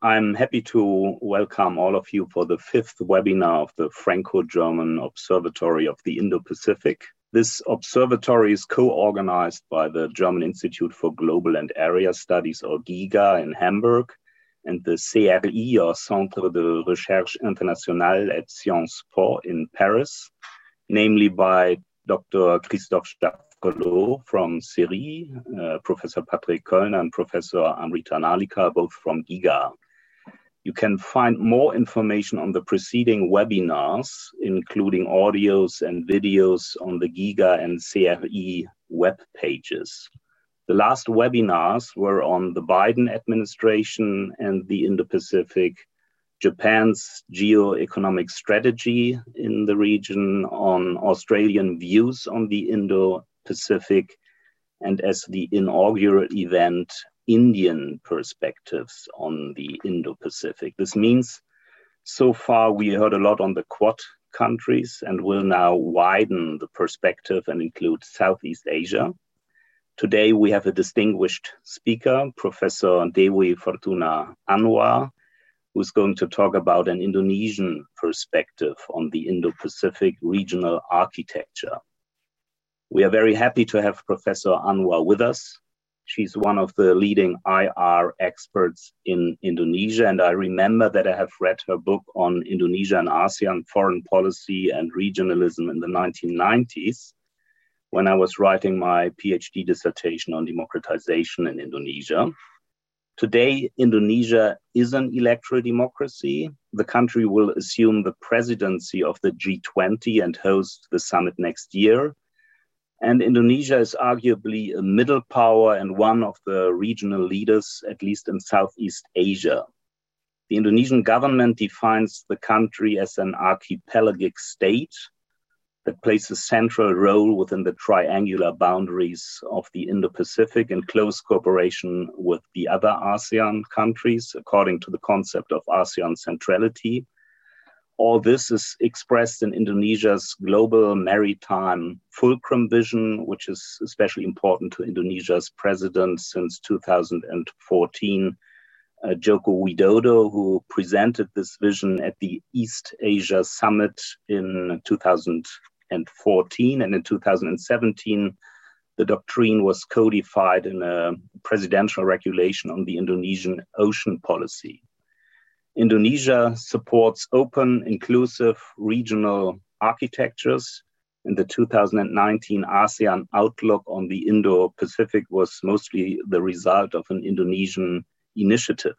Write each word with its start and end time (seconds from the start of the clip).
I'm 0.00 0.32
happy 0.34 0.62
to 0.62 1.18
welcome 1.20 1.76
all 1.76 1.96
of 1.96 2.06
you 2.12 2.28
for 2.32 2.46
the 2.46 2.56
fifth 2.56 2.98
webinar 3.00 3.62
of 3.62 3.72
the 3.76 3.90
Franco-German 3.90 5.00
Observatory 5.00 5.88
of 5.88 5.98
the 6.04 6.18
Indo-Pacific. 6.18 7.02
This 7.32 7.60
observatory 7.66 8.52
is 8.52 8.64
co-organized 8.64 9.64
by 9.68 9.88
the 9.88 10.08
German 10.10 10.44
Institute 10.44 10.92
for 10.92 11.12
Global 11.12 11.56
and 11.56 11.72
Area 11.74 12.14
Studies, 12.14 12.62
or 12.62 12.78
GIGA, 12.78 13.42
in 13.42 13.52
Hamburg, 13.54 14.12
and 14.64 14.84
the 14.84 14.96
CERI, 14.96 15.80
or 15.84 15.96
Centre 15.96 16.48
de 16.48 16.84
Recherche 16.86 17.36
Internationale 17.42 18.30
at 18.30 18.48
Sciences 18.48 19.02
Po 19.12 19.40
in 19.42 19.66
Paris, 19.74 20.30
namely 20.88 21.26
by 21.26 21.76
Dr. 22.06 22.60
Christophe 22.60 23.16
Jaffrelot 23.20 24.24
from 24.26 24.60
CERI, 24.60 25.28
uh, 25.60 25.78
Professor 25.82 26.22
Patrick 26.22 26.64
Köllner, 26.64 27.00
and 27.00 27.10
Professor 27.10 27.64
Amrita 27.64 28.14
Narlikar, 28.14 28.72
both 28.72 28.92
from 28.92 29.24
GIGA. 29.24 29.72
You 30.64 30.72
can 30.72 30.98
find 30.98 31.38
more 31.38 31.74
information 31.74 32.38
on 32.38 32.52
the 32.52 32.62
preceding 32.62 33.30
webinars, 33.30 34.08
including 34.40 35.06
audios 35.06 35.82
and 35.82 36.08
videos 36.08 36.76
on 36.80 36.98
the 36.98 37.08
GIGA 37.08 37.62
and 37.62 37.80
CERI 37.80 38.64
web 38.88 39.16
pages. 39.36 40.08
The 40.66 40.74
last 40.74 41.06
webinars 41.06 41.96
were 41.96 42.22
on 42.22 42.52
the 42.52 42.62
Biden 42.62 43.08
administration 43.10 44.32
and 44.38 44.68
the 44.68 44.84
Indo-Pacific, 44.84 45.74
Japan's 46.42 47.24
geo-economic 47.30 48.28
strategy 48.28 49.18
in 49.34 49.64
the 49.64 49.76
region, 49.76 50.44
on 50.44 50.98
Australian 50.98 51.78
views 51.78 52.26
on 52.26 52.48
the 52.48 52.68
Indo-Pacific, 52.68 54.14
and 54.80 55.00
as 55.00 55.24
the 55.28 55.48
inaugural 55.50 56.28
event, 56.32 56.92
Indian 57.28 58.00
perspectives 58.02 59.06
on 59.14 59.52
the 59.54 59.80
Indo 59.84 60.16
Pacific. 60.20 60.74
This 60.78 60.96
means 60.96 61.42
so 62.02 62.32
far 62.32 62.72
we 62.72 62.88
heard 62.88 63.12
a 63.12 63.18
lot 63.18 63.40
on 63.40 63.52
the 63.52 63.64
Quad 63.68 64.00
countries 64.32 65.02
and 65.06 65.20
will 65.20 65.44
now 65.44 65.76
widen 65.76 66.56
the 66.58 66.68
perspective 66.68 67.44
and 67.46 67.60
include 67.60 68.02
Southeast 68.02 68.64
Asia. 68.66 69.12
Today 69.98 70.32
we 70.32 70.52
have 70.52 70.66
a 70.66 70.72
distinguished 70.72 71.52
speaker, 71.64 72.30
Professor 72.34 73.04
Dewi 73.12 73.54
Fortuna 73.56 74.34
Anwar, 74.48 75.10
who's 75.74 75.90
going 75.90 76.16
to 76.16 76.28
talk 76.28 76.54
about 76.54 76.88
an 76.88 77.02
Indonesian 77.02 77.84
perspective 77.96 78.76
on 78.88 79.10
the 79.10 79.28
Indo 79.28 79.52
Pacific 79.60 80.14
regional 80.22 80.80
architecture. 80.90 81.76
We 82.88 83.04
are 83.04 83.10
very 83.10 83.34
happy 83.34 83.66
to 83.66 83.82
have 83.82 84.06
Professor 84.06 84.50
Anwar 84.50 85.04
with 85.04 85.20
us. 85.20 85.58
She's 86.08 86.34
one 86.34 86.58
of 86.58 86.74
the 86.74 86.94
leading 86.94 87.36
IR 87.46 88.14
experts 88.18 88.94
in 89.04 89.36
Indonesia. 89.42 90.08
And 90.08 90.22
I 90.22 90.30
remember 90.30 90.88
that 90.88 91.06
I 91.06 91.14
have 91.14 91.28
read 91.38 91.58
her 91.68 91.76
book 91.76 92.02
on 92.14 92.42
Indonesia 92.46 92.98
and 92.98 93.08
ASEAN 93.08 93.68
foreign 93.68 94.02
policy 94.04 94.70
and 94.70 94.90
regionalism 94.94 95.70
in 95.70 95.80
the 95.80 95.86
1990s 95.86 97.12
when 97.90 98.08
I 98.08 98.14
was 98.14 98.38
writing 98.38 98.78
my 98.78 99.10
PhD 99.22 99.66
dissertation 99.66 100.32
on 100.32 100.46
democratization 100.46 101.46
in 101.46 101.60
Indonesia. 101.60 102.32
Today, 103.18 103.70
Indonesia 103.76 104.56
is 104.74 104.94
an 104.94 105.10
electoral 105.12 105.60
democracy. 105.60 106.48
The 106.72 106.84
country 106.84 107.26
will 107.26 107.50
assume 107.50 108.02
the 108.02 108.16
presidency 108.22 109.02
of 109.02 109.20
the 109.20 109.32
G20 109.32 110.24
and 110.24 110.34
host 110.36 110.88
the 110.90 111.00
summit 111.00 111.34
next 111.36 111.74
year. 111.74 112.14
And 113.00 113.22
Indonesia 113.22 113.78
is 113.78 113.94
arguably 114.00 114.76
a 114.76 114.82
middle 114.82 115.22
power 115.30 115.76
and 115.76 115.96
one 115.96 116.24
of 116.24 116.36
the 116.44 116.72
regional 116.72 117.24
leaders, 117.24 117.84
at 117.88 118.02
least 118.02 118.28
in 118.28 118.40
Southeast 118.40 119.04
Asia. 119.14 119.66
The 120.50 120.56
Indonesian 120.56 121.02
government 121.02 121.58
defines 121.58 122.24
the 122.28 122.36
country 122.36 122.98
as 122.98 123.18
an 123.18 123.34
archipelagic 123.34 124.38
state 124.38 124.94
that 125.84 126.02
plays 126.02 126.30
a 126.30 126.36
central 126.36 126.92
role 126.92 127.36
within 127.36 127.62
the 127.62 127.72
triangular 127.72 128.52
boundaries 128.52 129.40
of 129.50 129.68
the 129.72 129.88
Indo 129.88 130.08
Pacific 130.08 130.70
in 130.70 130.82
close 130.82 131.20
cooperation 131.20 132.08
with 132.14 132.42
the 132.54 132.66
other 132.66 132.88
ASEAN 132.88 133.62
countries, 133.74 134.34
according 134.36 134.80
to 134.80 134.90
the 134.90 134.98
concept 134.98 135.52
of 135.52 135.62
ASEAN 135.68 136.16
centrality 136.16 137.06
all 137.98 138.20
this 138.20 138.50
is 138.52 138.76
expressed 138.80 139.42
in 139.42 139.52
Indonesia's 139.52 140.34
global 140.42 140.94
maritime 140.94 142.00
fulcrum 142.10 142.68
vision, 142.70 143.26
which 143.26 143.48
is 143.48 143.78
especially 143.82 144.22
important 144.24 144.72
to 144.74 144.84
Indonesia's 144.84 145.50
president 145.56 146.20
since 146.20 146.60
2014, 146.60 148.36
uh, 149.04 149.14
Joko 149.14 149.50
Widodo, 149.50 150.30
who 150.30 150.64
presented 150.70 151.28
this 151.34 151.56
vision 151.60 152.00
at 152.00 152.14
the 152.20 152.40
East 152.54 152.94
Asia 153.02 153.42
Summit 153.42 154.00
in 154.28 154.80
2014. 154.86 156.82
And 156.82 156.94
in 156.94 157.02
2017, 157.02 158.36
the 158.96 159.04
doctrine 159.04 159.64
was 159.64 159.84
codified 159.84 160.66
in 160.66 160.82
a 160.82 161.14
presidential 161.42 162.04
regulation 162.04 162.70
on 162.70 162.84
the 162.84 162.96
Indonesian 162.96 163.60
ocean 163.76 164.20
policy. 164.20 164.82
Indonesia 165.78 166.52
supports 166.56 167.28
open, 167.32 167.84
inclusive 167.86 168.60
regional 168.76 169.60
architectures. 169.80 170.82
In 171.24 171.36
the 171.36 171.44
2019 171.44 172.64
ASEAN 172.64 173.28
outlook 173.32 173.84
on 173.86 174.08
the 174.08 174.26
Indo 174.26 174.74
Pacific 174.76 175.24
was 175.30 175.60
mostly 175.62 176.18
the 176.26 176.42
result 176.42 176.96
of 176.96 177.06
an 177.10 177.22
Indonesian 177.24 178.04
initiative. 178.34 178.98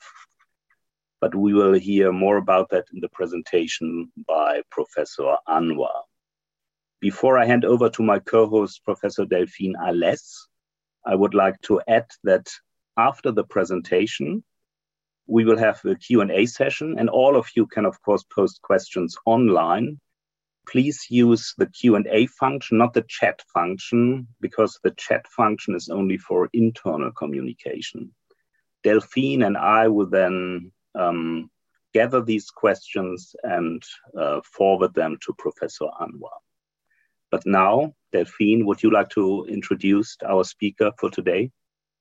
But 1.19 1.35
we 1.35 1.53
will 1.53 1.73
hear 1.73 2.13
more 2.13 2.38
about 2.38 2.69
that 2.69 2.85
in 2.94 3.01
the 3.01 3.09
presentation 3.09 4.09
by 4.25 4.61
Professor 4.72 5.35
Anwar. 5.50 6.03
Before 7.01 7.38
I 7.38 7.46
hand 7.46 7.66
over 7.66 7.90
to 7.90 8.03
my 8.03 8.19
co 8.19 8.47
host, 8.47 8.85
Professor 8.85 9.25
Delphine 9.25 9.75
Alès, 9.75 10.47
I 11.06 11.16
would 11.16 11.34
like 11.34 11.59
to 11.63 11.81
add 11.90 12.06
that 12.23 12.47
after 12.96 13.34
the 13.34 13.44
presentation, 13.44 14.46
we 15.29 15.45
will 15.45 15.57
have 15.57 15.79
a 15.85 15.95
Q&A 15.95 16.45
session 16.47 16.95
and 16.97 17.09
all 17.09 17.35
of 17.35 17.47
you 17.56 17.67
can 17.67 17.85
of 17.85 18.01
course 18.01 18.23
post 18.35 18.62
questions 18.63 19.16
online. 19.25 20.00
Please 20.67 21.06
use 21.09 21.53
the 21.57 21.67
Q&A 21.67 22.25
function, 22.28 22.79
not 22.79 22.94
the 22.94 23.06
chat 23.07 23.41
function, 23.53 24.28
because 24.41 24.79
the 24.84 24.91
chat 24.91 25.28
function 25.28 25.75
is 25.75 25.90
only 25.90 26.17
for 26.17 26.50
internal 26.53 27.12
communication. 27.12 28.12
Delphine 28.84 29.44
and 29.44 29.57
I 29.57 29.88
will 29.88 30.09
then 30.09 30.72
um, 30.95 31.50
gather 31.94 32.22
these 32.22 32.50
questions 32.50 33.35
and 33.44 33.84
uh, 34.17 34.41
forward 34.44 34.94
them 34.96 35.17
to 35.25 35.34
Professor 35.38 35.85
Anwar. 36.01 36.38
But 37.31 37.46
now, 37.46 37.94
Delphine, 38.13 38.66
would 38.66 38.81
you 38.81 38.91
like 38.91 39.09
to 39.09 39.46
introduce 39.47 40.17
our 40.28 40.44
speaker 40.44 40.91
for 41.00 41.11
today? 41.11 41.51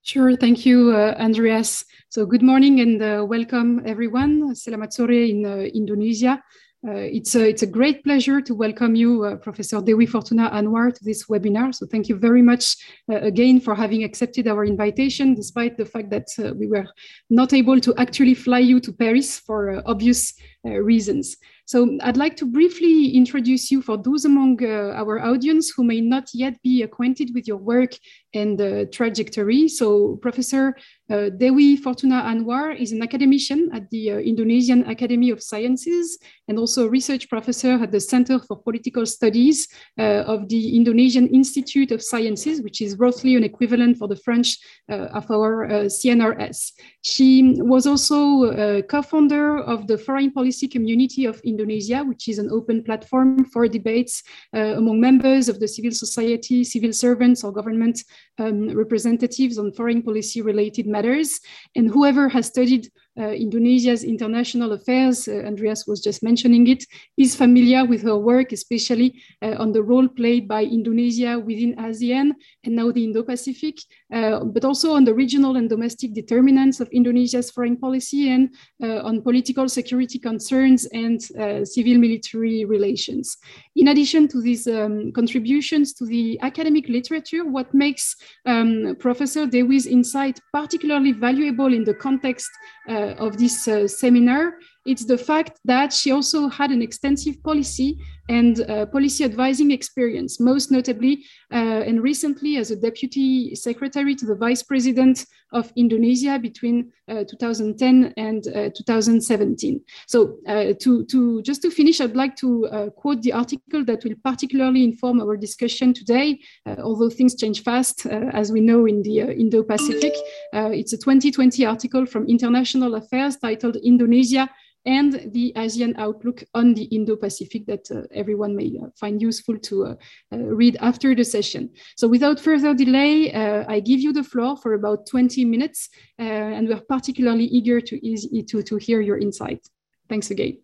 Sure, 0.03 0.37
thank 0.37 0.65
you, 0.65 0.93
uh, 0.95 1.15
Andreas. 1.19 1.85
So 2.09 2.25
good 2.25 2.43
morning 2.43 2.81
and 2.81 3.03
uh, 3.03 3.27
welcome 3.29 3.83
everyone. 3.85 4.55
Selamat 4.55 4.93
sore 4.93 5.13
in 5.13 5.45
uh, 5.45 5.69
Indonesia. 5.75 6.43
Uh, 6.87 6.93
it's, 6.93 7.35
a, 7.35 7.49
it's 7.49 7.63
a 7.63 7.67
great 7.67 8.05
pleasure 8.05 8.41
to 8.41 8.55
welcome 8.55 8.95
you, 8.95 9.25
uh, 9.25 9.37
Professor 9.37 9.83
Dewi 9.83 10.07
Fortuna 10.07 10.49
Anwar, 10.51 10.95
to 10.95 11.05
this 11.05 11.27
webinar. 11.27 11.75
So 11.75 11.87
thank 11.87 12.09
you 12.09 12.17
very 12.17 12.41
much 12.41 12.77
uh, 13.11 13.17
again 13.17 13.61
for 13.61 13.75
having 13.75 14.05
accepted 14.05 14.47
our 14.47 14.65
invitation, 14.65 15.35
despite 15.35 15.77
the 15.77 15.85
fact 15.85 16.09
that 16.11 16.29
we 16.57 16.69
were 16.69 16.87
not 17.29 17.53
able 17.53 17.81
to 17.81 17.93
actually 17.99 18.35
fly 18.35 18.61
you 18.61 18.81
to 18.81 18.93
Paris 18.93 19.39
for 19.41 19.83
obvious 19.85 20.33
reasons. 20.65 21.37
So 21.69 21.99
I'd 22.01 22.17
like 22.17 22.35
to 22.37 22.47
briefly 22.47 23.11
introduce 23.11 23.71
you 23.71 23.83
for 23.83 23.99
those 23.99 24.25
among 24.25 24.65
uh, 24.65 24.95
our 24.97 25.21
audience 25.21 25.69
who 25.69 25.85
may 25.85 26.01
not 26.01 26.31
yet 26.33 26.57
be 26.63 26.83
acquainted 26.83 27.35
with 27.35 27.47
your 27.47 27.59
work 27.59 27.91
and 28.33 28.59
uh, 28.59 28.87
trajectory. 28.91 29.69
So 29.69 30.17
Professor 30.23 30.75
uh, 31.11 31.29
Dewi 31.29 31.77
Fortuna 31.77 32.23
Anwar 32.23 32.75
is 32.75 32.93
an 32.93 33.03
academician 33.03 33.69
at 33.75 33.91
the 33.91 34.13
uh, 34.13 34.17
Indonesian 34.17 34.89
Academy 34.89 35.29
of 35.29 35.43
Sciences 35.43 36.19
and 36.49 36.59
also 36.59 36.87
a 36.87 36.89
research 36.89 37.29
professor 37.29 37.73
at 37.83 37.93
the 37.93 38.01
Center 38.01 38.39
for 38.39 38.57
Political 38.57 39.05
Studies 39.05 39.69
uh, 39.99 40.25
of 40.25 40.49
the 40.49 40.75
Indonesian 40.75 41.29
Institute 41.29 41.93
of 41.93 42.03
Sciences, 42.03 42.63
which 42.63 42.81
is 42.81 42.97
roughly 42.99 43.37
an 43.37 43.45
equivalent 43.45 43.99
for 43.99 44.09
the 44.09 44.17
French 44.17 44.57
uh, 44.91 45.09
of 45.13 45.31
our 45.31 45.69
CNRS. 45.69 46.73
She 47.03 47.57
was 47.59 47.87
also 47.87 48.83
co-founder 48.83 49.59
of 49.59 49.87
the 49.87 49.99
Foreign 49.99 50.31
Policy 50.31 50.67
Community 50.67 51.27
of 51.27 51.41
Indonesia 51.45 51.58
Indonesia, 51.59 52.05
which 52.05 52.29
is 52.29 52.39
an 52.39 52.51
open 52.51 52.83
platform 52.85 53.45
for 53.45 53.67
debates 53.67 54.23
uh, 54.55 54.77
among 54.77 55.01
members 55.01 55.49
of 55.49 55.59
the 55.59 55.67
civil 55.67 55.91
society, 55.91 56.63
civil 56.63 56.93
servants, 56.93 57.43
or 57.43 57.53
government 57.53 58.05
um, 58.39 58.69
representatives 58.77 59.59
on 59.59 59.73
foreign 59.73 60.03
policy 60.03 60.41
related 60.41 60.87
matters. 60.87 61.41
And 61.75 61.91
whoever 61.91 62.29
has 62.29 62.47
studied 62.47 62.89
uh, 63.19 63.31
Indonesia's 63.31 64.05
international 64.05 64.73
affairs, 64.73 65.27
uh, 65.27 65.43
Andreas 65.45 65.87
was 65.89 66.01
just 66.01 66.23
mentioning 66.23 66.69
it, 66.69 66.85
is 67.17 67.35
familiar 67.35 67.85
with 67.85 68.03
her 68.03 68.17
work, 68.17 68.53
especially 68.53 69.21
uh, 69.43 69.57
on 69.59 69.73
the 69.73 69.83
role 69.83 70.07
played 70.07 70.47
by 70.47 70.63
Indonesia 70.63 71.39
within 71.39 71.75
ASEAN 71.75 72.31
and 72.63 72.77
now 72.77 72.93
the 72.93 73.03
Indo-Pacific, 73.03 73.77
uh, 74.13 74.45
but 74.45 74.65
also 74.65 74.93
on 74.95 75.05
the 75.05 75.15
regional 75.15 75.57
and 75.57 75.69
domestic 75.69 76.15
determinants 76.15 76.81
of 76.81 76.89
Indonesia's 76.89 77.51
foreign 77.51 77.77
policy 77.77 78.31
and 78.31 78.55
uh, 78.83 79.01
on 79.03 79.23
political 79.23 79.69
security 79.69 80.19
concerns 80.19 80.87
and 80.87 81.21
uh, 81.39 81.65
civil 81.65 81.99
military 81.99 82.65
relations. 82.65 83.37
In 83.77 83.89
addition 83.89 84.29
to 84.29 84.41
these 84.41 84.67
um, 84.67 85.13
contributions 85.13 85.93
to 85.95 86.07
the 86.07 86.39
academic 86.41 86.89
literature, 86.89 87.45
what 87.45 87.73
makes 87.75 88.17
um, 88.47 88.97
Professor 88.99 89.47
Dewi's 89.47 89.87
insight 89.87 90.41
particularly 90.53 91.13
valuable 91.13 91.73
in 91.73 91.85
the 91.85 91.95
context 91.95 92.51
of 92.89 93.37
this 93.37 93.69
seminar 93.87 94.55
it's 94.89 95.05
the 95.05 95.19
fact 95.19 95.61
that 95.67 95.93
she 95.93 96.13
also 96.13 96.49
had 96.49 96.71
an 96.71 96.81
extensive 96.81 97.43
policy 97.43 97.99
and 98.29 98.61
uh, 98.69 98.87
policy 98.87 99.25
advising 99.25 99.71
experience, 99.71 100.39
most 100.39 100.71
notably 100.71 101.25
uh, 101.53 101.83
and 101.87 102.03
recently 102.03 102.57
as 102.57 102.71
a 102.71 102.77
deputy 102.77 103.55
secretary 103.55 104.15
to 104.15 104.27
the 104.27 104.35
vice 104.35 104.63
president 104.63 105.25
of 105.53 105.73
Indonesia 105.77 106.39
between 106.39 106.93
uh, 107.09 107.25
2010 107.25 108.13
and 108.19 108.47
uh, 108.49 108.69
2017. 108.77 109.81
So 110.07 110.39
uh, 110.47 110.75
to, 110.81 111.05
to 111.07 111.43
just 111.43 111.63
to 111.63 111.71
finish, 111.71 112.01
I'd 112.01 112.17
like 112.17 112.37
to 112.37 112.67
uh, 112.67 112.91
quote 112.91 113.23
the 113.23 113.33
article 113.33 113.85
that 113.87 114.05
will 114.05 114.15
particularly 114.23 114.85
inform 114.85 115.21
our 115.21 115.37
discussion 115.37 115.95
today, 115.95 116.39
although 116.67 117.11
things 117.11 117.35
change 117.35 117.63
fast, 117.63 118.07
as 118.07 118.53
we 118.53 118.61
know 118.61 118.87
in 118.87 119.03
the 119.03 119.21
Indo-Pacific. 119.21 120.13
it's 120.53 120.93
a 120.93 120.99
2020 120.99 121.65
article 121.65 122.05
from 122.05 122.27
International 122.27 122.95
Affairs 122.95 123.37
titled 123.37 123.77
Indonesia 123.77 124.49
and 124.87 125.33
the 125.33 125.53
ASEAN 125.57 125.95
outlook 125.99 126.45
on 126.55 126.75
the 126.75 126.85
Indo-Pacific 126.85 127.67
that 127.67 127.91
uh, 127.91 128.03
everyone 128.15 128.57
may 128.57 128.79
uh, 128.83 128.87
find 128.99 129.21
useful 129.21 129.59
to 129.59 129.85
uh, 129.85 129.95
uh 130.33 130.39
read 130.39 130.77
after 130.81 131.15
the 131.15 131.25
session. 131.25 131.71
So 131.97 132.09
without 132.09 132.41
further 132.41 132.75
delay, 132.75 133.33
uh, 133.33 133.65
I 133.69 133.81
give 133.81 134.01
you 134.01 134.13
the 134.13 134.25
floor 134.25 134.57
for 134.57 134.75
about 134.75 135.07
20 135.07 135.45
minutes, 135.45 135.89
uh, 136.19 136.23
and 136.23 136.69
we're 136.69 136.81
particularly 136.81 137.45
eager 137.45 137.81
to, 137.81 138.07
easy, 138.07 138.43
to, 138.43 138.63
to 138.63 138.77
hear 138.77 139.01
your 139.01 139.19
insight. 139.19 139.69
Thanks 140.09 140.31
again. 140.31 140.59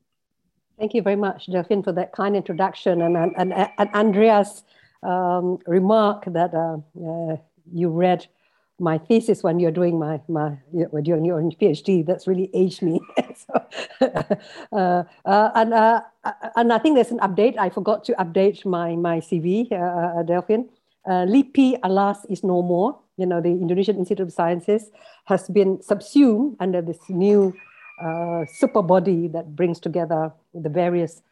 Thank 0.79 0.95
you 0.95 1.03
very 1.03 1.17
much, 1.17 1.47
Delphine, 1.47 1.85
for 1.85 1.93
that 1.93 2.13
kind 2.13 2.35
introduction. 2.35 3.03
And, 3.03 3.17
and, 3.17 3.33
and, 3.37 3.53
and 3.79 3.91
Andreas' 3.95 4.65
um, 5.03 5.59
remark 5.67 6.25
that 6.27 6.53
you 7.73 7.91
read 7.91 8.27
my 8.85 8.99
thesis 8.99 9.43
when 9.43 9.59
you're 9.59 9.73
doing 9.73 9.99
my 9.99 10.21
my 10.29 10.59
you're 10.73 11.03
doing 11.03 11.25
your 11.25 11.41
PhD. 11.41 12.05
That's 12.07 12.29
really 12.29 12.51
aged 12.53 12.83
me. 12.83 13.01
so, 13.43 13.55
uh, 14.73 15.03
uh, 15.25 15.51
and 15.57 15.73
uh, 15.73 16.01
and 16.55 16.73
I 16.73 16.79
think 16.79 16.95
there's 16.95 17.11
an 17.11 17.19
update. 17.25 17.59
I 17.59 17.71
forgot 17.71 18.05
to 18.05 18.13
update 18.21 18.65
my 18.65 18.95
my 18.95 19.19
CV, 19.19 19.73
uh, 19.73 20.21
uh, 20.21 20.23
Delphine. 20.23 20.69
Uh, 21.07 21.25
LIPI, 21.29 21.77
alas, 21.83 22.25
is 22.31 22.45
no 22.45 22.63
more. 22.63 22.99
You 23.17 23.27
know, 23.27 23.41
the 23.41 23.51
Indonesian 23.51 23.97
Institute 23.97 24.25
of 24.25 24.33
Sciences 24.33 24.91
has 25.25 25.49
been 25.49 25.83
subsumed 25.83 26.57
under 26.61 26.81
this 26.81 26.99
new 27.09 27.53
uh, 28.01 28.45
super 28.49 28.83
body 28.83 29.29
that 29.29 29.55
brings 29.57 29.81
together 29.81 30.33
the 30.55 30.69
various 30.69 31.23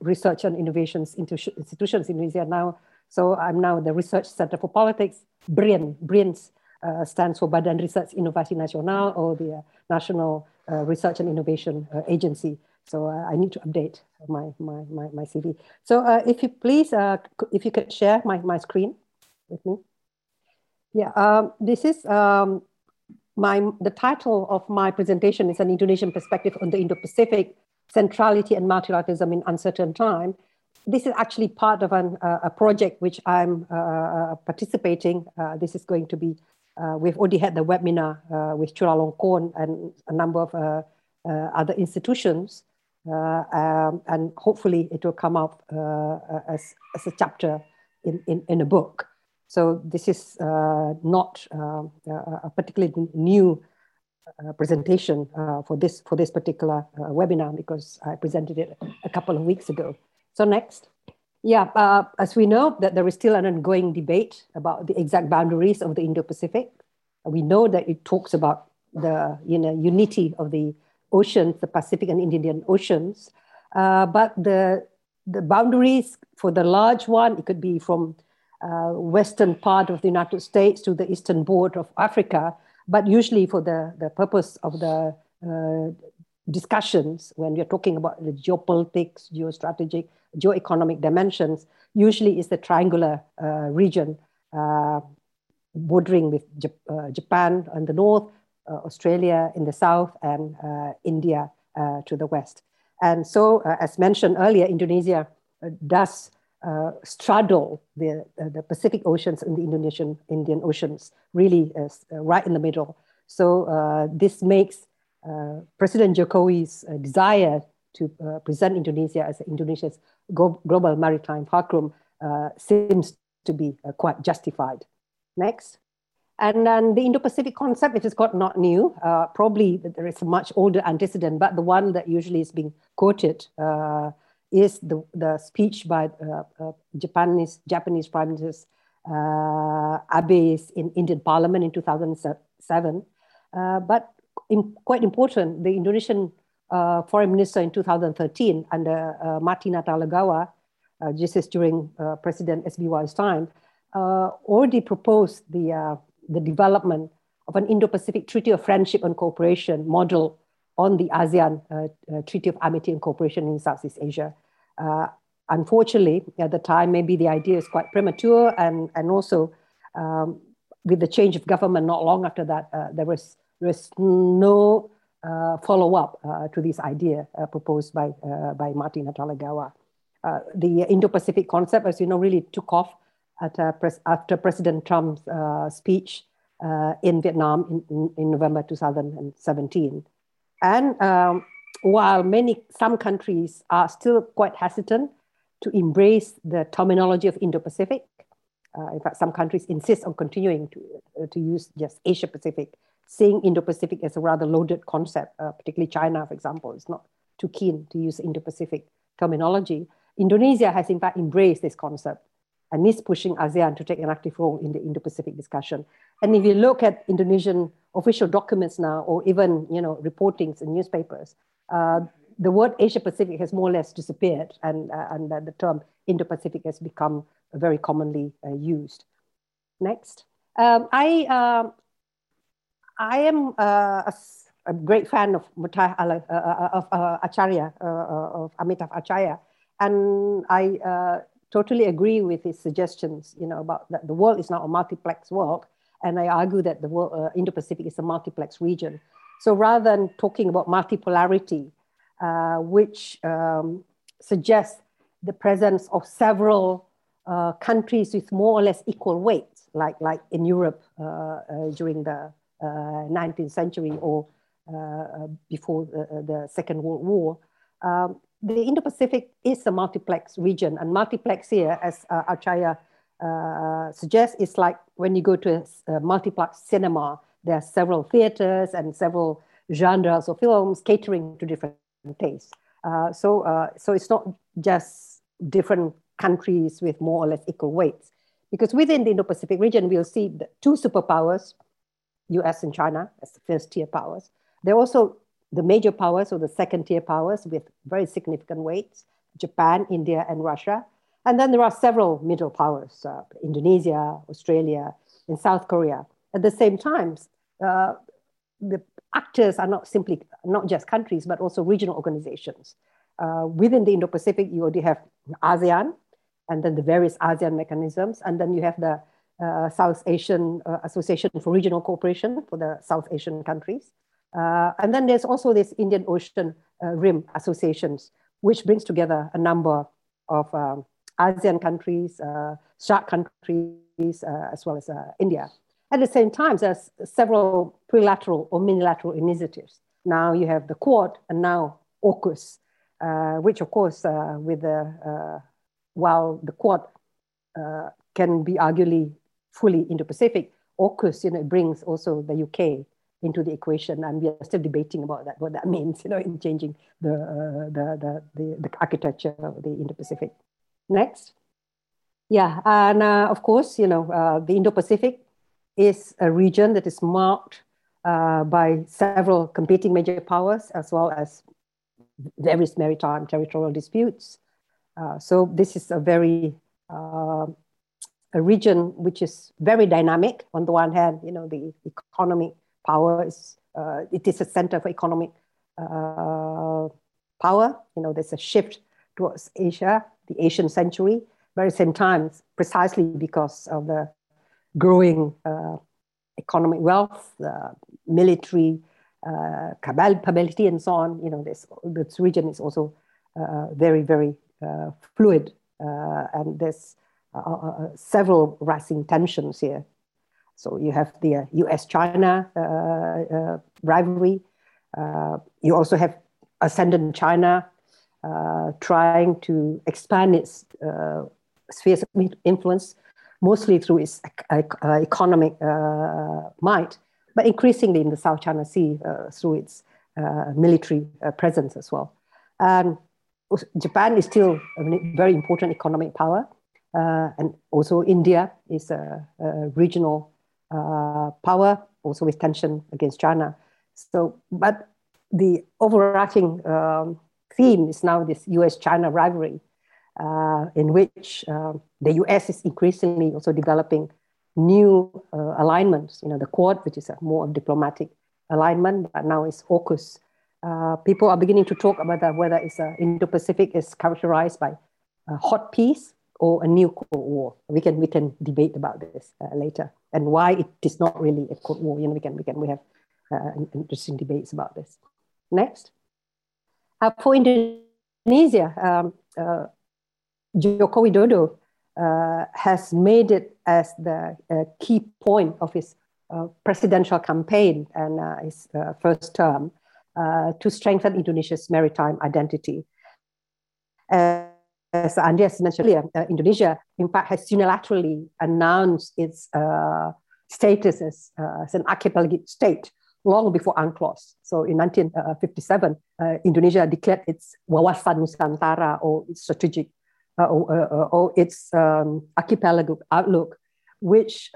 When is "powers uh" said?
302.50-303.22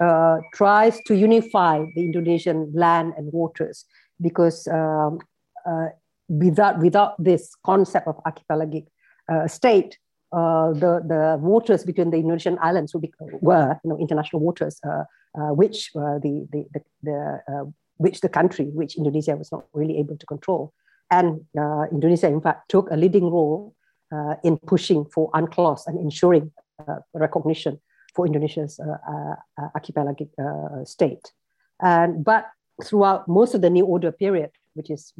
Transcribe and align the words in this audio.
tries 0.53 0.99
to 1.05 1.15
unify 1.15 1.83
the 1.95 2.01
Indonesian 2.01 2.71
land 2.73 3.13
and 3.17 3.31
waters 3.33 3.85
because 4.21 4.65
um, 4.67 5.19
Uh, 5.65 5.87
without, 6.27 6.79
without 6.79 7.21
this 7.23 7.55
concept 7.65 8.07
of 8.07 8.19
archipelagic 8.25 8.85
uh, 9.31 9.47
state, 9.47 9.97
uh, 10.33 10.73
the, 10.73 11.01
the 11.05 11.37
waters 11.39 11.83
between 11.83 12.09
the 12.09 12.17
Indonesian 12.17 12.57
islands 12.61 12.95
were 13.41 13.79
you 13.83 13.89
know, 13.89 13.97
international 13.99 14.41
waters, 14.41 14.79
uh, 14.85 15.03
uh, 15.37 15.53
which 15.53 15.91
uh, 15.95 16.17
the, 16.19 16.47
the, 16.51 16.65
the, 16.73 16.81
the 17.03 17.73
which 17.97 18.21
the 18.21 18.29
country, 18.29 18.65
which 18.65 18.97
Indonesia 18.97 19.35
was 19.35 19.51
not 19.51 19.65
really 19.73 19.99
able 19.99 20.17
to 20.17 20.25
control. 20.25 20.73
And 21.11 21.45
Indonesia, 21.91 22.27
in 22.27 22.41
fact, 22.41 22.69
took 22.69 22.89
a 22.89 22.95
leading 22.95 23.25
role 23.25 23.75
in 24.43 24.57
pushing 24.57 25.05
for 25.05 25.29
UNCLOS 25.31 25.85
and 25.85 25.99
ensuring 25.99 26.51
recognition 27.13 27.79
for 28.15 28.25
Indonesia's 28.25 28.79
archipelagic 29.75 30.29
state. 30.85 31.31
And, 31.79 32.25
but 32.25 32.47
throughout 32.83 33.27
most 33.27 33.53
of 33.53 33.61
the 33.61 33.69
New 33.69 33.85
Order 33.85 34.11
period, 34.11 34.49
which 34.73 34.89
is 34.89 35.13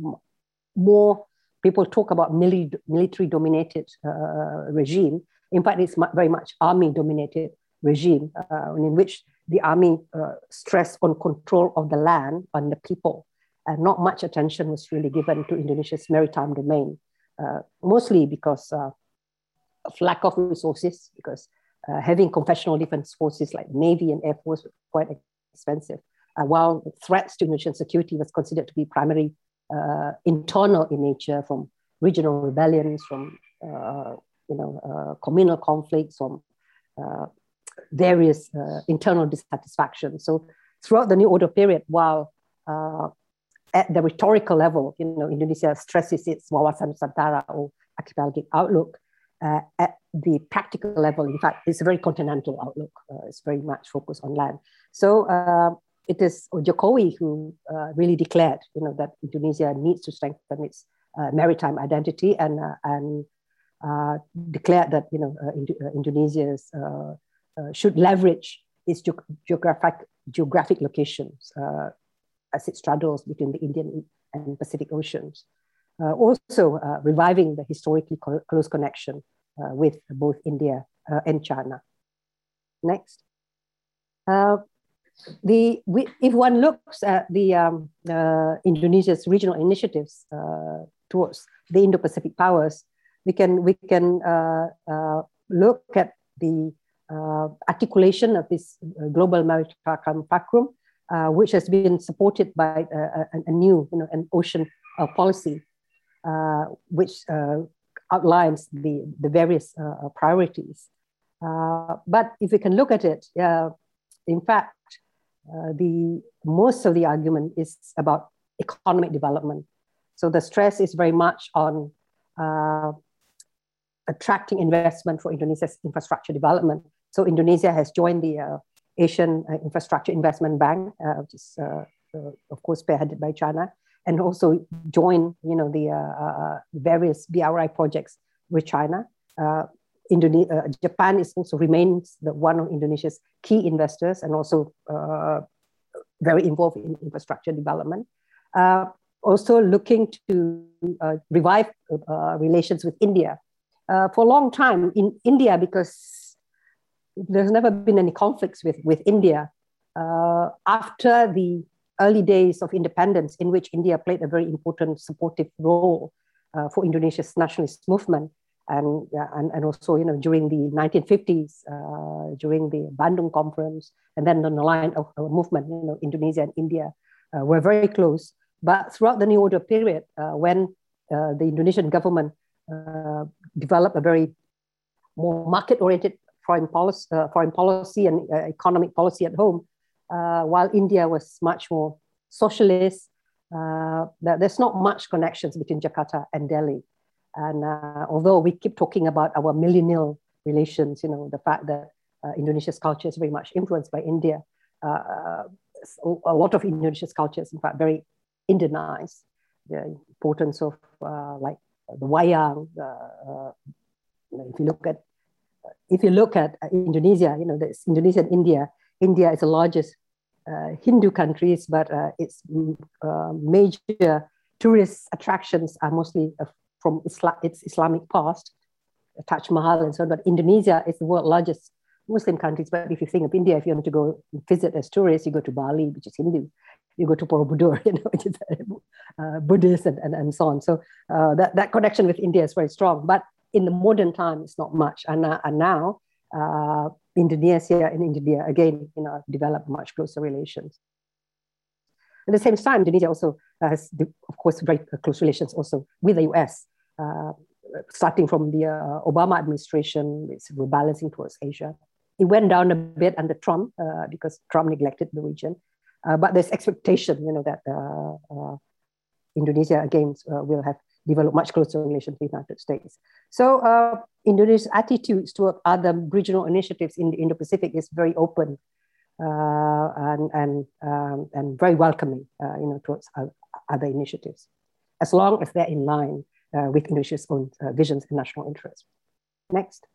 more 0.75 1.25
people 1.63 1.85
talk 1.85 2.11
about 2.11 2.33
military 2.33 3.27
dominated 3.27 3.89
uh, 4.05 4.71
regime. 4.71 5.21
In 5.51 5.63
fact, 5.63 5.79
it's 5.79 5.95
very 6.13 6.27
much 6.27 6.53
army 6.59 6.91
dominated 6.91 7.51
regime 7.81 8.31
uh, 8.35 8.75
in 8.75 8.95
which 8.95 9.23
the 9.47 9.61
army 9.61 9.97
uh, 10.13 10.33
stressed 10.49 10.97
on 11.01 11.19
control 11.19 11.73
of 11.75 11.89
the 11.89 11.97
land 11.97 12.47
and 12.53 12.71
the 12.71 12.75
people. 12.77 13.25
And 13.65 13.81
not 13.81 14.01
much 14.01 14.23
attention 14.23 14.67
was 14.69 14.91
really 14.91 15.09
given 15.09 15.45
to 15.45 15.55
Indonesia's 15.55 16.09
maritime 16.09 16.53
domain, 16.53 16.99
uh, 17.41 17.59
mostly 17.81 18.25
because 18.25 18.71
uh, 18.73 18.89
of 19.85 19.93
lack 20.01 20.23
of 20.23 20.33
resources, 20.37 21.11
because 21.15 21.47
uh, 21.87 22.01
having 22.01 22.29
conventional 22.29 22.77
defense 22.77 23.13
forces 23.13 23.53
like 23.53 23.69
Navy 23.69 24.11
and 24.11 24.21
Air 24.23 24.35
Force 24.43 24.63
was 24.63 24.73
quite 24.91 25.07
expensive. 25.53 25.99
while 26.35 26.83
threats 27.05 27.37
to 27.37 27.45
Indonesian 27.45 27.75
security 27.75 28.17
was 28.17 28.31
considered 28.31 28.67
to 28.67 28.73
be 28.73 28.85
primary 28.85 29.31
internal 30.25 30.85
in 30.91 31.01
nature 31.01 31.43
from 31.47 31.69
regional 32.01 32.41
rebellions, 32.41 33.03
from 33.07 33.37
uh, 33.63 34.15
you 34.49 34.55
know 34.55 34.79
uh, 34.83 35.13
communal 35.23 35.57
conflicts, 35.57 36.17
from 36.17 36.41
various 37.91 38.49
internal 38.87 39.25
dissatisfaction. 39.25 40.19
So 40.19 40.47
throughout 40.83 41.09
the 41.09 41.15
New 41.15 41.27
Order 41.27 41.47
period, 41.47 41.83
while 41.87 42.33
at 43.73 43.91
the 43.91 44.01
rhetorical 44.01 44.57
level, 44.57 44.95
you 44.99 45.05
know, 45.05 45.29
Indonesia 45.29 45.75
stresses 45.75 46.27
its 46.27 46.49
wawasan 46.51 46.93
Nusantara 46.93 47.43
or 47.49 47.71
archipelagic 47.99 48.45
outlook. 48.53 48.97
Uh, 49.43 49.59
at 49.77 49.95
the 50.13 50.39
practical 50.51 50.93
level, 50.93 51.25
in 51.25 51.37
fact, 51.39 51.67
it's 51.67 51.81
a 51.81 51.83
very 51.83 51.97
continental 51.97 52.57
outlook. 52.63 52.91
Uh, 53.11 53.27
it's 53.27 53.41
very 53.41 53.57
much 53.57 53.89
focused 53.89 54.23
on 54.23 54.33
land. 54.33 54.57
So 54.93 55.27
uh, 55.27 55.71
it 56.07 56.21
is 56.21 56.47
Jokowi 56.53 57.15
who 57.17 57.55
uh, 57.73 57.93
really 57.95 58.15
declared, 58.15 58.59
you 58.75 58.81
know, 58.83 58.93
that 58.97 59.11
Indonesia 59.23 59.73
needs 59.75 60.01
to 60.01 60.11
strengthen 60.11 60.65
its 60.65 60.85
uh, 61.17 61.29
maritime 61.31 61.77
identity 61.77 62.35
and 62.37 62.59
uh, 62.59 62.75
and 62.83 63.25
uh, 63.85 64.17
declared 64.49 64.91
that 64.91 65.05
you 65.11 65.19
know 65.19 65.35
uh, 65.43 65.49
uh, 65.49 65.91
Indonesia 65.93 66.57
should 67.71 67.97
leverage 67.97 68.63
its 68.87 69.01
ge 69.01 69.11
geographic 69.47 70.07
geographic 70.31 70.81
locations 70.81 71.51
as 72.55 72.67
it 72.67 72.77
straddles 72.77 73.23
between 73.23 73.51
the 73.51 73.59
Indian 73.59 74.05
and 74.33 74.57
Pacific 74.57 74.89
Oceans. 74.91 75.45
also, 75.99 76.79
reviving 77.03 77.55
the 77.55 77.65
historically 77.69 78.17
close 78.49 78.67
connection 78.67 79.23
with 79.57 79.97
both 80.09 80.37
India 80.45 80.85
and 81.27 81.45
China. 81.45 81.81
Next 82.81 83.23
the 85.43 85.81
we, 85.85 86.07
if 86.21 86.33
one 86.33 86.61
looks 86.61 87.03
at 87.03 87.31
the 87.31 87.55
um, 87.55 87.89
uh, 88.09 88.55
Indonesia's 88.65 89.27
regional 89.27 89.59
initiatives 89.59 90.25
uh, 90.31 90.83
towards 91.09 91.45
the 91.69 91.83
Indo-Pacific 91.83 92.35
powers, 92.37 92.83
we 93.25 93.33
can 93.33 93.63
we 93.63 93.75
can 93.89 94.21
uh, 94.23 94.67
uh 94.87 95.21
look 95.49 95.83
at 95.95 96.13
the 96.39 96.73
uh, 97.11 97.47
articulation 97.69 98.35
of 98.35 98.47
this 98.49 98.77
uh, 98.83 99.07
global 99.09 99.43
maritime 99.43 100.23
fulcrum, 100.29 100.69
which 101.35 101.51
has 101.51 101.69
been 101.69 101.99
supported 101.99 102.53
by 102.55 102.85
a, 102.91 103.25
a, 103.47 103.51
new 103.51 103.87
you 103.91 103.99
know 103.99 104.07
an 104.11 104.27
ocean 104.33 104.69
policy, 105.15 105.61
which 106.89 107.23
outlines 108.11 108.67
the 108.73 109.05
the 109.19 109.29
various 109.29 109.75
priorities. 110.15 110.89
but 112.07 112.33
if 112.41 112.51
we 112.51 112.57
can 112.57 112.75
look 112.75 112.91
at 112.91 113.05
it, 113.05 113.27
in 114.27 114.41
fact, 114.41 114.99
uh, 115.49 115.73
the 115.75 116.21
most 116.45 116.85
of 116.85 116.93
the 116.93 117.05
argument 117.05 117.53
is 117.57 117.77
about 117.97 118.29
economic 118.61 119.11
development. 119.11 119.65
So 120.15 120.29
the 120.29 120.41
stress 120.41 120.79
is 120.79 120.93
very 120.93 121.11
much 121.11 121.49
on 121.53 121.91
uh, 122.39 122.91
attracting 124.07 124.59
investment 124.59 125.21
for 125.21 125.31
Indonesia's 125.31 125.77
infrastructure 125.83 126.33
development. 126.33 126.83
So 127.11 127.25
Indonesia 127.25 127.71
has 127.71 127.91
joined 127.91 128.23
the 128.23 128.39
uh, 128.39 128.57
Asian 128.97 129.43
uh, 129.49 129.55
Infrastructure 129.63 130.11
Investment 130.11 130.59
Bank, 130.59 130.93
uh, 131.03 131.13
which 131.21 131.33
is 131.33 131.57
of 132.51 132.63
course 132.63 132.83
spearheaded 132.83 133.19
by 133.19 133.31
China, 133.31 133.73
and 134.05 134.21
also 134.21 134.65
join 134.91 135.35
you 135.43 135.55
know 135.55 135.69
the 135.69 136.61
various 136.73 137.25
BRI 137.25 137.67
projects 137.67 138.17
with 138.49 138.65
China. 138.65 139.07
Uh, 140.13 140.67
Japan 140.81 141.19
is 141.19 141.33
also 141.35 141.57
remains 141.57 142.17
the 142.21 142.33
one 142.33 142.59
of 142.59 142.69
Indonesia's 142.69 143.19
key 143.41 143.65
investors 143.65 144.23
and 144.23 144.33
also 144.35 144.73
uh, 144.89 145.41
very 146.21 146.43
involved 146.43 146.77
in 146.77 146.95
infrastructure 147.01 147.51
development. 147.51 148.07
Uh, 148.53 148.85
also 149.23 149.61
looking 149.61 150.11
to 150.27 150.65
uh, 151.01 151.15
revive 151.29 151.71
uh, 152.09 152.37
relations 152.39 152.83
with 152.83 152.95
India. 152.99 153.39
Uh, 153.89 154.07
for 154.09 154.23
a 154.23 154.27
long 154.27 154.51
time 154.51 154.91
in 154.95 155.17
India, 155.23 155.57
because 155.57 156.37
there's 157.15 157.51
never 157.51 157.71
been 157.71 157.99
any 157.99 158.11
conflicts 158.11 158.63
with, 158.63 158.77
with 158.83 159.01
India, 159.05 159.49
after 160.65 161.31
the 161.33 161.63
early 162.01 162.21
days 162.21 162.61
of 162.61 162.73
independence 162.73 163.35
in 163.37 163.51
which 163.51 163.69
India 163.73 163.97
played 163.97 164.21
a 164.21 164.27
very 164.27 164.45
important 164.45 164.99
supportive 164.99 165.47
role 165.59 166.11
for 166.73 166.83
Indonesia's 166.83 167.33
nationalist 167.37 167.83
movement, 167.87 168.31
and, 168.69 169.07
and, 169.35 169.51
and 169.51 169.65
also 169.65 169.95
you 169.95 170.05
know 170.05 170.17
during 170.17 170.49
the 170.49 170.71
1950s 170.75 171.63
uh, 171.71 172.35
during 172.39 172.69
the 172.69 172.89
Bandung 172.95 173.31
conference 173.31 173.91
and 174.15 174.25
then 174.25 174.45
on 174.45 174.55
the 174.55 174.63
line 174.63 174.93
of 174.95 175.11
movement 175.17 175.67
you 175.67 175.83
know 175.85 175.99
Indonesia 176.01 176.41
and 176.41 176.53
India 176.55 176.93
uh, 177.35 177.43
were 177.45 177.61
very 177.61 177.87
close. 177.87 178.33
But 178.61 178.93
throughout 178.93 179.19
the 179.19 179.25
new 179.25 179.39
order 179.39 179.59
period 179.59 180.03
uh, 180.17 180.31
when 180.31 180.75
uh, 181.11 181.33
the 181.37 181.45
Indonesian 181.45 181.89
government 181.89 182.31
uh, 182.71 183.25
developed 183.57 183.97
a 183.97 184.01
very 184.01 184.33
more 185.17 185.49
market 185.49 185.81
oriented 185.81 186.13
foreign 186.45 186.67
policy 186.67 187.07
uh, 187.11 187.27
foreign 187.33 187.51
policy 187.51 188.07
and 188.07 188.29
economic 188.31 188.95
policy 188.95 189.25
at 189.25 189.35
home 189.35 189.67
while 190.07 190.69
India 190.73 191.07
was 191.07 191.37
much 191.41 191.69
more 191.69 191.97
socialist 192.29 193.09
there's 194.21 194.59
not 194.59 194.75
much 194.77 195.09
connections 195.09 195.57
between 195.57 195.79
Jakarta 195.79 196.25
and 196.33 196.49
Delhi 196.49 196.83
and 197.35 197.63
uh, 197.63 198.05
although 198.09 198.39
we 198.39 198.51
keep 198.51 198.75
talking 198.75 199.07
about 199.07 199.31
our 199.35 199.53
millennial 199.53 200.19
relations, 200.45 201.01
you 201.03 201.09
know, 201.09 201.29
the 201.31 201.39
fact 201.39 201.65
that 201.67 201.89
uh, 202.23 202.31
Indonesia's 202.37 202.79
culture 202.79 203.07
is 203.07 203.17
very 203.17 203.31
much 203.31 203.51
influenced 203.55 203.91
by 203.91 203.99
India, 203.99 204.43
uh, 204.81 205.43
a 206.03 206.33
lot 206.33 206.53
of 206.53 206.63
Indonesia's 206.63 207.13
culture 207.13 207.41
is 207.41 207.51
in 207.51 207.59
fact 207.59 207.77
very 207.77 208.05
Indianized. 208.51 209.23
The 209.69 209.95
importance 210.09 210.61
of 210.61 210.73
uh, 211.01 211.37
like 211.37 211.55
the 211.87 212.05
wayang. 212.05 212.67
Uh, 212.77 213.51
if 214.31 214.59
you 214.59 214.65
look 214.65 214.85
at 214.85 215.01
if 215.89 216.03
you 216.03 216.09
look 216.09 216.35
at 216.35 216.57
Indonesia, 216.73 217.37
you 217.39 217.45
know, 217.45 217.57
there's 217.57 217.83
Indonesia 217.87 218.19
and 218.19 218.31
India. 218.33 218.69
India 218.99 219.31
is 219.31 219.39
the 219.39 219.45
largest 219.45 219.95
uh, 220.45 220.75
Hindu 220.83 221.11
countries, 221.11 221.67
but 221.67 221.89
its 222.19 222.43
major 222.51 224.29
tourist 224.59 225.07
attractions 225.13 225.77
are 225.81 225.91
mostly 225.91 226.33
from 226.83 227.01
Isla- 227.05 227.39
its 227.41 227.63
Islamic 227.63 228.07
past, 228.09 228.53
Taj 229.27 229.49
Mahal 229.49 229.81
and 229.81 229.95
so 229.95 230.03
on. 230.03 230.09
But 230.09 230.21
Indonesia 230.25 230.83
is 230.85 230.99
the 230.99 231.05
world's 231.05 231.27
largest 231.27 231.71
Muslim 232.07 232.37
country. 232.37 232.65
But 232.69 232.91
if 232.91 233.01
you 233.01 233.07
think 233.07 233.25
of 233.25 233.33
India, 233.33 233.57
if 233.57 233.65
you 233.65 233.73
want 233.73 233.85
to 233.85 233.91
go 233.91 234.21
visit 234.49 234.75
as 234.75 234.89
tourists, 234.89 235.25
you 235.25 235.31
go 235.31 235.39
to 235.41 235.51
Bali, 235.51 235.85
which 235.89 236.05
is 236.07 236.15
Hindu. 236.15 236.47
You 236.97 237.07
go 237.07 237.15
to 237.15 237.25
Borobudur, 237.25 237.81
you 237.85 237.93
know, 237.93 238.09
which 238.11 238.25
is 238.25 238.35
uh, 239.17 239.39
Buddhist 239.39 239.85
and, 239.85 239.97
and, 239.99 240.13
and 240.13 240.35
so 240.35 240.47
on. 240.47 240.61
So 240.61 240.81
uh, 241.09 241.35
that, 241.35 241.55
that 241.55 241.71
connection 241.71 242.05
with 242.05 242.19
India 242.19 242.43
is 242.43 242.53
very 242.53 242.69
strong. 242.69 243.05
But 243.07 243.23
in 243.53 243.65
the 243.65 243.71
modern 243.71 244.13
time, 244.13 244.41
it's 244.43 244.57
not 244.57 244.75
much. 244.75 245.05
And, 245.07 245.25
uh, 245.25 245.39
and 245.43 245.57
now, 245.57 246.01
uh, 246.35 246.89
Indonesia 247.15 247.85
and 247.85 248.03
India, 248.03 248.43
again, 248.47 248.89
you 248.97 249.03
know, 249.03 249.23
developed 249.29 249.69
much 249.69 249.95
closer 249.95 250.19
relations. 250.19 250.79
At 252.27 252.31
the 252.31 252.39
same 252.39 252.55
time, 252.55 252.81
Indonesia 252.81 253.07
also 253.07 253.37
has, 253.61 253.91
of 254.29 254.37
course, 254.37 254.61
very 254.61 254.79
close 255.03 255.21
relations 255.21 255.53
also 255.53 255.85
with 256.01 256.15
the 256.15 256.23
US, 256.31 256.65
starting 257.89 258.27
from 258.27 258.51
the 258.51 258.65
uh, 258.65 259.01
Obama 259.09 259.37
administration, 259.37 260.27
it's 260.31 260.51
rebalancing 260.51 261.13
towards 261.13 261.37
Asia. 261.41 261.75
It 262.19 262.25
went 262.25 262.49
down 262.49 262.71
a 262.71 262.75
bit 262.75 263.15
under 263.17 263.33
Trump 263.33 263.73
uh, 263.79 264.07
because 264.09 264.39
Trump 264.51 264.69
neglected 264.69 265.09
the 265.13 265.21
region. 265.21 265.55
Uh, 266.07 266.17
but 266.17 266.33
there's 266.33 266.51
expectation, 266.51 267.25
you 267.25 267.33
know, 267.33 267.43
that 267.43 267.61
uh, 267.65 268.57
Indonesia 269.35 269.81
again 269.81 270.13
will 270.27 270.61
have 270.61 270.75
developed 271.07 271.35
much 271.35 271.53
closer 271.53 271.81
relations 271.81 272.17
with 272.19 272.31
the 272.31 272.37
United 272.37 272.59
States. 272.59 272.99
So 273.29 273.61
Indonesia's 274.25 274.69
attitudes 274.73 275.33
toward 275.33 275.55
other 275.65 275.93
regional 275.93 276.45
initiatives 276.45 276.95
in 276.97 277.11
the 277.11 277.17
Indo-Pacific 277.17 277.71
is 277.73 277.89
very 277.91 278.13
open 278.15 278.57
uh, 279.21 279.89
and 279.95 280.29
and 280.33 280.65
um, 280.81 281.29
and 281.33 281.59
very 281.59 281.75
welcoming, 281.75 282.27
uh, 282.43 282.55
you 282.59 282.67
know, 282.67 282.81
towards 282.83 283.07
other 283.69 283.85
initiatives, 283.85 284.47
as 285.01 285.13
long 285.13 285.41
as 285.41 285.51
they're 285.53 285.67
in 285.67 285.85
line 285.85 286.25
uh, 286.25 286.32
with 286.53 286.85
Indonesia's 286.85 287.25
own 287.29 287.51
visions 287.73 288.05
and 288.09 288.17
national 288.17 288.47
interests. 288.47 288.85
Next, 289.51 289.87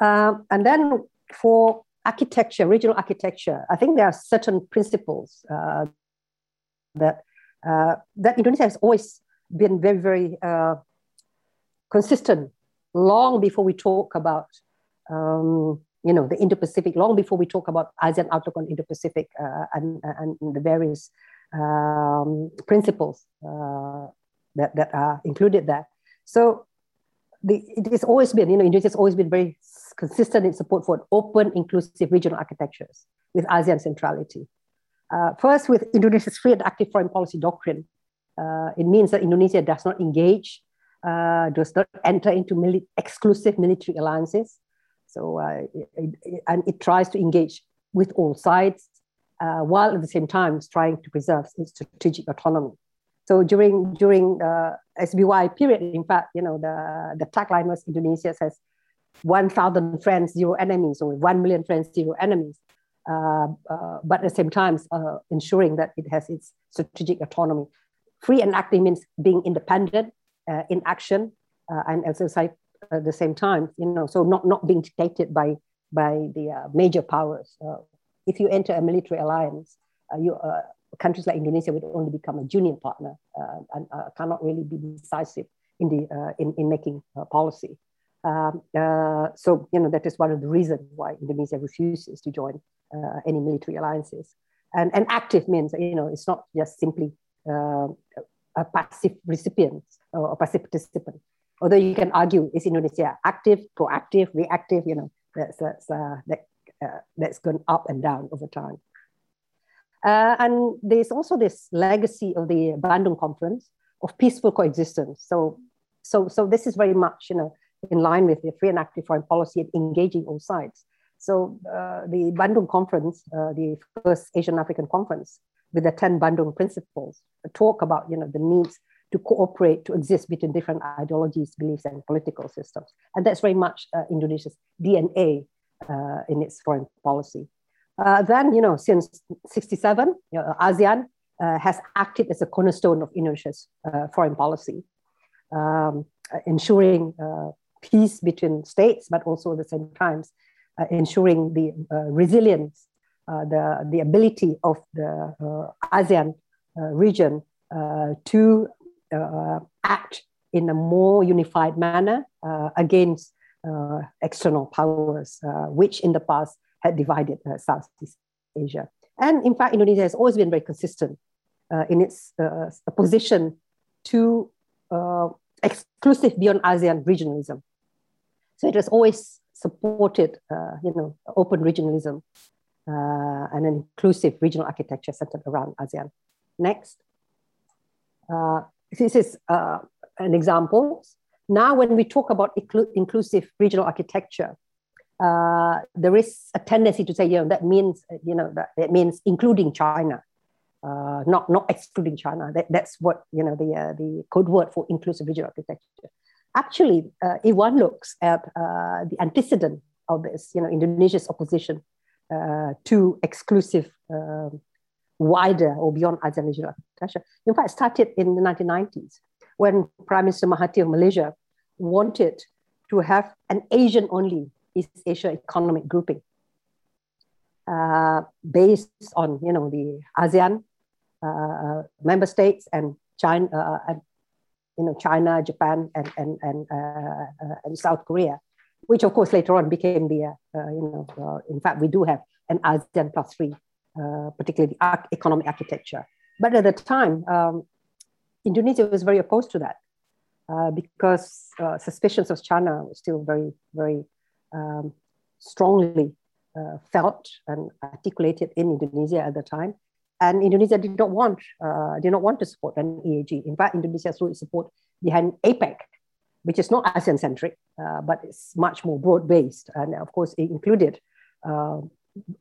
um, 0.00 0.46
and 0.50 0.64
then 0.64 1.04
for 1.32 1.82
architecture, 2.04 2.66
regional 2.66 2.96
architecture, 2.96 3.64
I 3.70 3.76
think 3.76 3.96
there 3.96 4.06
are 4.06 4.12
certain 4.12 4.66
principles 4.70 5.44
that 6.94 7.22
that 7.64 8.38
Indonesia 8.38 8.62
has 8.62 8.76
always 8.76 9.20
been 9.56 9.80
very 9.80 9.98
very 9.98 10.38
consistent 11.90 12.50
long 12.94 13.40
before 13.40 13.64
we 13.64 13.72
talk 13.72 14.14
about 14.14 14.46
um, 15.10 15.80
you 16.06 16.12
know, 16.12 16.28
the 16.28 16.36
Indo-Pacific, 16.36 16.94
long 16.94 17.16
before 17.16 17.36
we 17.36 17.46
talk 17.46 17.66
about 17.66 17.90
ASEAN 18.00 18.28
outlook 18.30 18.56
on 18.56 18.68
Indo-Pacific 18.68 19.28
uh, 19.42 19.64
and, 19.74 20.00
and 20.04 20.54
the 20.54 20.60
various 20.60 21.10
um, 21.52 22.50
principles 22.68 23.26
uh, 23.44 24.06
that, 24.56 24.74
that 24.76 24.90
are 24.92 25.20
included 25.24 25.66
there. 25.66 25.86
So 26.24 26.66
the, 27.42 27.62
it 27.76 27.90
has 27.92 28.04
always 28.04 28.32
been, 28.32 28.50
you 28.50 28.56
know, 28.56 28.64
Indonesia 28.64 28.88
has 28.88 28.94
always 28.94 29.14
been 29.14 29.30
very 29.30 29.56
consistent 29.96 30.44
in 30.44 30.52
support 30.52 30.84
for 30.84 31.06
open, 31.12 31.52
inclusive 31.54 32.10
regional 32.10 32.38
architectures 32.38 33.06
with 33.34 33.46
ASEAN 33.46 33.80
centrality. 33.80 34.48
Uh, 35.14 35.30
first, 35.38 35.68
with 35.68 35.84
Indonesia's 35.94 36.38
free 36.38 36.52
and 36.52 36.62
active 36.62 36.88
foreign 36.90 37.08
policy 37.08 37.38
doctrine, 37.38 37.86
uh, 38.40 38.70
it 38.76 38.84
means 38.84 39.12
that 39.12 39.22
Indonesia 39.22 39.62
does 39.62 39.84
not 39.84 40.00
engage, 40.00 40.62
uh, 41.06 41.50
does 41.50 41.72
not 41.76 41.88
enter 42.04 42.30
into 42.30 42.54
mili- 42.54 42.86
exclusive 42.96 43.58
military 43.58 43.96
alliances, 43.96 44.58
so, 45.06 45.38
uh, 45.38 45.62
it, 45.72 46.14
it, 46.24 46.42
and 46.48 46.62
it 46.66 46.80
tries 46.80 47.08
to 47.10 47.18
engage 47.18 47.62
with 47.92 48.12
all 48.16 48.34
sides 48.34 48.88
uh, 49.40 49.60
while 49.60 49.94
at 49.94 50.00
the 50.00 50.08
same 50.08 50.26
time 50.26 50.60
trying 50.70 51.00
to 51.02 51.10
preserve 51.10 51.46
its 51.56 51.70
strategic 51.70 52.28
autonomy. 52.28 52.72
So 53.26 53.42
during 53.42 53.94
during 53.94 54.38
the 54.38 54.78
SBY 54.98 55.56
period, 55.56 55.82
in 55.82 56.04
fact, 56.04 56.30
you 56.34 56.42
know 56.42 56.58
the 56.58 57.16
the 57.18 57.26
tagline 57.26 57.66
was 57.66 57.84
Indonesia 57.86 58.34
says 58.34 58.58
1,000 59.22 60.02
friends, 60.02 60.32
zero 60.32 60.54
enemies, 60.54 61.00
or 61.00 61.14
1 61.14 61.42
million 61.42 61.64
friends, 61.64 61.88
zero 61.94 62.14
enemies. 62.20 62.58
Uh, 63.08 63.46
uh, 63.70 63.98
but 64.04 64.18
at 64.20 64.28
the 64.28 64.34
same 64.34 64.50
time, 64.50 64.78
uh, 64.90 65.18
ensuring 65.30 65.76
that 65.76 65.92
it 65.96 66.06
has 66.10 66.28
its 66.28 66.52
strategic 66.70 67.20
autonomy. 67.20 67.64
Free 68.20 68.42
and 68.42 68.54
active 68.54 68.82
means 68.82 69.02
being 69.22 69.42
independent 69.44 70.12
uh, 70.50 70.62
in 70.70 70.82
action 70.86 71.32
uh, 71.72 71.82
and 71.86 72.04
exercise 72.04 72.50
at 72.92 73.04
the 73.04 73.12
same 73.12 73.34
time, 73.34 73.70
you 73.78 73.86
know, 73.86 74.06
so 74.06 74.22
not, 74.22 74.46
not 74.46 74.66
being 74.66 74.82
dictated 74.82 75.32
by, 75.32 75.54
by 75.92 76.28
the 76.34 76.50
uh, 76.50 76.68
major 76.74 77.02
powers. 77.02 77.56
If 78.26 78.40
you 78.40 78.48
enter 78.48 78.74
a 78.74 78.82
military 78.82 79.20
alliance, 79.20 79.76
you, 80.20 80.36
countries 80.98 81.26
like 81.26 81.36
Indonesia 81.36 81.72
would 81.72 81.84
only 81.84 82.10
become 82.10 82.38
a 82.38 82.44
junior 82.44 82.74
partner 82.74 83.14
uh, 83.38 83.58
and 83.74 83.86
uh, 83.92 84.10
cannot 84.16 84.42
really 84.42 84.64
be 84.64 84.76
decisive 84.76 85.46
in, 85.80 85.88
the, 85.88 86.34
in, 86.38 86.54
in 86.56 86.68
making 86.68 87.02
policy. 87.30 87.76
Um, 88.24 88.62
so, 89.36 89.68
you 89.72 89.80
know, 89.80 89.90
that 89.90 90.04
is 90.06 90.18
one 90.18 90.30
of 90.30 90.40
the 90.40 90.48
reasons 90.48 90.80
why 90.94 91.14
Indonesia 91.20 91.58
refuses 91.58 92.20
to 92.22 92.30
join 92.30 92.60
any 93.26 93.40
military 93.40 93.76
alliances. 93.76 94.34
And, 94.74 94.90
and 94.94 95.06
active 95.08 95.48
means, 95.48 95.74
you 95.78 95.94
know, 95.94 96.08
it's 96.08 96.26
not 96.26 96.44
just 96.56 96.80
simply 96.80 97.12
a 97.46 98.64
passive 98.74 99.12
recipient 99.26 99.84
or 100.12 100.32
a 100.32 100.36
passive 100.36 100.62
participant 100.62 101.20
although 101.60 101.76
you 101.76 101.94
can 101.94 102.10
argue 102.12 102.50
is 102.54 102.66
Indonesia 102.66 103.18
active, 103.24 103.60
proactive, 103.78 104.28
reactive, 104.34 104.84
you 104.86 104.94
know, 104.94 105.10
that's, 105.34 105.56
that's, 105.58 105.90
uh, 105.90 106.16
that, 106.26 106.46
uh, 106.84 107.00
that's 107.16 107.38
gone 107.38 107.60
up 107.68 107.86
and 107.88 108.02
down 108.02 108.28
over 108.32 108.46
time. 108.46 108.76
Uh, 110.06 110.36
and 110.38 110.78
there's 110.82 111.10
also 111.10 111.36
this 111.36 111.66
legacy 111.72 112.32
of 112.36 112.46
the 112.46 112.74
Bandung 112.78 113.18
Conference 113.18 113.68
of 114.02 114.16
peaceful 114.18 114.52
coexistence. 114.52 115.24
So, 115.26 115.58
so, 116.02 116.28
so 116.28 116.46
this 116.46 116.66
is 116.66 116.76
very 116.76 116.94
much, 116.94 117.26
you 117.28 117.36
know, 117.36 117.52
in 117.90 117.98
line 117.98 118.26
with 118.26 118.40
the 118.42 118.52
free 118.60 118.68
and 118.68 118.78
active 118.78 119.04
foreign 119.04 119.24
policy 119.24 119.60
and 119.60 119.70
engaging 119.74 120.24
all 120.26 120.38
sides. 120.38 120.84
So 121.18 121.58
uh, 121.68 122.02
the 122.06 122.32
Bandung 122.36 122.68
Conference, 122.68 123.24
uh, 123.32 123.52
the 123.52 123.76
first 124.04 124.28
Asian 124.36 124.60
African 124.60 124.86
conference, 124.86 125.40
with 125.72 125.82
the 125.82 125.90
10 125.90 126.20
Bandung 126.20 126.54
principles, 126.54 127.22
talk 127.52 127.82
about, 127.82 128.06
you 128.08 128.16
know, 128.16 128.30
the 128.32 128.38
needs 128.38 128.78
to 129.12 129.18
cooperate, 129.18 129.84
to 129.86 129.92
exist 129.92 130.28
between 130.28 130.52
different 130.52 130.82
ideologies, 131.00 131.54
beliefs, 131.58 131.84
and 131.84 132.04
political 132.06 132.48
systems. 132.48 132.92
And 133.14 133.26
that's 133.26 133.40
very 133.40 133.54
much 133.54 133.88
uh, 133.96 134.02
Indonesia's 134.10 134.56
DNA 134.82 135.46
uh, 135.88 136.20
in 136.28 136.42
its 136.42 136.60
foreign 136.62 136.86
policy. 137.02 137.48
Uh, 137.98 138.22
then, 138.22 138.54
you 138.54 138.60
know, 138.60 138.76
since 138.76 139.22
67, 139.48 140.14
you 140.32 140.38
know, 140.38 140.54
ASEAN 140.60 141.06
uh, 141.42 141.58
has 141.58 141.78
acted 141.96 142.28
as 142.30 142.42
a 142.42 142.46
cornerstone 142.46 143.02
of 143.02 143.10
Indonesia's 143.14 143.68
uh, 143.84 144.08
foreign 144.14 144.36
policy, 144.36 144.84
um, 145.54 146.04
ensuring 146.46 147.14
uh, 147.22 147.50
peace 147.82 148.20
between 148.20 148.64
states, 148.64 149.08
but 149.10 149.22
also 149.24 149.52
at 149.52 149.58
the 149.58 149.64
same 149.64 149.90
time, 149.98 150.22
ensuring 150.90 151.54
the 151.54 151.72
resilience, 152.10 152.86
the, 153.26 153.88
the 153.90 154.00
ability 154.00 154.56
of 154.62 154.76
the 154.92 155.34
ASEAN 155.92 156.34
region 156.76 157.42
uh, 157.74 158.14
to 158.24 158.68
uh, 159.12 159.58
act 159.82 160.22
in 160.52 160.70
a 160.70 160.74
more 160.74 161.24
unified 161.24 161.76
manner 161.76 162.24
uh, 162.46 162.70
against 162.76 163.32
uh, 163.68 164.00
external 164.22 164.66
powers, 164.66 165.40
which 165.68 166.00
in 166.00 166.12
the 166.12 166.20
past 166.20 166.56
had 166.80 166.96
divided 166.96 167.38
Southeast 167.58 168.18
Asia. 168.56 168.88
And 169.18 169.44
in 169.46 169.54
fact, 169.54 169.72
Indonesia 169.72 170.02
has 170.02 170.14
always 170.14 170.36
been 170.36 170.50
very 170.50 170.60
consistent 170.60 171.18
in 171.88 172.00
its 172.00 172.32
position 172.96 173.56
to 174.04 174.50
exclusive 175.62 176.38
beyond 176.38 176.60
ASEAN 176.62 177.04
regionalism. 177.04 177.62
So 178.56 178.68
it 178.68 178.74
has 178.74 178.88
always 178.88 179.40
supported, 179.52 180.38
uh, 180.50 180.76
you 180.82 180.92
know, 180.94 181.16
open 181.36 181.60
regionalism 181.60 182.22
uh, 182.88 183.46
and 183.52 183.66
an 183.66 183.74
inclusive 183.74 184.34
regional 184.40 184.66
architecture 184.66 185.12
centered 185.12 185.42
around 185.46 185.74
ASEAN. 185.76 186.10
Next. 186.58 187.02
Uh, 188.32 188.62
this 188.98 189.14
is 189.14 189.38
uh, 189.48 189.78
an 190.18 190.34
example. 190.34 191.04
Now, 191.48 191.74
when 191.74 191.96
we 191.96 192.04
talk 192.04 192.30
about 192.30 192.50
inclusive 192.94 193.50
regional 193.58 193.84
architecture, 193.84 194.56
uh, 195.18 195.80
there 195.94 196.16
is 196.16 196.50
a 196.54 196.58
tendency 196.58 197.04
to 197.04 197.14
say, 197.14 197.24
you 197.24 197.38
know, 197.38 197.48
that 197.48 197.64
means, 197.64 198.04
you 198.24 198.34
know, 198.34 198.52
that 198.76 198.90
means 198.90 199.20
including 199.24 199.72
China, 199.72 200.22
uh, 200.82 201.22
not 201.26 201.48
not 201.48 201.64
excluding 201.70 202.16
China. 202.16 202.50
That, 202.54 202.66
that's 202.70 202.96
what 203.00 203.22
you 203.32 203.42
know 203.42 203.56
the 203.56 203.74
uh, 203.74 203.92
the 203.94 204.24
code 204.30 204.48
word 204.48 204.72
for 204.72 204.86
inclusive 204.88 205.26
regional 205.26 205.48
architecture. 205.48 206.10
Actually, 206.54 207.04
uh, 207.24 207.36
if 207.44 207.54
one 207.54 207.78
looks 207.78 208.16
at 208.22 208.40
uh, 208.56 209.04
the 209.10 209.16
antecedent 209.20 209.82
of 210.08 210.22
this, 210.22 210.50
you 210.54 210.60
know, 210.60 210.68
Indonesia's 210.68 211.28
opposition 211.28 211.82
uh, 212.32 212.74
to 212.84 213.18
exclusive 213.22 213.90
um, 214.10 214.60
wider 215.18 215.74
or 215.74 215.92
beyond 215.92 216.18
ASEAN 216.20 216.46
regional 216.46 216.74
architecture. 216.98 217.24
In 217.46 217.54
fact, 217.54 217.70
started 217.70 218.08
in 218.16 218.34
the 218.36 218.42
1990s 218.42 219.20
when 219.56 219.88
Prime 220.06 220.26
Minister 220.26 220.46
Mahathir 220.46 220.82
of 220.82 220.88
Malaysia 220.88 221.34
wanted 221.78 222.42
to 222.90 223.00
have 223.00 223.34
an 223.50 223.62
Asian 223.70 224.06
only 224.10 224.50
East 224.76 224.90
Asia 225.06 225.30
economic 225.32 225.88
grouping 225.88 226.20
uh, 227.66 228.20
based 228.48 228.90
on 229.16 229.40
you 229.42 229.52
know 229.52 229.70
the 229.70 230.00
ASEAN 230.18 230.62
uh, 231.26 231.82
member 232.02 232.26
states 232.26 232.68
and 232.72 232.96
China, 233.18 233.48
uh, 233.52 233.78
and, 233.88 234.00
you 234.78 234.84
know 234.84 234.94
China, 235.00 235.42
Japan, 235.42 235.90
and 235.94 236.12
and 236.16 236.38
and, 236.42 236.66
uh, 236.70 237.26
uh, 237.42 237.56
and, 237.64 237.78
South 237.78 238.04
Korea, 238.04 238.38
which 238.86 239.02
of 239.02 239.14
course 239.14 239.32
later 239.32 239.56
on 239.56 239.68
became 239.68 240.08
the 240.08 240.34
uh, 240.54 240.70
you 240.76 240.82
know 240.82 241.40
in 241.48 241.60
fact 241.60 241.80
we 241.80 241.88
do 241.88 242.04
have 242.04 242.20
an 242.48 242.58
ASEAN 242.58 243.12
plus 243.12 243.34
three 243.34 243.54
uh, 244.00 244.30
particularly 244.38 244.76
the 244.78 245.08
economic 245.12 245.46
architecture. 245.46 246.06
But 246.38 246.54
at 246.54 246.64
the 246.64 246.72
time, 246.72 247.24
um, 247.28 247.64
Indonesia 248.44 248.86
was 248.86 249.02
very 249.02 249.18
opposed 249.18 249.50
to 249.52 249.58
that. 249.60 249.76
uh, 250.48 250.70
because 250.70 251.50
uh, 251.58 251.78
suspicions 251.78 252.30
of 252.30 252.42
China 252.42 252.84
were 252.84 252.94
still 252.94 253.24
very, 253.24 253.52
very 253.74 254.04
um, 254.54 254.92
strongly 255.38 256.12
uh, 256.56 256.78
felt 256.92 257.28
and 257.46 257.70
articulated 257.82 258.52
in 258.56 258.78
Indonesia 258.80 259.22
at 259.22 259.34
the 259.34 259.42
time. 259.42 259.74
And 260.20 260.42
Indonesia 260.42 260.78
did 260.78 260.96
not 260.98 261.10
want 261.10 261.40
uh, 261.62 262.00
did 262.00 262.10
not 262.10 262.22
want 262.22 262.40
to 262.40 262.46
support 262.46 262.76
an 262.76 263.02
EAG. 263.04 263.44
In 263.44 263.56
fact, 263.56 263.74
Indonesia 263.74 264.12
threw 264.12 264.28
its 264.28 264.38
support 264.38 264.72
behind 265.02 265.34
APEC, 265.44 265.76
which 266.44 266.58
is 266.58 266.70
not 266.70 266.86
ASEAN 266.96 267.18
centric, 267.18 267.58
uh, 267.78 268.00
but 268.00 268.20
it's 268.24 268.56
much 268.56 268.84
more 268.84 268.98
broad 268.98 269.28
based, 269.28 269.68
and 269.74 269.94
of 269.94 270.10
course 270.12 270.34
it 270.38 270.48
included 270.48 270.98
uh, 271.46 271.80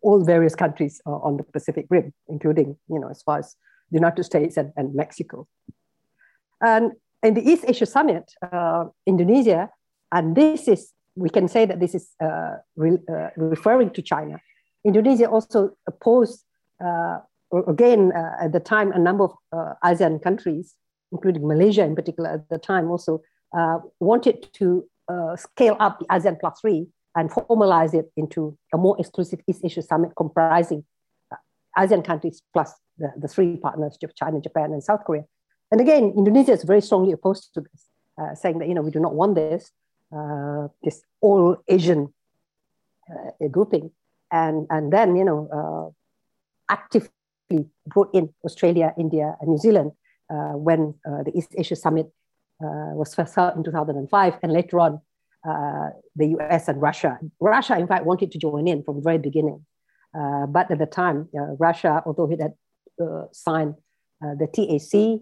all 0.01 0.23
various 0.23 0.55
countries 0.55 1.01
uh, 1.05 1.19
on 1.19 1.35
the 1.35 1.43
Pacific 1.43 1.85
Rim, 1.89 2.13
including 2.29 2.77
you 2.87 2.99
know 2.99 3.09
as 3.09 3.21
far 3.21 3.39
as 3.39 3.57
the 3.91 3.97
United 3.97 4.23
States 4.23 4.55
and, 4.55 4.71
and 4.77 4.95
Mexico. 4.95 5.45
And 6.61 6.93
in 7.23 7.33
the 7.33 7.43
East 7.43 7.65
Asia 7.67 7.85
Summit, 7.85 8.31
uh, 8.41 8.85
Indonesia, 9.05 9.69
and 10.11 10.35
this 10.35 10.67
is 10.67 10.94
we 11.15 11.29
can 11.29 11.47
say 11.47 11.65
that 11.65 11.79
this 11.79 11.95
is 11.95 12.13
uh, 12.21 12.55
re, 12.75 12.97
referring 13.35 13.89
to 13.91 14.01
China. 14.01 14.39
Indonesia 14.83 15.29
also 15.29 15.71
opposed 15.87 16.43
again, 17.67 18.11
uh, 18.11 18.43
at 18.43 18.51
the 18.51 18.59
time, 18.59 18.91
a 18.91 18.99
number 18.99 19.25
of 19.25 19.33
uh, 19.51 19.73
ASEAN 19.83 20.21
countries, 20.21 20.75
including 21.11 21.47
Malaysia 21.47 21.83
in 21.83 21.95
particular 21.95 22.29
at 22.29 22.49
the 22.49 22.57
time, 22.57 22.89
also 22.89 23.21
uh, 23.57 23.79
wanted 23.99 24.47
to 24.53 24.85
uh, 25.07 25.35
scale 25.35 25.77
up 25.79 25.99
the 25.99 26.05
ASEAN 26.05 26.39
plus 26.39 26.59
three 26.59 26.87
and 27.15 27.29
formalize 27.29 27.93
it 27.93 28.11
into 28.17 28.57
a 28.73 28.77
more 28.77 28.95
exclusive 28.99 29.39
East 29.47 29.61
Asia 29.63 29.81
summit 29.81 30.11
comprising 30.17 30.83
uh, 31.31 31.37
ASEAN 31.77 32.03
countries 32.03 32.41
plus 32.53 32.73
the, 32.97 33.11
the 33.17 33.27
three 33.27 33.57
partners, 33.57 33.97
China, 34.15 34.41
Japan, 34.41 34.73
and 34.73 34.83
South 34.83 35.03
Korea. 35.05 35.23
And 35.71 35.81
again, 35.81 36.13
Indonesia 36.17 36.51
is 36.51 36.63
very 36.63 36.81
strongly 36.81 37.11
opposed 37.11 37.53
to 37.53 37.61
this, 37.61 37.85
uh, 38.19 38.35
saying 38.35 38.59
that, 38.59 38.67
you 38.67 38.73
know, 38.73 38.81
we 38.81 38.91
do 38.91 38.99
not 38.99 39.15
want 39.15 39.35
this, 39.35 39.71
this 40.83 41.01
all 41.21 41.57
Asian 41.67 42.13
grouping. 43.51 43.91
And, 44.31 44.67
and 44.69 44.91
then, 44.91 45.15
you 45.15 45.23
know, 45.23 45.93
active 46.69 47.09
brought 47.87 48.13
in 48.13 48.33
Australia, 48.43 48.93
India, 48.97 49.35
and 49.39 49.49
New 49.49 49.57
Zealand 49.57 49.91
uh, 50.29 50.53
when 50.53 50.95
uh, 51.05 51.23
the 51.23 51.31
East 51.37 51.53
Asia 51.57 51.75
Summit 51.75 52.07
uh, 52.63 52.95
was 52.95 53.13
first 53.13 53.35
held 53.35 53.55
in 53.57 53.63
2005, 53.63 54.39
and 54.41 54.51
later 54.51 54.79
on, 54.79 55.01
uh, 55.47 55.89
the 56.15 56.35
US 56.39 56.67
and 56.67 56.81
Russia. 56.81 57.19
Russia, 57.39 57.77
in 57.77 57.87
fact, 57.87 58.05
wanted 58.05 58.31
to 58.31 58.39
join 58.39 58.67
in 58.67 58.83
from 58.83 58.95
the 58.95 59.01
very 59.01 59.19
beginning. 59.19 59.65
Uh, 60.17 60.47
but 60.47 60.71
at 60.71 60.79
the 60.79 60.85
time, 60.85 61.29
Russia, 61.59 62.01
although 62.05 62.31
it 62.31 62.41
had 62.41 62.53
signed 63.31 63.75
the 64.21 64.47
TAC 64.47 65.21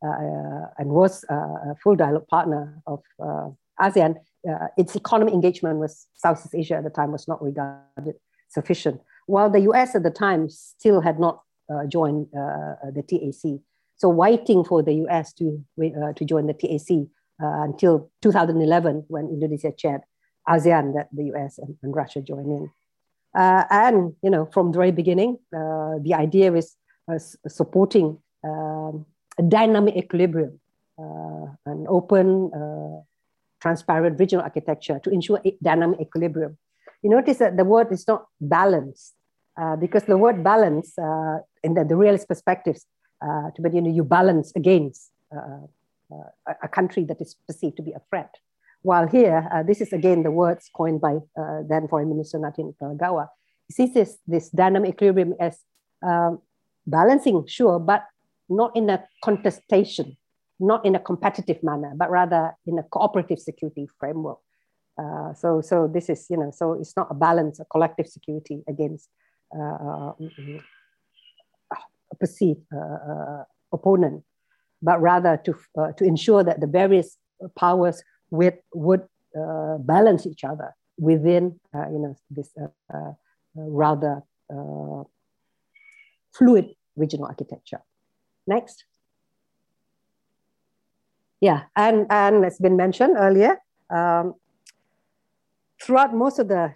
and 0.00 0.88
was 0.88 1.24
a 1.28 1.74
full 1.82 1.96
dialogue 1.96 2.28
partner 2.28 2.80
of 2.86 3.02
ASEAN, 3.80 4.16
its 4.76 4.96
economic 4.96 5.34
engagement 5.34 5.78
with 5.78 5.94
Southeast 6.14 6.54
Asia 6.54 6.76
at 6.76 6.84
the 6.84 6.90
time 6.90 7.12
was 7.12 7.28
not 7.28 7.42
regarded 7.42 8.14
sufficient. 8.48 9.00
While 9.26 9.50
the 9.50 9.60
US 9.60 9.94
at 9.94 10.02
the 10.02 10.10
time 10.10 10.48
still 10.48 11.00
had 11.00 11.20
not 11.20 11.42
uh, 11.70 11.84
join 11.86 12.26
uh, 12.34 12.90
the 12.94 13.02
TAC. 13.02 13.60
So 13.96 14.08
waiting 14.08 14.64
for 14.64 14.82
the 14.82 14.94
US 15.04 15.34
to, 15.34 15.62
uh, 15.78 16.12
to 16.14 16.24
join 16.24 16.46
the 16.46 16.54
TAC 16.54 17.08
until 17.38 18.10
2011 18.22 19.04
when 19.08 19.28
Indonesia 19.28 19.70
chaired 19.76 20.00
ASEAN 20.48 20.94
that 20.94 21.08
the 21.12 21.24
US 21.34 21.58
and, 21.58 21.76
and 21.82 21.94
Russia 21.94 22.22
joined 22.22 22.50
in. 22.50 22.70
and, 23.34 24.14
you 24.22 24.30
know, 24.30 24.46
from 24.46 24.72
the 24.72 24.78
very 24.78 24.92
beginning, 24.92 25.38
the 25.52 26.14
idea 26.14 26.50
was 26.50 26.76
supporting 27.46 28.18
um, 28.44 29.04
a 29.38 29.42
dynamic 29.42 29.94
equilibrium, 29.94 30.58
an 30.96 31.84
open, 31.86 32.50
transparent 33.60 34.18
regional 34.18 34.44
architecture 34.44 35.00
to 35.04 35.10
ensure 35.10 35.40
dynamic 35.62 36.00
equilibrium. 36.00 36.56
You 37.02 37.10
notice 37.10 37.38
that 37.38 37.56
the 37.56 37.64
word 37.64 37.92
is 37.92 38.06
not 38.06 38.26
balanced 38.40 39.14
uh, 39.60 39.76
because 39.76 40.04
the 40.04 40.16
word 40.16 40.44
balance 40.44 40.98
uh, 40.98 41.38
in 41.62 41.74
the, 41.74 41.84
the 41.84 41.96
realist 41.96 42.28
perspectives, 42.28 42.86
uh, 43.20 43.50
to 43.54 43.62
be, 43.62 43.70
you 43.70 43.80
know, 43.80 43.90
you 43.90 44.04
balance 44.04 44.52
against 44.54 45.10
uh, 45.34 45.66
uh, 46.12 46.54
a 46.62 46.68
country 46.68 47.04
that 47.04 47.20
is 47.20 47.34
perceived 47.46 47.76
to 47.76 47.82
be 47.82 47.92
a 47.92 48.00
threat. 48.08 48.32
While 48.82 49.08
here, 49.08 49.48
this 49.66 49.80
is 49.80 49.92
again 49.92 50.22
the 50.22 50.30
words 50.30 50.70
coined 50.72 51.00
by 51.00 51.18
then 51.68 51.88
Foreign 51.88 52.08
Minister 52.08 52.38
Natalegawa. 52.38 53.28
He 53.66 53.74
sees 53.74 53.92
this, 53.92 54.18
this 54.26 54.50
dynamic 54.50 54.94
equilibrium 54.94 55.34
as 55.40 55.58
um, 56.00 56.40
balancing, 56.86 57.44
sure, 57.48 57.80
but 57.80 58.04
not 58.48 58.76
in 58.76 58.88
a 58.88 59.04
contestation, 59.22 60.16
not 60.60 60.84
in 60.84 60.94
a 60.94 61.00
competitive 61.00 61.62
manner, 61.62 61.92
but 61.96 62.10
rather 62.10 62.56
in 62.66 62.78
a 62.78 62.82
cooperative 62.82 63.38
security 63.38 63.86
framework. 63.98 64.38
Uh, 65.00 65.32
so, 65.32 65.60
so 65.60 65.86
this 65.86 66.08
is, 66.08 66.26
you 66.28 66.36
know, 66.36 66.50
so 66.52 66.72
it's 66.72 66.96
not 66.96 67.06
a 67.10 67.14
balance, 67.14 67.60
a 67.60 67.64
collective 67.66 68.06
security 68.08 68.62
against 68.68 69.08
uh, 69.58 70.12
perceived 72.18 72.60
uh, 72.74 73.44
opponent, 73.72 74.24
but 74.82 75.00
rather 75.00 75.36
to, 75.44 75.54
uh, 75.78 75.92
to 75.92 76.04
ensure 76.04 76.42
that 76.42 76.60
the 76.60 76.66
various 76.66 77.16
powers 77.56 78.02
with, 78.30 78.54
would 78.74 79.02
balance 79.80 80.26
each 80.26 80.42
other 80.42 80.74
within 80.98 81.60
you 81.74 81.98
know, 82.00 82.16
this 82.30 82.50
rather 83.54 84.22
fluid 86.34 86.66
regional 86.96 87.26
architecture. 87.26 87.80
Next. 88.46 88.84
Yeah, 91.40 91.62
and, 91.76 92.06
and 92.10 92.44
it's 92.44 92.58
been 92.58 92.76
mentioned 92.76 93.16
earlier, 93.16 93.58
um, 93.90 94.34
throughout 95.80 96.14
most 96.14 96.38
of 96.38 96.48
the 96.48 96.74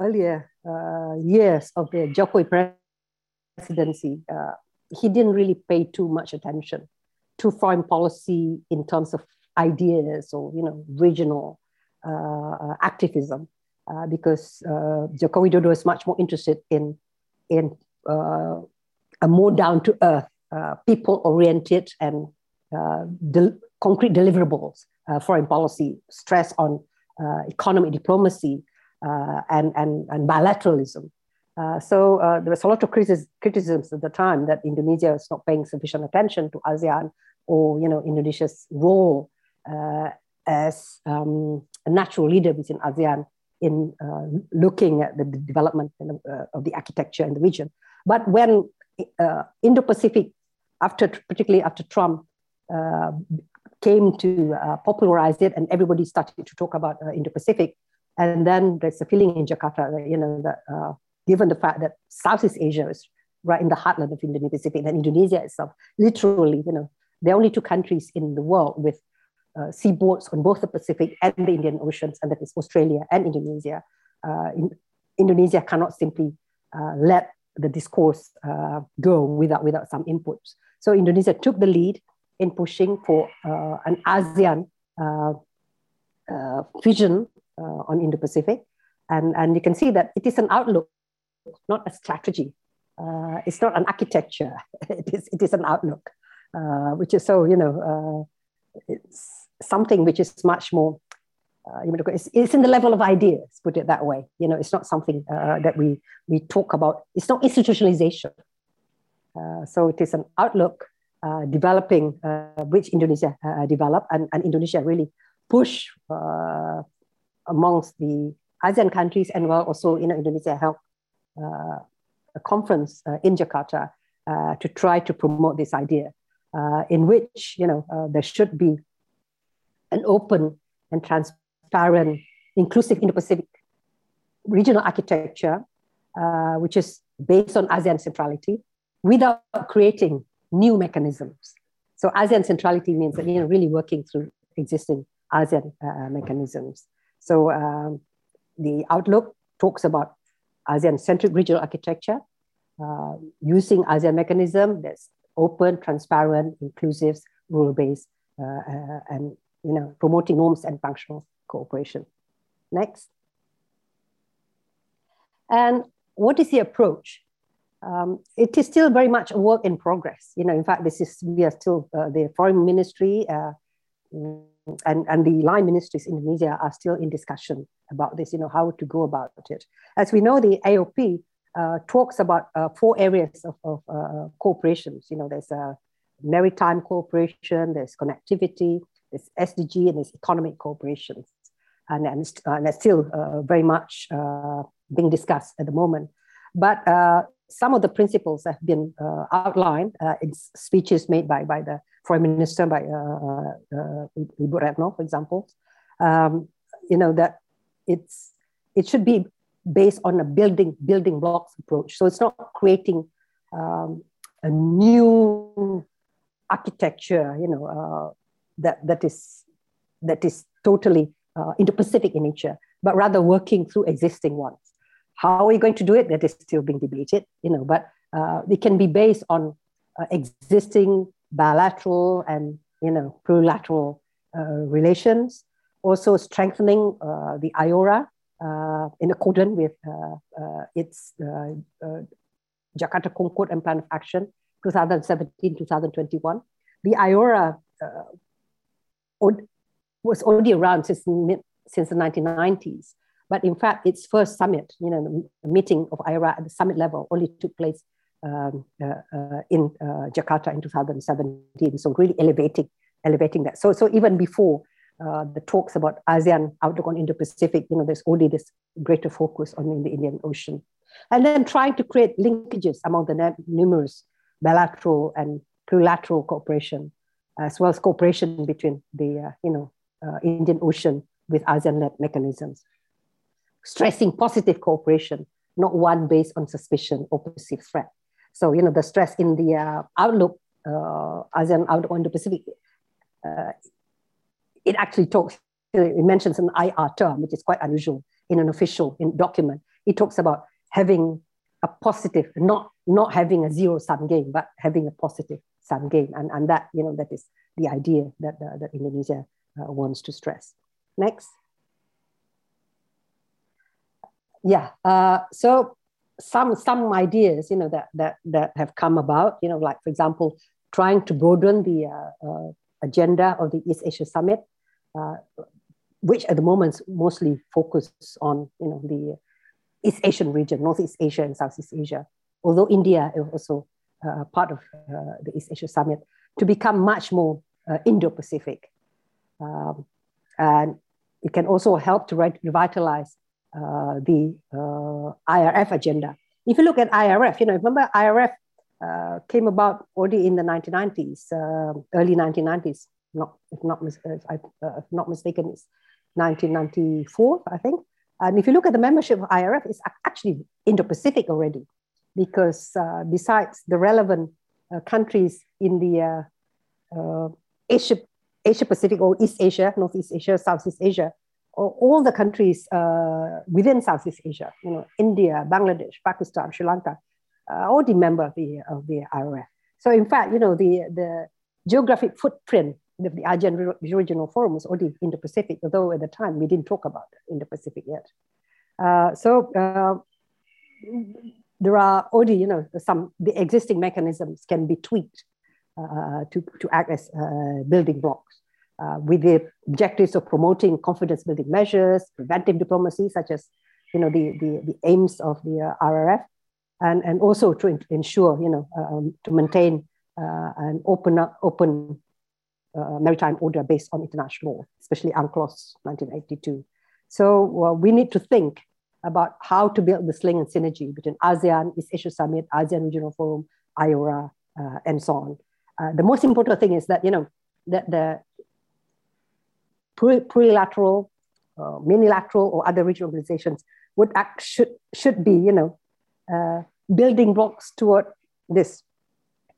earlier 0.00 0.50
uh, 0.66 1.16
years 1.22 1.70
of 1.76 1.90
the 1.90 2.08
Jokowi 2.08 2.74
presidency, 3.58 4.22
uh, 4.32 4.52
he 5.00 5.08
didn't 5.08 5.32
really 5.32 5.56
pay 5.68 5.84
too 5.84 6.08
much 6.08 6.32
attention 6.32 6.88
to 7.38 7.50
foreign 7.50 7.82
policy 7.82 8.58
in 8.70 8.86
terms 8.86 9.12
of 9.14 9.22
ideas 9.58 10.32
or 10.32 10.52
you 10.54 10.62
know 10.62 10.84
regional 10.96 11.60
uh, 12.06 12.74
activism, 12.80 13.48
uh, 13.90 14.06
because 14.06 14.62
uh, 14.66 15.06
Joko 15.14 15.42
Widodo 15.42 15.70
is 15.70 15.84
much 15.84 16.06
more 16.06 16.16
interested 16.18 16.58
in 16.70 16.96
in 17.50 17.76
uh, 18.08 18.60
a 19.20 19.28
more 19.28 19.50
down 19.50 19.82
to 19.82 19.96
earth, 20.02 20.26
people 20.86 21.20
oriented 21.24 21.92
and 22.00 22.28
del- 23.30 23.58
concrete 23.80 24.12
deliverables 24.12 24.84
foreign 25.22 25.46
policy, 25.46 25.98
stress 26.08 26.54
on 26.58 26.78
economic 27.48 27.92
diplomacy, 27.92 28.62
uh, 29.02 29.40
and, 29.48 29.72
and, 29.76 30.06
and 30.10 30.28
bilateralism. 30.28 31.10
Uh, 31.56 31.80
so 31.80 32.18
uh, 32.20 32.38
there 32.40 32.50
was 32.50 32.62
a 32.64 32.68
lot 32.68 32.82
of 32.82 32.90
criticisms 32.90 33.92
at 33.94 34.02
the 34.02 34.10
time 34.10 34.46
that 34.46 34.60
Indonesia 34.62 35.12
was 35.12 35.26
not 35.30 35.44
paying 35.46 35.64
sufficient 35.64 36.04
attention 36.04 36.50
to 36.50 36.60
ASEAN 36.66 37.10
or 37.46 37.80
you 37.80 37.88
know 37.88 38.02
Indonesia's 38.06 38.66
role 38.70 39.30
as 40.46 41.00
um, 41.06 41.62
a 41.86 41.90
natural 41.90 42.28
leader 42.28 42.52
within 42.52 42.76
ASEAN 42.80 43.24
in 43.62 43.94
uh, 44.04 44.26
looking 44.52 45.00
at 45.00 45.16
the 45.16 45.24
development 45.24 45.92
uh, 46.02 46.44
of 46.52 46.64
the 46.64 46.74
architecture 46.74 47.24
in 47.24 47.32
the 47.32 47.40
region. 47.40 47.70
But 48.04 48.28
when 48.28 48.68
uh, 49.18 49.44
Indo-Pacific, 49.62 50.30
after 50.82 51.08
particularly 51.08 51.62
after 51.62 51.84
Trump 51.84 52.26
came 53.80 54.16
to 54.18 54.54
popularize 54.84 55.40
it, 55.40 55.52
and 55.56 55.66
everybody 55.70 56.04
started 56.04 56.46
to 56.46 56.54
talk 56.56 56.74
about 56.74 56.96
Indo-Pacific, 57.14 57.76
and 58.18 58.46
then 58.46 58.78
there's 58.80 59.00
a 59.00 59.04
feeling 59.04 59.36
in 59.36 59.46
Jakarta 59.46 59.90
that, 59.90 60.06
you 60.08 60.16
know, 60.16 60.42
that 60.42 60.58
uh, 60.72 60.92
given 61.26 61.48
the 61.48 61.54
fact 61.54 61.80
that 61.80 61.92
Southeast 62.08 62.58
Asia 62.60 62.88
is 62.88 63.08
right 63.44 63.60
in 63.60 63.68
the 63.68 63.76
heartland 63.76 64.12
of 64.12 64.20
Indo-Pacific 64.22 64.84
and 64.84 64.88
Indonesia 64.88 65.42
itself, 65.42 65.72
literally, 65.98 66.62
you 66.66 66.72
know, 66.72 66.90
the 67.22 67.32
only 67.32 67.50
two 67.50 67.60
countries 67.60 68.10
in 68.14 68.34
the 68.34 68.42
world 68.42 68.74
with 68.76 69.00
uh, 69.58 69.72
seaboards 69.72 70.32
on 70.32 70.42
both 70.42 70.60
the 70.60 70.66
Pacific 70.66 71.16
and 71.22 71.34
the 71.36 71.52
Indian 71.52 71.78
Oceans, 71.82 72.18
and 72.22 72.30
that 72.30 72.42
is 72.42 72.52
Australia 72.56 73.00
and 73.10 73.26
Indonesia. 73.26 73.82
Uh, 74.26 74.50
in, 74.56 74.70
Indonesia 75.18 75.60
cannot 75.60 75.94
simply 75.94 76.32
uh, 76.76 76.94
let 76.96 77.30
the 77.56 77.68
discourse 77.68 78.30
uh, 78.46 78.80
go 79.00 79.24
without, 79.24 79.64
without 79.64 79.88
some 79.90 80.04
inputs. 80.04 80.54
So 80.80 80.92
Indonesia 80.92 81.34
took 81.34 81.58
the 81.60 81.66
lead 81.66 82.00
in 82.40 82.50
pushing 82.50 82.98
for 83.06 83.28
uh, 83.44 83.76
an 83.84 84.02
ASEAN 84.06 84.68
uh, 85.00 85.34
vision 86.82 87.26
uh, 87.58 87.90
on 87.90 88.00
Indo-Pacific. 88.00 88.62
And, 89.08 89.34
and 89.36 89.54
you 89.54 89.60
can 89.60 89.74
see 89.74 89.90
that 89.90 90.10
it 90.16 90.26
is 90.26 90.38
an 90.38 90.46
outlook, 90.50 90.88
not 91.68 91.82
a 91.86 91.92
strategy. 91.92 92.52
Uh, 92.98 93.38
it's 93.46 93.60
not 93.60 93.76
an 93.76 93.84
architecture. 93.86 94.52
it, 94.88 95.12
is, 95.12 95.28
it 95.32 95.42
is 95.42 95.52
an 95.52 95.64
outlook, 95.64 96.10
uh, 96.56 96.92
which 97.00 97.14
is 97.14 97.24
so, 97.24 97.44
you 97.44 97.56
know, 97.56 98.28
it's 98.88 99.48
something 99.62 100.04
which 100.04 100.20
is 100.20 100.44
much 100.44 100.72
more 100.72 100.98
uh, 101.66 101.80
it's, 102.08 102.28
it's 102.32 102.54
in 102.54 102.62
the 102.62 102.68
level 102.68 102.94
of 102.94 103.00
ideas, 103.00 103.60
put 103.62 103.76
it 103.76 103.86
that 103.86 104.04
way. 104.04 104.24
You 104.38 104.48
know, 104.48 104.56
it's 104.56 104.72
not 104.72 104.86
something 104.86 105.24
uh, 105.30 105.58
that 105.60 105.76
we, 105.76 106.00
we 106.26 106.40
talk 106.40 106.72
about. 106.72 107.02
It's 107.14 107.28
not 107.28 107.42
institutionalization. 107.42 108.32
Uh, 109.38 109.64
so 109.66 109.88
it 109.88 110.00
is 110.00 110.14
an 110.14 110.24
outlook 110.38 110.86
uh, 111.22 111.44
developing, 111.44 112.18
uh, 112.24 112.64
which 112.64 112.88
Indonesia 112.88 113.36
uh, 113.44 113.66
developed, 113.66 114.06
and, 114.10 114.28
and 114.32 114.42
Indonesia 114.42 114.80
really 114.80 115.12
push 115.50 115.86
uh, 116.08 116.80
amongst 117.46 117.92
the 117.98 118.34
ASEAN 118.64 118.90
countries, 118.90 119.28
and 119.30 119.46
well, 119.46 119.62
also 119.62 119.96
you 119.96 120.06
know, 120.06 120.16
Indonesia 120.16 120.56
held 120.56 120.76
uh, 121.36 121.84
a 122.34 122.40
conference 122.40 123.02
in 123.22 123.36
Jakarta 123.36 123.90
to 124.60 124.68
try 124.68 125.00
to 125.00 125.12
promote 125.12 125.58
this 125.58 125.74
idea, 125.74 126.12
in 126.88 127.06
which 127.06 127.56
you 127.58 127.66
know 127.66 127.84
there 128.12 128.22
should 128.22 128.56
be 128.56 128.78
an 129.90 130.02
open 130.06 130.56
and 130.92 131.04
transparent, 131.04 132.20
inclusive 132.56 133.02
Indo-Pacific 133.02 133.46
regional 134.44 134.82
architecture, 134.82 135.64
which 136.62 136.76
is 136.76 137.00
based 137.18 137.56
on 137.56 137.66
ASEAN 137.68 138.00
centrality, 138.00 138.62
without 139.02 139.42
creating 139.68 140.24
new 140.52 140.76
mechanisms. 140.76 141.54
So 141.96 142.08
ASEAN 142.10 142.44
centrality 142.44 142.94
means 142.94 143.16
that 143.16 143.28
you 143.28 143.40
know 143.40 143.46
really 143.46 143.68
working 143.68 144.04
through 144.04 144.32
existing 144.56 145.06
ASEAN 145.32 145.72
uh, 145.82 146.08
mechanisms. 146.10 146.86
So 147.18 147.50
um, 147.50 148.00
the 148.58 148.84
outlook 148.90 149.36
talks 149.58 149.84
about 149.84 150.14
ASEAN-centric 150.68 151.34
regional 151.34 151.60
architecture 151.60 152.18
uh, 152.82 153.14
using 153.40 153.84
ASEAN 153.84 154.14
mechanism 154.14 154.82
that's 154.82 155.10
open, 155.36 155.80
transparent, 155.80 156.56
inclusive, 156.60 157.18
rule-based, 157.48 158.08
uh, 158.40 158.44
uh, 158.44 159.00
and 159.08 159.36
you 159.62 159.74
know 159.74 159.94
promoting 160.00 160.36
norms 160.36 160.64
and 160.64 160.80
functional 160.80 161.26
cooperation. 161.48 162.06
Next. 162.72 163.08
And 165.50 165.84
what 166.14 166.38
is 166.38 166.50
the 166.50 166.60
approach? 166.60 167.22
Um, 167.82 168.20
it 168.36 168.56
is 168.58 168.66
still 168.66 168.90
very 168.90 169.08
much 169.08 169.30
a 169.30 169.38
work 169.38 169.64
in 169.64 169.76
progress. 169.76 170.32
You 170.36 170.44
know, 170.44 170.54
in 170.54 170.64
fact, 170.64 170.84
this 170.84 171.00
is 171.00 171.18
we 171.22 171.44
are 171.44 171.50
still 171.50 171.88
uh, 171.96 172.10
the 172.10 172.30
foreign 172.36 172.64
ministry 172.64 173.26
uh, 173.28 173.52
and 174.12 175.06
and 175.08 175.24
the 175.24 175.42
line 175.42 175.64
ministries 175.64 176.06
in 176.06 176.18
Indonesia 176.18 176.58
are 176.60 176.72
still 176.72 176.94
in 176.94 177.08
discussion 177.08 177.66
about 177.90 178.16
this. 178.16 178.32
You 178.32 178.38
know, 178.38 178.48
how 178.48 178.72
to 178.72 178.84
go 178.84 179.02
about 179.02 179.32
it. 179.48 179.64
As 179.96 180.12
we 180.12 180.20
know, 180.20 180.40
the 180.40 180.60
AOP 180.64 181.22
uh, 181.58 181.78
talks 181.88 182.18
about 182.18 182.48
uh, 182.54 182.68
four 182.68 182.96
areas 182.98 183.44
of, 183.44 183.56
of 183.64 183.82
uh, 183.88 184.28
cooperations. 184.44 185.06
You 185.10 185.16
know, 185.16 185.28
there's 185.28 185.50
a 185.50 185.76
maritime 186.22 186.82
cooperation, 186.82 187.72
there's 187.72 187.96
connectivity, 187.96 188.80
there's 189.10 189.30
SDG, 189.38 189.88
and 189.88 189.96
there's 189.96 190.12
economic 190.14 190.58
cooperation, 190.58 191.24
and 191.88 192.06
and, 192.06 192.30
and 192.44 192.68
it's 192.68 192.78
still 192.78 193.08
uh, 193.14 193.40
very 193.40 193.62
much 193.62 194.06
being 194.94 195.08
discussed 195.08 195.54
at 195.58 195.64
the 195.64 195.72
moment. 195.72 196.10
But 196.54 196.82
some 197.50 197.74
of 197.74 197.82
the 197.82 197.88
principles 197.88 198.44
have 198.44 198.58
been 198.64 198.94
uh, 199.00 199.26
outlined 199.32 199.96
uh, 200.00 200.14
in 200.22 200.32
speeches 200.34 201.08
made 201.08 201.26
by, 201.28 201.44
by 201.44 201.60
the 201.60 201.80
foreign 202.06 202.22
minister, 202.22 202.66
by 202.66 202.82
uh, 202.82 203.52
uh, 203.76 204.06
Ibu 204.40 204.60
Retno, 204.60 204.94
for 204.96 205.02
example. 205.02 205.48
Um, 206.00 206.48
you 206.88 206.96
know 206.96 207.12
that 207.12 207.38
it's 207.86 208.32
it 208.74 208.88
should 208.88 209.04
be 209.04 209.26
based 209.70 210.00
on 210.04 210.18
a 210.20 210.24
building 210.24 210.76
building 210.84 211.20
blocks 211.20 211.52
approach. 211.58 211.96
So 211.96 212.06
it's 212.06 212.20
not 212.20 212.34
creating 212.54 213.06
um, 213.52 214.02
a 214.42 214.48
new 214.48 215.84
architecture, 216.48 217.36
you 217.40 217.48
know, 217.48 218.14
that 218.58 218.84
that 218.86 219.04
is 219.04 219.44
that 220.02 220.24
is 220.24 220.44
totally 220.64 221.12
uh, 221.36 221.52
Indo-Pacific 221.58 222.14
in 222.14 222.22
nature, 222.22 222.58
but 222.82 222.96
rather 222.96 223.20
working 223.20 223.68
through 223.68 223.84
existing 223.84 224.34
ones. 224.34 224.58
How 225.20 225.40
are 225.40 225.44
we 225.44 225.58
going 225.58 225.74
to 225.74 225.84
do 225.84 225.92
it? 225.92 226.08
That 226.08 226.24
is 226.24 226.32
still 226.32 226.62
being 226.62 226.78
debated, 226.78 227.26
you 227.42 227.50
know, 227.50 227.62
but 227.62 227.90
uh, 228.16 228.40
it 228.50 228.62
can 228.62 228.78
be 228.78 228.86
based 228.86 229.22
on 229.28 229.54
uh, 230.00 230.06
existing 230.10 231.12
bilateral 231.30 232.24
and, 232.26 232.58
you 232.80 232.90
know, 232.90 233.20
plurilateral 233.28 234.00
uh, 234.34 234.64
relations, 234.76 235.44
also 235.82 236.16
strengthening 236.16 236.96
uh, 237.02 237.36
the 237.36 237.52
IORA 237.60 238.06
uh, 238.42 238.88
in 238.98 239.10
accordance 239.10 239.58
with 239.58 239.72
uh, 239.86 240.64
its 240.74 241.12
Jakarta 242.80 243.14
Concord 243.14 243.50
and 243.50 243.62
Plan 243.62 243.78
of 243.80 243.84
Action 243.92 244.32
2017-2021. 244.66 246.42
The 246.82 246.92
IORA 246.92 247.58
was 250.02 250.22
already 250.22 250.54
around 250.54 250.84
since, 250.84 251.04
since 251.68 251.90
the 251.90 251.94
1990s, 251.94 252.94
but 253.30 253.44
in 253.44 253.54
fact, 253.54 253.86
its 253.86 254.06
first 254.06 254.36
summit, 254.36 254.74
you 254.80 254.90
know, 254.90 255.24
the 255.44 255.48
meeting 255.48 255.86
of 255.92 255.98
IORA 256.00 256.36
at 256.36 256.44
the 256.44 256.50
summit 256.50 256.76
level 256.76 257.06
only 257.12 257.28
took 257.40 257.56
place 257.56 257.82
um, 258.24 258.64
uh, 258.82 259.00
uh, 259.16 259.40
in 259.48 259.70
uh, 259.80 260.10
Jakarta 260.10 260.52
in 260.52 260.60
2017. 260.60 261.78
So 261.78 261.94
really 261.96 262.16
elevating, 262.18 262.68
elevating 263.06 263.44
that. 263.44 263.56
So, 263.56 263.72
so 263.72 263.88
even 263.94 264.16
before 264.16 264.62
uh, 265.02 265.24
the 265.32 265.40
talks 265.42 265.76
about 265.76 266.00
ASEAN 266.08 266.56
outlook 266.60 266.88
on 266.88 266.96
Indo-Pacific, 266.96 267.66
you 267.70 267.78
know, 267.78 267.84
there's 267.86 268.02
already 268.02 268.26
this 268.26 268.50
greater 268.82 269.08
focus 269.08 269.54
on 269.54 269.84
the 269.84 269.90
Indian 269.90 270.18
Ocean. 270.24 270.60
And 271.12 271.24
then 271.24 271.44
trying 271.44 271.76
to 271.76 271.84
create 271.84 272.18
linkages 272.18 272.78
among 272.84 273.06
the 273.06 273.34
numerous 273.46 274.02
bilateral 274.42 275.12
and 275.14 275.40
plurilateral 275.70 276.26
cooperation, 276.26 276.90
as 277.38 277.60
well 277.60 277.70
as 277.70 277.78
cooperation 277.78 278.44
between 278.44 278.82
the, 278.92 279.28
uh, 279.28 279.30
you 279.44 279.52
know, 279.52 279.72
uh, 280.04 280.18
Indian 280.24 280.58
Ocean 280.62 281.04
with 281.28 281.44
ASEAN-led 281.44 281.92
mechanisms 282.00 282.64
stressing 283.64 284.12
positive 284.12 284.60
cooperation, 284.60 285.26
not 285.56 285.74
one 285.74 286.08
based 286.08 286.32
on 286.36 286.46
suspicion 286.46 287.06
or 287.10 287.20
perceived 287.20 287.62
threat. 287.70 287.90
So, 288.32 288.52
you 288.52 288.62
know, 288.62 288.70
the 288.70 288.82
stress 288.82 289.14
in 289.16 289.36
the 289.36 289.56
uh, 289.56 289.82
outlook, 289.98 290.38
uh, 290.66 291.22
ASEAN 291.36 291.66
outlook 291.68 291.90
on 291.90 292.02
the 292.02 292.10
Pacific, 292.10 292.42
uh, 293.26 293.52
it 294.64 294.76
actually 294.76 295.06
talks, 295.06 295.38
it 295.74 296.04
mentions 296.04 296.38
an 296.38 296.50
IR 296.56 296.90
term, 296.96 297.22
which 297.22 297.32
is 297.32 297.42
quite 297.42 297.58
unusual 297.60 298.04
in 298.28 298.38
an 298.38 298.48
official 298.48 298.96
in 299.00 299.16
document. 299.16 299.60
It 299.86 299.96
talks 299.96 300.18
about 300.18 300.44
having 300.70 301.20
a 301.62 301.68
positive, 301.68 302.30
not, 302.36 302.70
not 302.86 303.12
having 303.12 303.44
a 303.44 303.52
zero 303.52 303.78
sum 303.78 304.06
game, 304.06 304.30
but 304.32 304.48
having 304.58 304.86
a 304.86 304.90
positive 304.90 305.38
sum 305.60 305.88
game. 305.88 306.12
And, 306.14 306.30
and 306.30 306.48
that, 306.48 306.68
you 306.72 306.82
know, 306.82 306.94
that 306.96 307.08
is 307.10 307.24
the 307.56 307.68
idea 307.68 308.10
that, 308.20 308.34
uh, 308.40 308.56
that 308.58 308.70
Indonesia 308.72 309.24
uh, 309.60 309.72
wants 309.72 310.00
to 310.02 310.12
stress. 310.12 310.54
Next 310.96 311.28
yeah 314.42 314.70
uh, 314.84 315.18
so 315.32 315.76
some 316.20 316.54
some 316.54 316.92
ideas 316.92 317.50
you 317.50 317.56
know 317.56 317.68
that 317.68 317.88
that 317.94 318.16
that 318.24 318.52
have 318.56 318.74
come 318.74 318.98
about 318.98 319.38
you 319.42 319.48
know 319.48 319.58
like 319.58 319.76
for 319.82 319.90
example 319.90 320.36
trying 320.72 321.02
to 321.02 321.14
broaden 321.14 321.62
the 321.62 321.86
uh, 321.86 322.28
uh, 322.28 322.52
agenda 322.82 323.36
of 323.40 323.50
the 323.50 323.62
east 323.66 323.82
asia 323.84 324.04
summit 324.04 324.40
uh, 324.98 325.16
which 326.02 326.24
at 326.26 326.36
the 326.36 326.42
moment 326.42 326.80
mostly 326.88 327.40
focuses 327.52 328.16
on 328.20 328.48
you 328.60 328.68
know 328.68 328.80
the 328.84 329.16
east 329.88 330.00
asian 330.04 330.32
region 330.32 330.62
northeast 330.62 330.96
asia 331.00 331.22
and 331.22 331.36
southeast 331.36 331.72
asia. 331.72 332.06
Although 332.42 332.68
india 332.70 333.12
is 333.14 333.24
also 333.32 333.66
uh, 334.06 334.24
part 334.24 334.50
of 334.50 334.58
uh, 334.74 335.16
the 335.22 335.32
east 335.36 335.48
asia 335.52 335.68
summit 335.68 336.00
to 336.38 336.46
become 336.46 336.78
much 336.78 337.12
more 337.12 337.42
indo-pacific. 337.84 338.68
Um, 339.40 339.86
and 340.38 340.76
it 341.22 341.32
can 341.32 341.46
also 341.46 341.76
help 341.76 342.08
to 342.08 342.16
revitalize 342.42 343.16
the 343.54 344.34
uh, 344.52 345.12
ARF 345.26 345.72
agenda. 345.72 346.16
If 346.46 346.58
you 346.58 346.64
look 346.64 346.78
at 346.78 346.92
ARF, 346.92 347.40
you 347.40 347.46
know, 347.46 347.54
remember 347.54 347.88
ARF 347.94 348.30
uh, 348.84 349.18
came 349.28 349.46
about 349.46 349.86
already 349.96 350.26
in 350.26 350.36
the 350.36 350.42
1990s, 350.42 351.32
early 351.94 352.16
1990s. 352.16 352.86
Not 353.12 353.34
if 353.50 353.58
not 353.64 353.80
if, 353.82 354.22
I, 354.30 354.34
if 354.34 354.84
not 354.92 355.08
mistaken, 355.08 355.50
it's 355.52 355.66
1994, 356.14 357.42
I 357.52 357.58
think. 357.58 357.80
And 358.20 358.38
if 358.38 358.46
you 358.46 358.52
look 358.52 358.66
at 358.66 358.72
the 358.72 358.78
membership 358.78 359.18
of 359.18 359.26
ARF, 359.30 359.64
it's 359.66 359.80
actually 360.06 360.44
Indo-Pacific 360.66 361.26
already, 361.28 361.66
because 362.14 362.70
uh, 362.78 363.04
besides 363.10 363.62
the 363.66 363.78
relevant 363.78 364.30
uh, 364.74 364.80
countries 364.80 365.42
in 365.60 365.80
the 365.80 366.24
uh, 366.94 367.28
Asia, 367.68 367.96
Asia 368.44 368.64
Pacific 368.64 369.00
or 369.00 369.16
East 369.20 369.36
Asia, 369.40 369.72
Northeast 369.76 370.12
Asia, 370.14 370.36
Southeast 370.36 370.78
Asia, 370.80 371.12
all 371.68 372.02
the 372.02 372.12
countries 372.12 372.66
uh, 372.72 373.40
within 373.50 373.82
Southeast 373.82 374.20
Asia, 374.24 374.52
you 374.64 374.70
know, 374.70 374.86
India, 374.98 375.46
Bangladesh, 375.48 375.96
Pakistan, 376.04 376.52
Sri 376.52 376.66
Lanka, 376.66 376.98
uh, 377.50 377.68
all 377.68 377.84
the 377.84 377.94
member 377.94 378.24
of 378.24 378.32
the, 378.34 378.60
of 378.70 378.86
the 378.86 379.02
ARF. 379.12 379.46
So 379.78 379.90
in 379.90 380.08
fact, 380.08 380.32
you 380.32 380.38
know, 380.38 380.54
the, 380.54 380.84
the 380.94 381.26
geographic 381.68 382.18
footprint 382.18 382.76
of 383.04 383.14
the 383.16 383.22
ASEAN 383.22 383.74
Regional 383.80 384.26
Forum 384.26 384.54
was 384.54 384.66
already 384.66 384.94
in 385.00 385.10
the 385.10 385.16
Pacific, 385.16 385.58
although 385.62 385.92
at 385.92 386.00
the 386.00 386.08
time 386.08 386.38
we 386.38 386.46
didn't 386.46 386.66
talk 386.66 386.84
about 386.84 387.08
in 387.28 387.38
the 387.38 387.46
Pacific 387.46 387.84
yet. 387.86 388.06
Uh, 388.78 389.14
so 389.14 389.52
uh, 389.54 389.94
there 391.60 391.76
are 391.76 392.08
already, 392.12 392.34
you 392.34 392.46
know, 392.46 392.66
some, 392.78 393.12
the 393.20 393.38
existing 393.40 393.80
mechanisms 393.80 394.44
can 394.48 394.66
be 394.66 394.76
tweaked 394.76 395.24
uh, 395.78 396.24
to, 396.30 396.44
to 396.60 396.68
act 396.72 396.90
as 396.90 397.10
uh, 397.10 397.62
building 397.68 398.00
blocks 398.00 398.39
uh, 398.82 398.98
with 399.00 399.22
the 399.22 399.50
objectives 399.68 400.14
of 400.14 400.26
promoting 400.26 400.78
confidence 400.78 401.24
building 401.24 401.50
measures, 401.50 402.04
preventive 402.16 402.58
diplomacy, 402.58 403.08
such 403.08 403.30
as 403.30 403.46
you 403.92 404.00
know 404.00 404.10
the, 404.10 404.32
the, 404.40 404.62
the 404.66 404.74
aims 404.84 405.20
of 405.20 405.42
the 405.42 405.60
uh, 405.60 405.84
ARF, 405.84 406.20
and, 406.80 407.02
and 407.04 407.20
also 407.20 407.52
to 407.54 407.78
ensure 407.90 408.40
you 408.42 408.48
know 408.48 408.68
um, 408.76 409.14
to 409.24 409.30
maintain 409.30 409.86
uh, 410.20 410.52
an 410.56 410.82
open, 410.86 411.18
open 411.42 412.00
uh, 412.78 412.98
maritime 413.00 413.36
order 413.40 413.62
based 413.62 413.88
on 413.92 414.02
international 414.02 414.56
law, 414.56 414.64
especially 414.80 415.12
UNCLOS 415.12 415.74
1982. 415.82 416.64
So 417.08 417.42
well, 417.44 417.76
we 417.76 417.92
need 417.92 418.12
to 418.12 418.18
think 418.18 418.60
about 419.04 419.34
how 419.40 419.68
to 419.68 419.82
build 419.82 420.06
this 420.08 420.22
link 420.24 420.38
and 420.38 420.46
synergy 420.46 420.94
between 420.94 421.16
ASEAN, 421.22 421.72
East 421.78 421.88
Asia 421.92 422.10
Summit, 422.10 422.46
ASEAN 422.52 422.84
Regional 422.84 423.12
Forum, 423.12 423.48
IORA, 423.78 424.30
uh, 424.60 424.78
and 424.84 425.02
so 425.02 425.14
on. 425.14 425.38
Uh, 425.80 425.92
the 425.94 426.02
most 426.02 426.24
important 426.24 426.60
thing 426.60 426.74
is 426.74 426.86
that, 426.86 427.04
you 427.04 427.10
know, 427.10 427.26
that 427.66 427.90
the 427.90 428.20
plurilateral, 430.00 431.10
uh, 431.60 431.78
minilateral, 431.84 432.48
or 432.48 432.66
other 432.66 432.84
regional 432.84 433.08
organizations 433.08 433.64
would 433.96 434.10
act, 434.14 434.42
should, 434.42 434.70
should 434.94 435.24
be, 435.24 435.32
you 435.32 435.52
know, 435.52 435.78
uh, 436.32 436.62
building 436.94 437.34
blocks 437.34 437.72
toward 437.76 438.06
this 438.48 438.82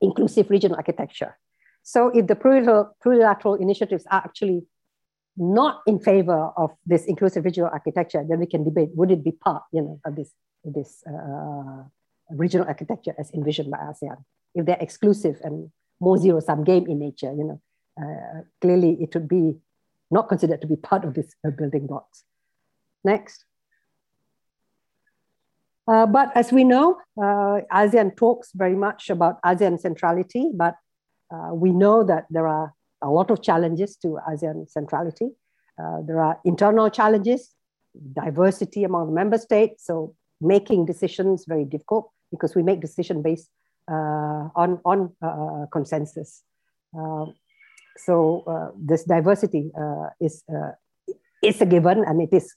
inclusive 0.01 0.51
regional 0.51 0.77
architecture. 0.77 1.39
So 1.83 2.09
if 2.09 2.27
the 2.27 2.37
plurilateral 2.37 3.61
initiatives 3.61 4.05
are 4.11 4.23
actually 4.25 4.63
not 5.37 5.81
in 5.87 5.99
favor 5.99 6.51
of 6.57 6.71
this 6.87 7.07
inclusive 7.07 7.45
regional 7.45 7.71
architecture, 7.73 8.25
then 8.29 8.39
we 8.39 8.47
can 8.47 8.65
debate, 8.65 8.91
would 8.95 9.11
it 9.11 9.25
be 9.25 9.33
part, 9.33 9.63
you 9.73 9.83
know, 9.83 10.01
of 10.05 10.17
this, 10.17 10.33
this 10.65 11.03
uh, 11.07 11.83
regional 12.31 12.67
architecture 12.67 13.15
as 13.19 13.31
envisioned 13.33 13.71
by 13.71 13.79
ASEAN? 13.79 14.17
If 14.55 14.67
they're 14.67 14.77
exclusive 14.81 15.41
and 15.43 15.71
more 16.01 16.19
zero-sum 16.19 16.65
game 16.65 16.87
in 16.87 16.99
nature, 16.99 17.33
you 17.33 17.45
know, 17.45 17.61
uh, 18.01 18.43
clearly 18.61 18.99
it 19.01 19.15
would 19.15 19.29
be 19.29 19.57
not 20.13 20.29
considered 20.29 20.61
to 20.61 20.67
be 20.67 20.77
part 20.77 21.05
of 21.05 21.15
this 21.15 21.35
uh, 21.47 21.51
building 21.51 21.87
blocks. 21.87 22.25
Next. 23.03 23.45
Uh, 25.89 26.07
but 26.07 26.31
as 26.37 26.53
we 26.53 26.63
know, 26.63 26.99
uh, 27.19 27.61
ASEAN 27.73 28.17
talks 28.17 28.53
very 28.55 28.77
much 28.77 29.11
about 29.11 29.43
ASEAN 29.43 29.81
centrality, 29.81 30.51
but 30.55 30.77
uh, 31.35 31.53
we 31.55 31.73
know 31.73 32.05
that 32.05 32.27
there 32.31 32.47
are 32.47 32.73
a 33.03 33.11
lot 33.11 33.31
of 33.31 33.43
challenges 33.43 33.97
to 33.97 34.19
ASEAN 34.31 34.71
centrality. 34.71 35.31
Uh, 35.83 36.03
there 36.07 36.21
are 36.21 36.39
internal 36.45 36.89
challenges, 36.89 37.55
diversity 38.13 38.85
among 38.85 39.13
member 39.13 39.39
states, 39.39 39.85
so 39.85 40.15
making 40.41 40.87
decisions 40.87 41.45
very 41.49 41.65
difficult 41.65 42.11
because 42.31 42.55
we 42.55 42.63
make 42.63 42.81
decision 42.81 43.23
based 43.23 43.49
uh, 43.91 44.49
on, 44.55 44.79
on 44.85 45.13
consensus. 45.73 46.45
So 47.97 48.73
this 48.79 49.05
diversity 49.05 49.71
is, 50.21 50.45
is 51.43 51.61
a 51.61 51.67
given 51.67 52.05
and 52.05 52.23
it 52.23 52.33
is 52.33 52.55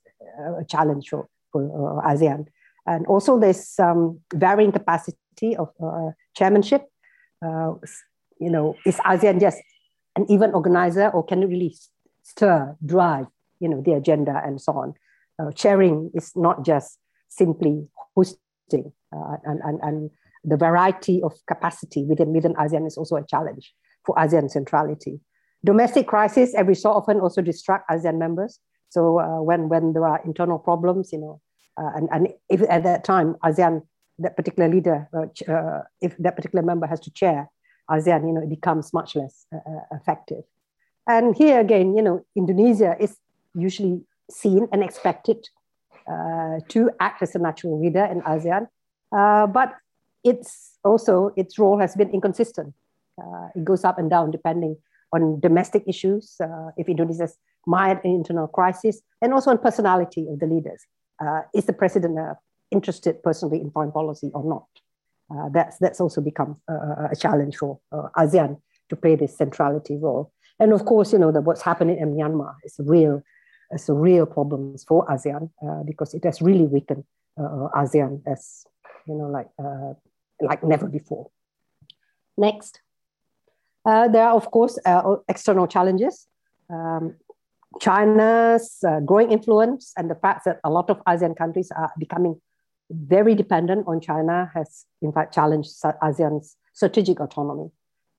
a 0.59 0.65
challenge 0.65 1.09
for, 1.09 1.27
for 1.51 2.01
ASEAN. 2.05 2.45
And 2.85 3.05
also 3.07 3.39
there's 3.39 3.67
some 3.67 4.19
varying 4.33 4.71
capacity 4.71 5.55
of 5.57 5.69
uh, 5.83 6.11
chairmanship. 6.35 6.85
Uh, 7.43 7.73
you 8.39 8.49
know, 8.49 8.75
is 8.85 8.97
ASEAN 8.97 9.39
just 9.39 9.57
an 10.15 10.25
event 10.29 10.53
organizer 10.53 11.09
or 11.09 11.23
can 11.25 11.43
it 11.43 11.47
really 11.47 11.75
stir, 12.23 12.75
drive, 12.85 13.27
you 13.59 13.69
know, 13.69 13.81
the 13.81 13.93
agenda 13.93 14.41
and 14.45 14.61
so 14.61 14.73
on? 14.73 14.93
Uh, 15.39 15.51
chairing 15.51 16.11
is 16.13 16.31
not 16.35 16.65
just 16.65 16.97
simply 17.27 17.87
hosting 18.15 18.93
uh, 19.15 19.37
and, 19.43 19.59
and, 19.63 19.79
and 19.81 20.09
the 20.43 20.57
variety 20.57 21.21
of 21.23 21.33
capacity 21.47 22.05
within, 22.05 22.33
within 22.33 22.53
ASEAN 22.53 22.87
is 22.87 22.97
also 22.97 23.15
a 23.15 23.25
challenge 23.25 23.73
for 24.05 24.15
ASEAN 24.15 24.49
centrality. 24.49 25.19
Domestic 25.63 26.07
crisis 26.07 26.53
every 26.55 26.75
so 26.75 26.91
often 26.91 27.19
also 27.19 27.41
distract 27.41 27.89
ASEAN 27.89 28.17
members. 28.17 28.59
So 28.89 29.19
uh, 29.19 29.41
when, 29.41 29.69
when 29.69 29.93
there 29.93 30.07
are 30.07 30.21
internal 30.25 30.59
problems, 30.59 31.11
you 31.11 31.19
know, 31.19 31.41
uh, 31.77 31.91
and, 31.95 32.09
and 32.11 32.27
if 32.49 32.61
at 32.69 32.83
that 32.83 33.03
time 33.03 33.35
ASEAN, 33.43 33.81
that 34.19 34.37
particular 34.37 34.69
leader, 34.69 35.09
uh, 35.13 35.51
uh, 35.51 35.81
if 36.01 36.15
that 36.17 36.35
particular 36.35 36.63
member 36.63 36.87
has 36.87 36.99
to 37.01 37.11
chair 37.11 37.49
ASEAN, 37.89 38.27
you 38.27 38.33
know, 38.33 38.41
it 38.41 38.49
becomes 38.49 38.93
much 38.93 39.15
less 39.15 39.45
effective. 39.91 40.43
And 41.07 41.35
here 41.35 41.59
again, 41.59 41.95
you 41.95 42.01
know, 42.01 42.25
Indonesia 42.35 42.95
is 42.99 43.17
usually 43.53 44.01
seen 44.31 44.67
and 44.71 44.83
expected 44.83 45.49
uh, 46.07 46.59
to 46.69 46.91
act 46.99 47.21
as 47.21 47.35
a 47.35 47.39
natural 47.39 47.81
leader 47.81 48.05
in 48.05 48.21
ASEAN. 48.21 48.67
Uh, 49.11 49.47
but 49.47 49.73
it's 50.23 50.77
also, 50.83 51.31
its 51.35 51.59
role 51.59 51.79
has 51.79 51.95
been 51.95 52.09
inconsistent. 52.09 52.73
Uh, 53.21 53.47
it 53.55 53.63
goes 53.63 53.83
up 53.83 53.97
and 53.97 54.09
down 54.09 54.31
depending 54.31 54.75
on 55.13 55.39
domestic 55.39 55.83
issues, 55.87 56.35
if 56.77 56.89
Indonesia's 56.89 57.37
mild 57.65 57.99
internal 58.03 58.47
crisis, 58.47 59.01
and 59.21 59.33
also 59.33 59.49
on 59.51 59.57
personality 59.57 60.27
of 60.29 60.39
the 60.39 60.45
leaders 60.45 60.85
uh, 61.21 61.41
is 61.53 61.65
the 61.65 61.73
president 61.73 62.17
uh, 62.19 62.33
interested 62.71 63.21
personally 63.23 63.61
in 63.61 63.71
foreign 63.71 63.91
policy 63.91 64.31
or 64.33 64.43
not? 64.43 64.67
Uh, 65.31 65.49
that's, 65.49 65.77
that's 65.79 65.99
also 65.99 66.21
become 66.21 66.57
a 66.67 67.15
challenge 67.15 67.57
for 67.57 67.79
uh, 67.91 68.09
ASEAN 68.17 68.59
to 68.89 68.95
play 68.95 69.15
this 69.15 69.35
centrality 69.35 69.97
role. 69.97 70.31
And 70.59 70.71
of 70.71 70.85
course, 70.85 71.13
you 71.13 71.19
know, 71.19 71.31
that 71.31 71.41
what's 71.41 71.63
happening 71.63 71.97
in 71.97 72.13
Myanmar 72.13 72.55
is 72.63 72.77
a 72.79 72.83
real, 72.83 73.23
it's 73.71 73.89
a 73.89 73.93
real 73.93 74.25
problem 74.25 74.77
for 74.87 75.05
ASEAN 75.07 75.49
uh, 75.65 75.83
because 75.83 76.13
it 76.13 76.23
has 76.25 76.41
really 76.41 76.65
weakened 76.65 77.03
uh, 77.39 77.69
ASEAN 77.75 78.21
as, 78.27 78.65
you 79.07 79.15
know, 79.15 79.27
like, 79.27 79.47
like 80.41 80.63
never 80.63 80.87
before. 80.87 81.31
Next. 82.37 82.81
There 83.85 84.27
are, 84.27 84.35
of 84.35 84.49
course, 84.51 84.77
external 85.27 85.67
challenges. 85.67 86.27
Um, 86.69 87.15
China's 87.79 88.77
uh, 88.87 88.99
growing 89.01 89.31
influence 89.31 89.93
and 89.97 90.09
the 90.09 90.15
fact 90.15 90.45
that 90.45 90.59
a 90.63 90.69
lot 90.69 90.89
of 90.89 91.03
ASEAN 91.05 91.35
countries 91.35 91.71
are 91.75 91.91
becoming 91.99 92.39
very 92.89 93.35
dependent 93.35 93.87
on 93.87 93.99
China 93.99 94.49
has, 94.53 94.85
in 95.01 95.11
fact, 95.11 95.33
challenged 95.33 95.71
ASEAN's 96.01 96.55
strategic 96.73 97.19
autonomy. 97.19 97.71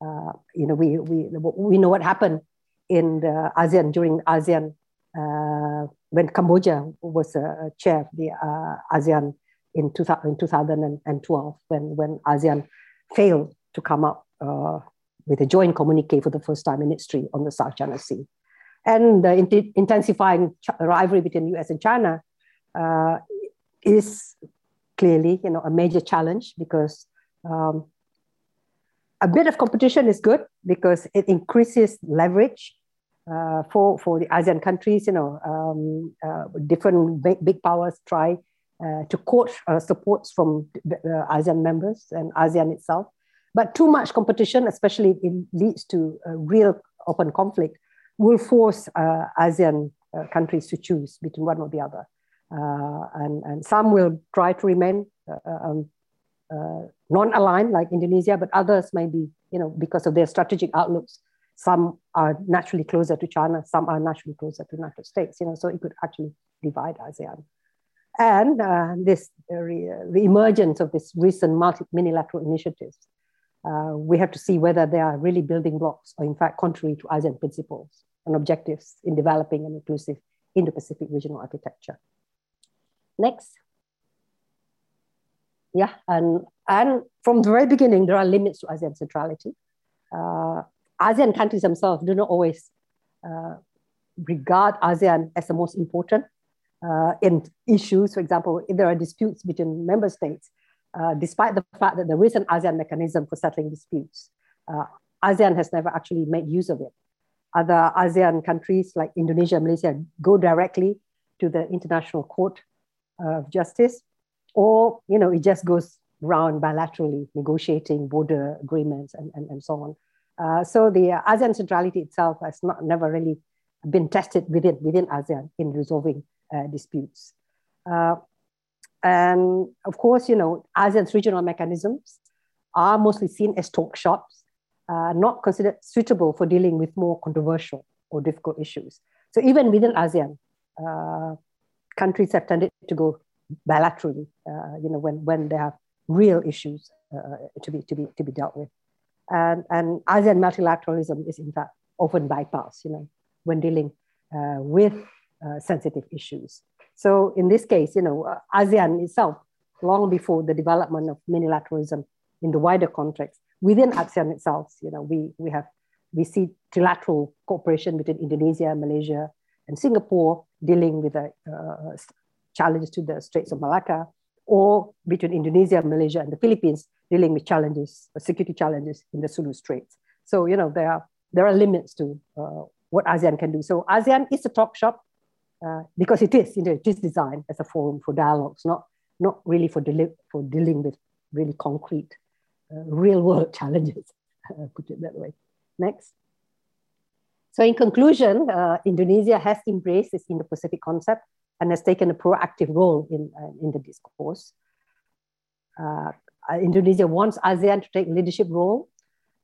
Uh, 0.05 0.33
you 0.55 0.67
know, 0.67 0.75
we, 0.75 0.99
we, 0.99 1.29
we 1.57 1.79
know 1.79 1.89
what 1.89 2.03
happened 2.03 2.41
in 2.89 3.21
the 3.21 3.51
ASEAN 3.57 3.93
during 3.93 4.21
ASEAN 4.27 4.75
uh, 5.19 5.87
when 6.11 6.29
Cambodia 6.29 6.85
was 7.01 7.35
a 7.35 7.71
chair 7.79 8.01
of 8.01 8.07
the 8.13 8.31
uh, 8.31 8.97
ASEAN 8.97 9.35
in, 9.75 9.93
two, 9.93 10.05
in 10.25 10.37
2012 10.37 11.57
when, 11.69 11.97
when 11.97 12.21
ASEAN 12.27 12.67
failed 13.15 13.55
to 13.75 13.81
come 13.81 14.05
up 14.05 14.27
uh, 14.41 14.81
with 15.27 15.41
a 15.41 15.47
joint 15.47 15.75
communique 15.75 16.23
for 16.23 16.31
the 16.31 16.41
first 16.41 16.65
time 16.65 16.83
in 16.83 16.91
history 16.91 17.27
on 17.35 17.45
the 17.45 17.51
South 17.51 17.77
China 17.77 17.99
Sea 17.99 18.27
and 18.87 19.25
the 19.25 19.33
int- 19.33 19.73
intensifying 19.75 20.55
rivalry 20.81 21.21
between 21.21 21.55
US 21.57 21.71
and 21.71 21.81
China 21.81 22.23
uh, 22.75 23.19
is 23.83 24.37
clearly 24.97 25.41
you 25.43 25.51
know 25.51 25.61
a 25.61 25.71
major 25.71 26.01
challenge 26.01 26.55
because 26.57 27.07
um, 27.45 27.85
a 29.21 29.29
bit 29.29 29.47
of 29.47 29.59
competition 29.59 30.09
is 30.09 30.21
good 30.21 30.45
because 30.65 31.07
it 31.15 31.27
increases 31.29 31.99
leverage 32.03 32.75
uh, 33.31 33.63
for 33.73 33.99
for 33.99 34.21
the 34.21 34.27
ASEAN 34.27 34.63
countries. 34.63 35.07
You 35.07 35.15
know, 35.15 35.41
um, 35.45 36.15
uh, 36.27 36.45
different 36.67 37.23
big, 37.23 37.45
big, 37.45 37.63
powers 37.63 37.99
try 38.07 38.37
uh, 38.85 39.05
to 39.09 39.17
court 39.17 39.51
uh, 39.67 39.81
supports 39.81 40.33
from 40.33 40.69
the 40.85 40.97
ASEAN 41.31 41.63
members 41.63 42.07
and 42.11 42.33
ASEAN 42.35 42.73
itself. 42.73 43.07
But 43.59 43.75
too 43.75 43.89
much 43.97 44.09
competition, 44.19 44.69
especially 44.69 45.11
if 45.17 45.19
it 45.23 45.35
leads 45.63 45.83
to 45.93 45.99
real 46.27 46.73
open 47.07 47.29
conflict, 47.41 47.75
will 48.19 48.39
force 48.39 48.89
uh, 48.95 49.25
ASEAN 49.39 49.91
uh, 50.17 50.25
countries 50.33 50.67
to 50.69 50.77
choose 50.77 51.19
between 51.23 51.47
one 51.47 51.61
or 51.65 51.69
the 51.69 51.81
other. 51.81 52.05
Uh, 52.51 53.05
and, 53.23 53.43
and 53.45 53.65
some 53.65 53.93
will 53.93 54.21
try 54.35 54.53
to 54.53 54.67
remain 54.67 55.07
um, 55.47 55.89
non-aligned 57.11 57.73
like 57.73 57.89
Indonesia, 57.93 58.37
but 58.37 58.49
others 58.53 58.91
may 58.93 59.07
be, 59.07 59.29
you 59.51 59.59
know, 59.59 59.71
because 59.85 60.07
of 60.07 60.15
their 60.15 60.27
strategic 60.27 60.71
outlooks, 60.75 61.19
some 61.57 61.99
are 62.15 62.39
naturally 62.47 62.85
closer 62.85 63.17
to 63.17 63.27
China, 63.27 63.63
some 63.67 63.89
are 63.89 63.99
naturally 63.99 64.37
closer 64.39 64.63
to 64.65 64.77
the 64.77 64.77
United 64.77 65.05
States, 65.07 65.39
you 65.41 65.47
know, 65.47 65.55
so 65.55 65.69
it 65.69 65.81
could 65.81 65.95
actually 66.05 66.33
divide 66.63 66.97
ASEAN. 66.99 67.43
And 68.19 68.61
uh, 68.61 68.95
this 68.99 69.31
uh, 69.53 69.61
the 70.17 70.23
emergence 70.25 70.81
of 70.81 70.93
this 70.93 71.13
recent 71.17 71.55
multi 71.55 71.85
minilateral 71.93 72.47
initiatives, 72.47 72.97
uh, 73.67 73.97
we 73.97 74.17
have 74.19 74.31
to 74.31 74.39
see 74.39 74.59
whether 74.59 74.87
they 74.87 75.01
are 75.01 75.17
really 75.19 75.43
building 75.43 75.79
blocks 75.79 76.15
or 76.19 76.25
in 76.25 76.35
fact 76.35 76.59
contrary 76.59 76.97
to 76.97 77.07
ASEAN 77.09 77.39
principles 77.39 78.05
and 78.25 78.37
objectives 78.37 78.97
in 79.05 79.17
developing 79.17 79.67
an 79.67 79.75
inclusive 79.75 80.17
Indo-Pacific 80.55 81.09
regional 81.11 81.39
architecture. 81.39 81.99
Next. 83.19 83.51
Yeah, 85.75 85.93
and, 86.09 86.43
and 86.69 87.03
from 87.23 87.43
the 87.43 87.51
very 87.51 87.67
beginning, 87.67 88.07
there 88.07 88.17
are 88.17 88.25
limits 88.25 88.61
to 88.61 88.67
ASEAN 88.67 88.97
centrality. 88.97 89.55
Uh, 90.13 90.63
ASEAN 91.01 91.37
countries 91.37 91.63
themselves 91.63 92.05
do 92.05 92.15
not 92.15 92.29
always 92.29 92.71
uh, 93.29 93.57
regard 94.25 94.77
ASEAN 94.83 95.31
as 95.37 95.49
the 95.49 95.55
most 95.55 95.77
important 95.77 96.25
uh, 96.87 97.13
in 97.21 97.43
issues. 97.69 98.15
For 98.15 98.21
example, 98.21 98.65
if 98.69 98.77
there 98.77 98.87
are 98.87 98.95
disputes 98.95 99.43
between 99.43 99.87
member 99.87 100.09
states, 100.09 100.51
uh, 100.99 101.15
despite 101.15 101.55
the 101.55 101.65
fact 101.79 101.97
that 101.97 102.09
there 102.09 102.23
is 102.25 102.35
an 102.35 102.45
ASEAN 102.47 102.77
mechanism 102.77 103.27
for 103.27 103.37
settling 103.37 103.71
disputes, 103.71 104.31
uh, 104.69 104.85
ASEAN 105.25 105.57
has 105.57 105.73
never 105.73 105.89
actually 105.89 106.25
made 106.27 106.49
use 106.49 106.69
of 106.69 106.81
it 106.81 106.93
other 107.57 107.91
ASEAN 107.97 108.45
countries 108.45 108.93
like 108.95 109.11
Indonesia, 109.17 109.59
Malaysia 109.59 109.99
go 110.21 110.37
directly 110.37 110.97
to 111.41 111.49
the 111.49 111.67
International 111.69 112.23
Court 112.23 112.61
of 113.19 113.51
Justice, 113.51 114.03
or 114.55 115.01
you 115.09 115.19
know 115.19 115.33
it 115.33 115.43
just 115.43 115.65
goes 115.65 115.99
round 116.21 116.63
bilaterally 116.63 117.29
negotiating 117.35 118.09
border 118.09 118.57
agreements 118.63 119.15
and, 119.15 119.31
and, 119.35 119.51
and 119.51 119.65
so 119.65 119.75
on. 119.75 119.97
Uh, 120.39 120.65
so 120.65 120.91
the 120.91 121.21
ASEAN 121.27 121.57
centrality 121.57 122.01
itself 122.01 122.37
has 122.45 122.61
not 122.63 122.85
never 122.85 123.11
really 123.11 123.39
been 123.89 124.09
tested 124.09 124.45
within, 124.49 124.77
within 124.81 125.07
ASEAN 125.07 125.51
in 125.59 125.73
resolving 125.73 126.23
uh, 126.55 126.67
disputes. 126.67 127.33
And 129.07 129.69
of 129.85 129.95
course, 129.99 130.29
you 130.29 130.37
know, 130.41 130.67
ASEAN's 130.77 131.15
regional 131.15 131.43
mechanisms 131.43 132.19
are 132.75 132.99
mostly 132.99 133.29
seen 133.29 133.55
as 133.57 133.71
talk 133.71 133.97
shops, 133.97 134.43
uh, 134.89 135.13
not 135.15 135.45
considered 135.45 135.77
suitable 135.81 136.33
for 136.33 136.45
dealing 136.45 136.77
with 136.83 136.91
more 136.97 137.21
controversial 137.21 137.85
or 138.11 138.21
difficult 138.21 138.59
issues. 138.59 139.01
So 139.33 139.41
even 139.51 139.71
within 139.71 139.93
ASEAN, 139.93 140.39
uh, 140.85 141.37
countries 141.97 142.33
have 142.33 142.47
tended 142.49 142.71
to 142.89 142.95
go 142.95 143.21
bilaterally, 143.71 144.27
uh, 144.51 144.75
you 144.83 144.91
know, 144.91 144.99
when, 144.99 145.25
when 145.25 145.49
they 145.51 145.57
have 145.57 145.75
real 146.09 146.43
issues 146.45 146.91
uh, 147.17 147.37
to, 147.63 147.71
be, 147.71 147.83
to, 147.83 147.95
be, 147.95 148.07
to 148.17 148.25
be 148.25 148.33
dealt 148.33 148.57
with. 148.57 148.71
And, 149.31 149.65
and 149.71 150.01
ASEAN 150.07 150.39
multilateralism 150.39 151.29
is 151.29 151.39
in 151.39 151.53
fact 151.53 151.71
often 151.99 152.29
bypassed, 152.29 152.85
you 152.85 152.91
know, 152.91 153.09
when 153.45 153.61
dealing 153.61 153.93
uh, 154.35 154.59
with 154.59 154.95
uh, 155.47 155.61
sensitive 155.61 156.05
issues. 156.11 156.63
So 156.97 157.35
in 157.37 157.49
this 157.49 157.65
case, 157.65 157.95
you 157.95 158.03
know, 158.03 158.25
uh, 158.25 158.39
ASEAN 158.55 159.03
itself, 159.05 159.37
long 159.83 160.11
before 160.11 160.43
the 160.43 160.55
development 160.55 161.11
of 161.11 161.19
multilateralism 161.31 162.05
in 162.43 162.51
the 162.51 162.59
wider 162.59 162.87
context, 162.87 163.41
within 163.61 163.93
ASEAN 163.93 164.33
itself, 164.33 164.75
you 164.83 164.91
know, 164.91 165.03
we, 165.03 165.31
we 165.39 165.51
have 165.51 165.65
we 166.13 166.25
see 166.25 166.49
trilateral 166.75 167.33
cooperation 167.47 167.99
between 167.99 168.19
Indonesia, 168.19 168.75
Malaysia, 168.75 169.31
and 169.69 169.79
Singapore 169.79 170.45
dealing 170.65 171.03
with 171.03 171.13
the 171.13 171.31
uh, 171.53 171.97
challenges 172.55 172.91
to 172.91 173.03
the 173.03 173.21
Straits 173.21 173.53
of 173.53 173.61
Malacca, 173.61 174.07
or 174.47 174.95
between 175.07 175.33
Indonesia, 175.33 175.83
Malaysia, 175.83 176.21
and 176.21 176.33
the 176.33 176.37
Philippines 176.39 176.89
dealing 177.11 177.35
with 177.35 177.45
challenges, 177.45 178.09
uh, 178.17 178.21
security 178.21 178.55
challenges 178.55 179.05
in 179.13 179.21
the 179.21 179.29
Sulu 179.29 179.53
Straits. 179.53 179.99
So 180.25 180.47
you 180.47 180.57
know 180.57 180.73
there 180.75 180.91
are 180.91 181.05
there 181.33 181.47
are 181.47 181.53
limits 181.53 181.93
to 181.95 182.19
uh, 182.39 182.63
what 182.91 183.05
ASEAN 183.05 183.39
can 183.39 183.53
do. 183.53 183.61
So 183.63 183.85
ASEAN 183.91 184.27
is 184.33 184.47
a 184.47 184.49
talk 184.49 184.77
shop 184.77 185.03
uh, 185.65 185.83
because 185.97 186.23
it 186.23 186.35
is, 186.35 186.57
you 186.57 186.63
know, 186.63 186.73
it 186.73 186.87
is 186.87 186.97
designed 186.97 187.45
as 187.49 187.61
a 187.61 187.65
forum 187.65 188.01
for 188.05 188.13
dialogues, 188.15 188.63
not 188.65 188.85
not 189.19 189.41
really 189.45 189.69
for 189.69 189.81
deli- 189.81 190.15
for 190.31 190.43
dealing 190.43 190.83
with 190.83 190.97
really 191.33 191.55
concrete, 191.55 192.15
uh, 192.73 192.85
real 192.87 193.23
world 193.23 193.53
challenges. 193.61 194.13
put 194.75 194.91
it 194.91 195.01
that 195.01 195.15
way. 195.15 195.33
Next. 195.79 196.13
So 197.53 197.65
in 197.65 197.75
conclusion, 197.75 198.51
uh, 198.51 198.79
Indonesia 198.85 199.39
has 199.39 199.59
embraced 199.67 200.13
this 200.13 200.25
Indo-Pacific 200.29 200.81
concept 200.83 201.23
and 201.59 201.71
has 201.71 201.83
taken 201.83 202.11
a 202.11 202.15
proactive 202.15 202.69
role 202.69 203.09
in, 203.11 203.31
uh, 203.35 203.53
in 203.63 203.73
the 203.73 203.79
discourse. 203.79 204.53
Uh, 205.81 206.13
Indonesia 206.61 207.07
wants 207.07 207.39
ASEAN 207.39 207.83
to 207.83 207.89
take 207.95 208.09
a 208.09 208.11
leadership 208.11 208.49
role 208.51 208.89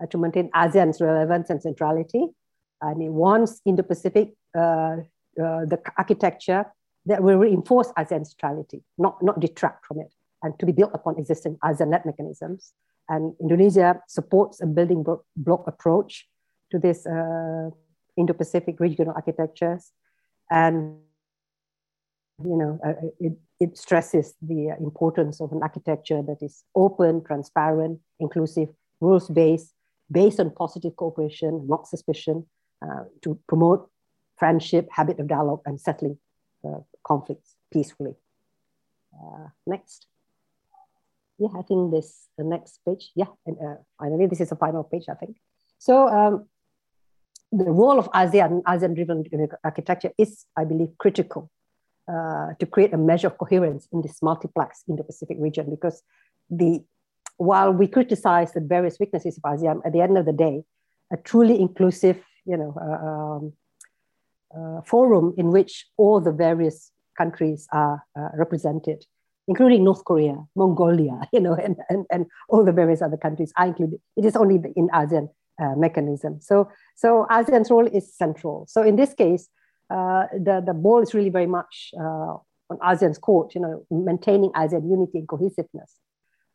uh, 0.02 0.06
to 0.06 0.18
maintain 0.18 0.50
ASEAN's 0.50 1.00
relevance 1.00 1.48
and 1.48 1.62
centrality. 1.62 2.26
And 2.82 3.02
it 3.02 3.08
wants 3.08 3.60
Indo-Pacific, 3.64 4.34
uh, 4.54 4.96
uh, 5.40 5.64
the 5.66 5.80
architecture 5.98 6.66
that 7.06 7.22
will 7.22 7.36
reinforce 7.36 7.88
ASEAN 7.98 8.26
centrality, 8.26 8.82
not, 8.98 9.22
not 9.22 9.40
detract 9.40 9.86
from 9.86 10.00
it, 10.00 10.14
and 10.42 10.58
to 10.58 10.66
be 10.66 10.72
built 10.72 10.90
upon 10.94 11.18
existing 11.18 11.58
ASEAN-led 11.64 12.04
mechanisms. 12.04 12.72
And 13.08 13.34
Indonesia 13.40 14.00
supports 14.06 14.60
a 14.60 14.66
building 14.66 15.04
block 15.36 15.64
approach 15.66 16.28
to 16.70 16.78
this 16.78 17.06
uh, 17.06 17.70
Indo-Pacific 18.16 18.78
regional 18.78 19.14
architectures. 19.14 19.90
And, 20.50 20.98
you 22.44 22.56
know, 22.56 22.78
uh, 22.84 22.94
it, 23.18 23.32
it 23.58 23.76
stresses 23.76 24.34
the 24.40 24.74
importance 24.78 25.40
of 25.40 25.52
an 25.52 25.62
architecture 25.62 26.22
that 26.22 26.38
is 26.42 26.64
open, 26.74 27.24
transparent, 27.24 28.00
inclusive, 28.20 28.68
rules-based, 29.00 29.74
based 30.10 30.38
on 30.38 30.50
positive 30.50 30.94
cooperation, 30.96 31.66
not 31.68 31.88
suspicion, 31.88 32.46
uh, 32.84 33.04
to 33.22 33.38
promote 33.48 33.88
friendship, 34.36 34.88
habit 34.90 35.18
of 35.20 35.28
dialogue, 35.28 35.60
and 35.66 35.80
settling 35.80 36.18
uh, 36.64 36.80
conflicts 37.04 37.56
peacefully. 37.72 38.14
Uh, 39.14 39.48
next 39.66 40.06
yeah, 41.42 41.48
I 41.58 41.62
think 41.62 41.90
this 41.90 42.28
the 42.38 42.44
next 42.44 42.80
page. 42.86 43.10
Yeah, 43.14 43.30
and 43.46 43.56
uh, 43.58 43.76
finally, 43.98 44.26
this 44.26 44.40
is 44.40 44.50
the 44.50 44.56
final 44.56 44.84
page, 44.84 45.06
I 45.08 45.14
think. 45.14 45.36
So 45.78 46.08
um, 46.08 46.46
the 47.50 47.64
role 47.64 47.98
of 47.98 48.08
ASEAN, 48.12 48.62
ASEAN-driven 48.62 49.48
architecture 49.64 50.12
is, 50.18 50.46
I 50.56 50.64
believe, 50.64 50.90
critical 50.98 51.50
uh, 52.08 52.54
to 52.60 52.66
create 52.66 52.92
a 52.94 52.96
measure 52.96 53.26
of 53.26 53.38
coherence 53.38 53.88
in 53.92 54.02
this 54.02 54.22
multiplex 54.22 54.84
Indo-Pacific 54.88 55.36
region 55.40 55.68
because 55.70 56.02
the 56.48 56.84
while 57.38 57.72
we 57.72 57.88
criticize 57.88 58.52
the 58.52 58.60
various 58.60 59.00
weaknesses 59.00 59.38
of 59.38 59.42
ASEAN, 59.42 59.80
at 59.84 59.92
the 59.92 60.00
end 60.00 60.16
of 60.16 60.26
the 60.26 60.32
day, 60.32 60.62
a 61.12 61.16
truly 61.16 61.60
inclusive, 61.60 62.22
you 62.44 62.56
know, 62.56 62.72
uh, 62.80 63.06
um, 63.06 63.52
forum 64.86 65.34
in 65.36 65.50
which 65.50 65.86
all 65.96 66.20
the 66.20 66.32
various 66.32 66.90
countries 67.16 67.66
are 67.72 68.02
uh, 68.18 68.28
represented 68.34 69.04
including 69.48 69.84
North 69.84 70.04
Korea, 70.04 70.36
Mongolia, 70.54 71.20
you 71.32 71.40
know, 71.40 71.54
and, 71.54 71.76
and, 71.88 72.06
and 72.10 72.26
all 72.48 72.64
the 72.64 72.72
various 72.72 73.02
other 73.02 73.16
countries 73.16 73.52
are 73.56 73.66
included. 73.66 74.00
It 74.16 74.24
is 74.24 74.36
only 74.36 74.60
in 74.76 74.88
ASEAN 74.88 75.28
uh, 75.62 75.74
mechanism. 75.76 76.40
So, 76.40 76.70
so 76.96 77.26
ASEAN's 77.30 77.70
role 77.70 77.86
is 77.86 78.14
central. 78.14 78.66
So 78.68 78.82
in 78.82 78.96
this 78.96 79.14
case, 79.14 79.48
uh, 79.90 80.24
the, 80.32 80.62
the 80.64 80.74
ball 80.74 81.02
is 81.02 81.12
really 81.12 81.30
very 81.30 81.46
much 81.46 81.90
uh, 81.98 82.36
on 82.70 82.78
ASEAN's 82.82 83.18
court, 83.18 83.54
you 83.54 83.60
know, 83.60 83.84
maintaining 83.90 84.50
ASEAN 84.52 84.88
unity 84.88 85.18
and 85.18 85.28
cohesiveness, 85.28 85.96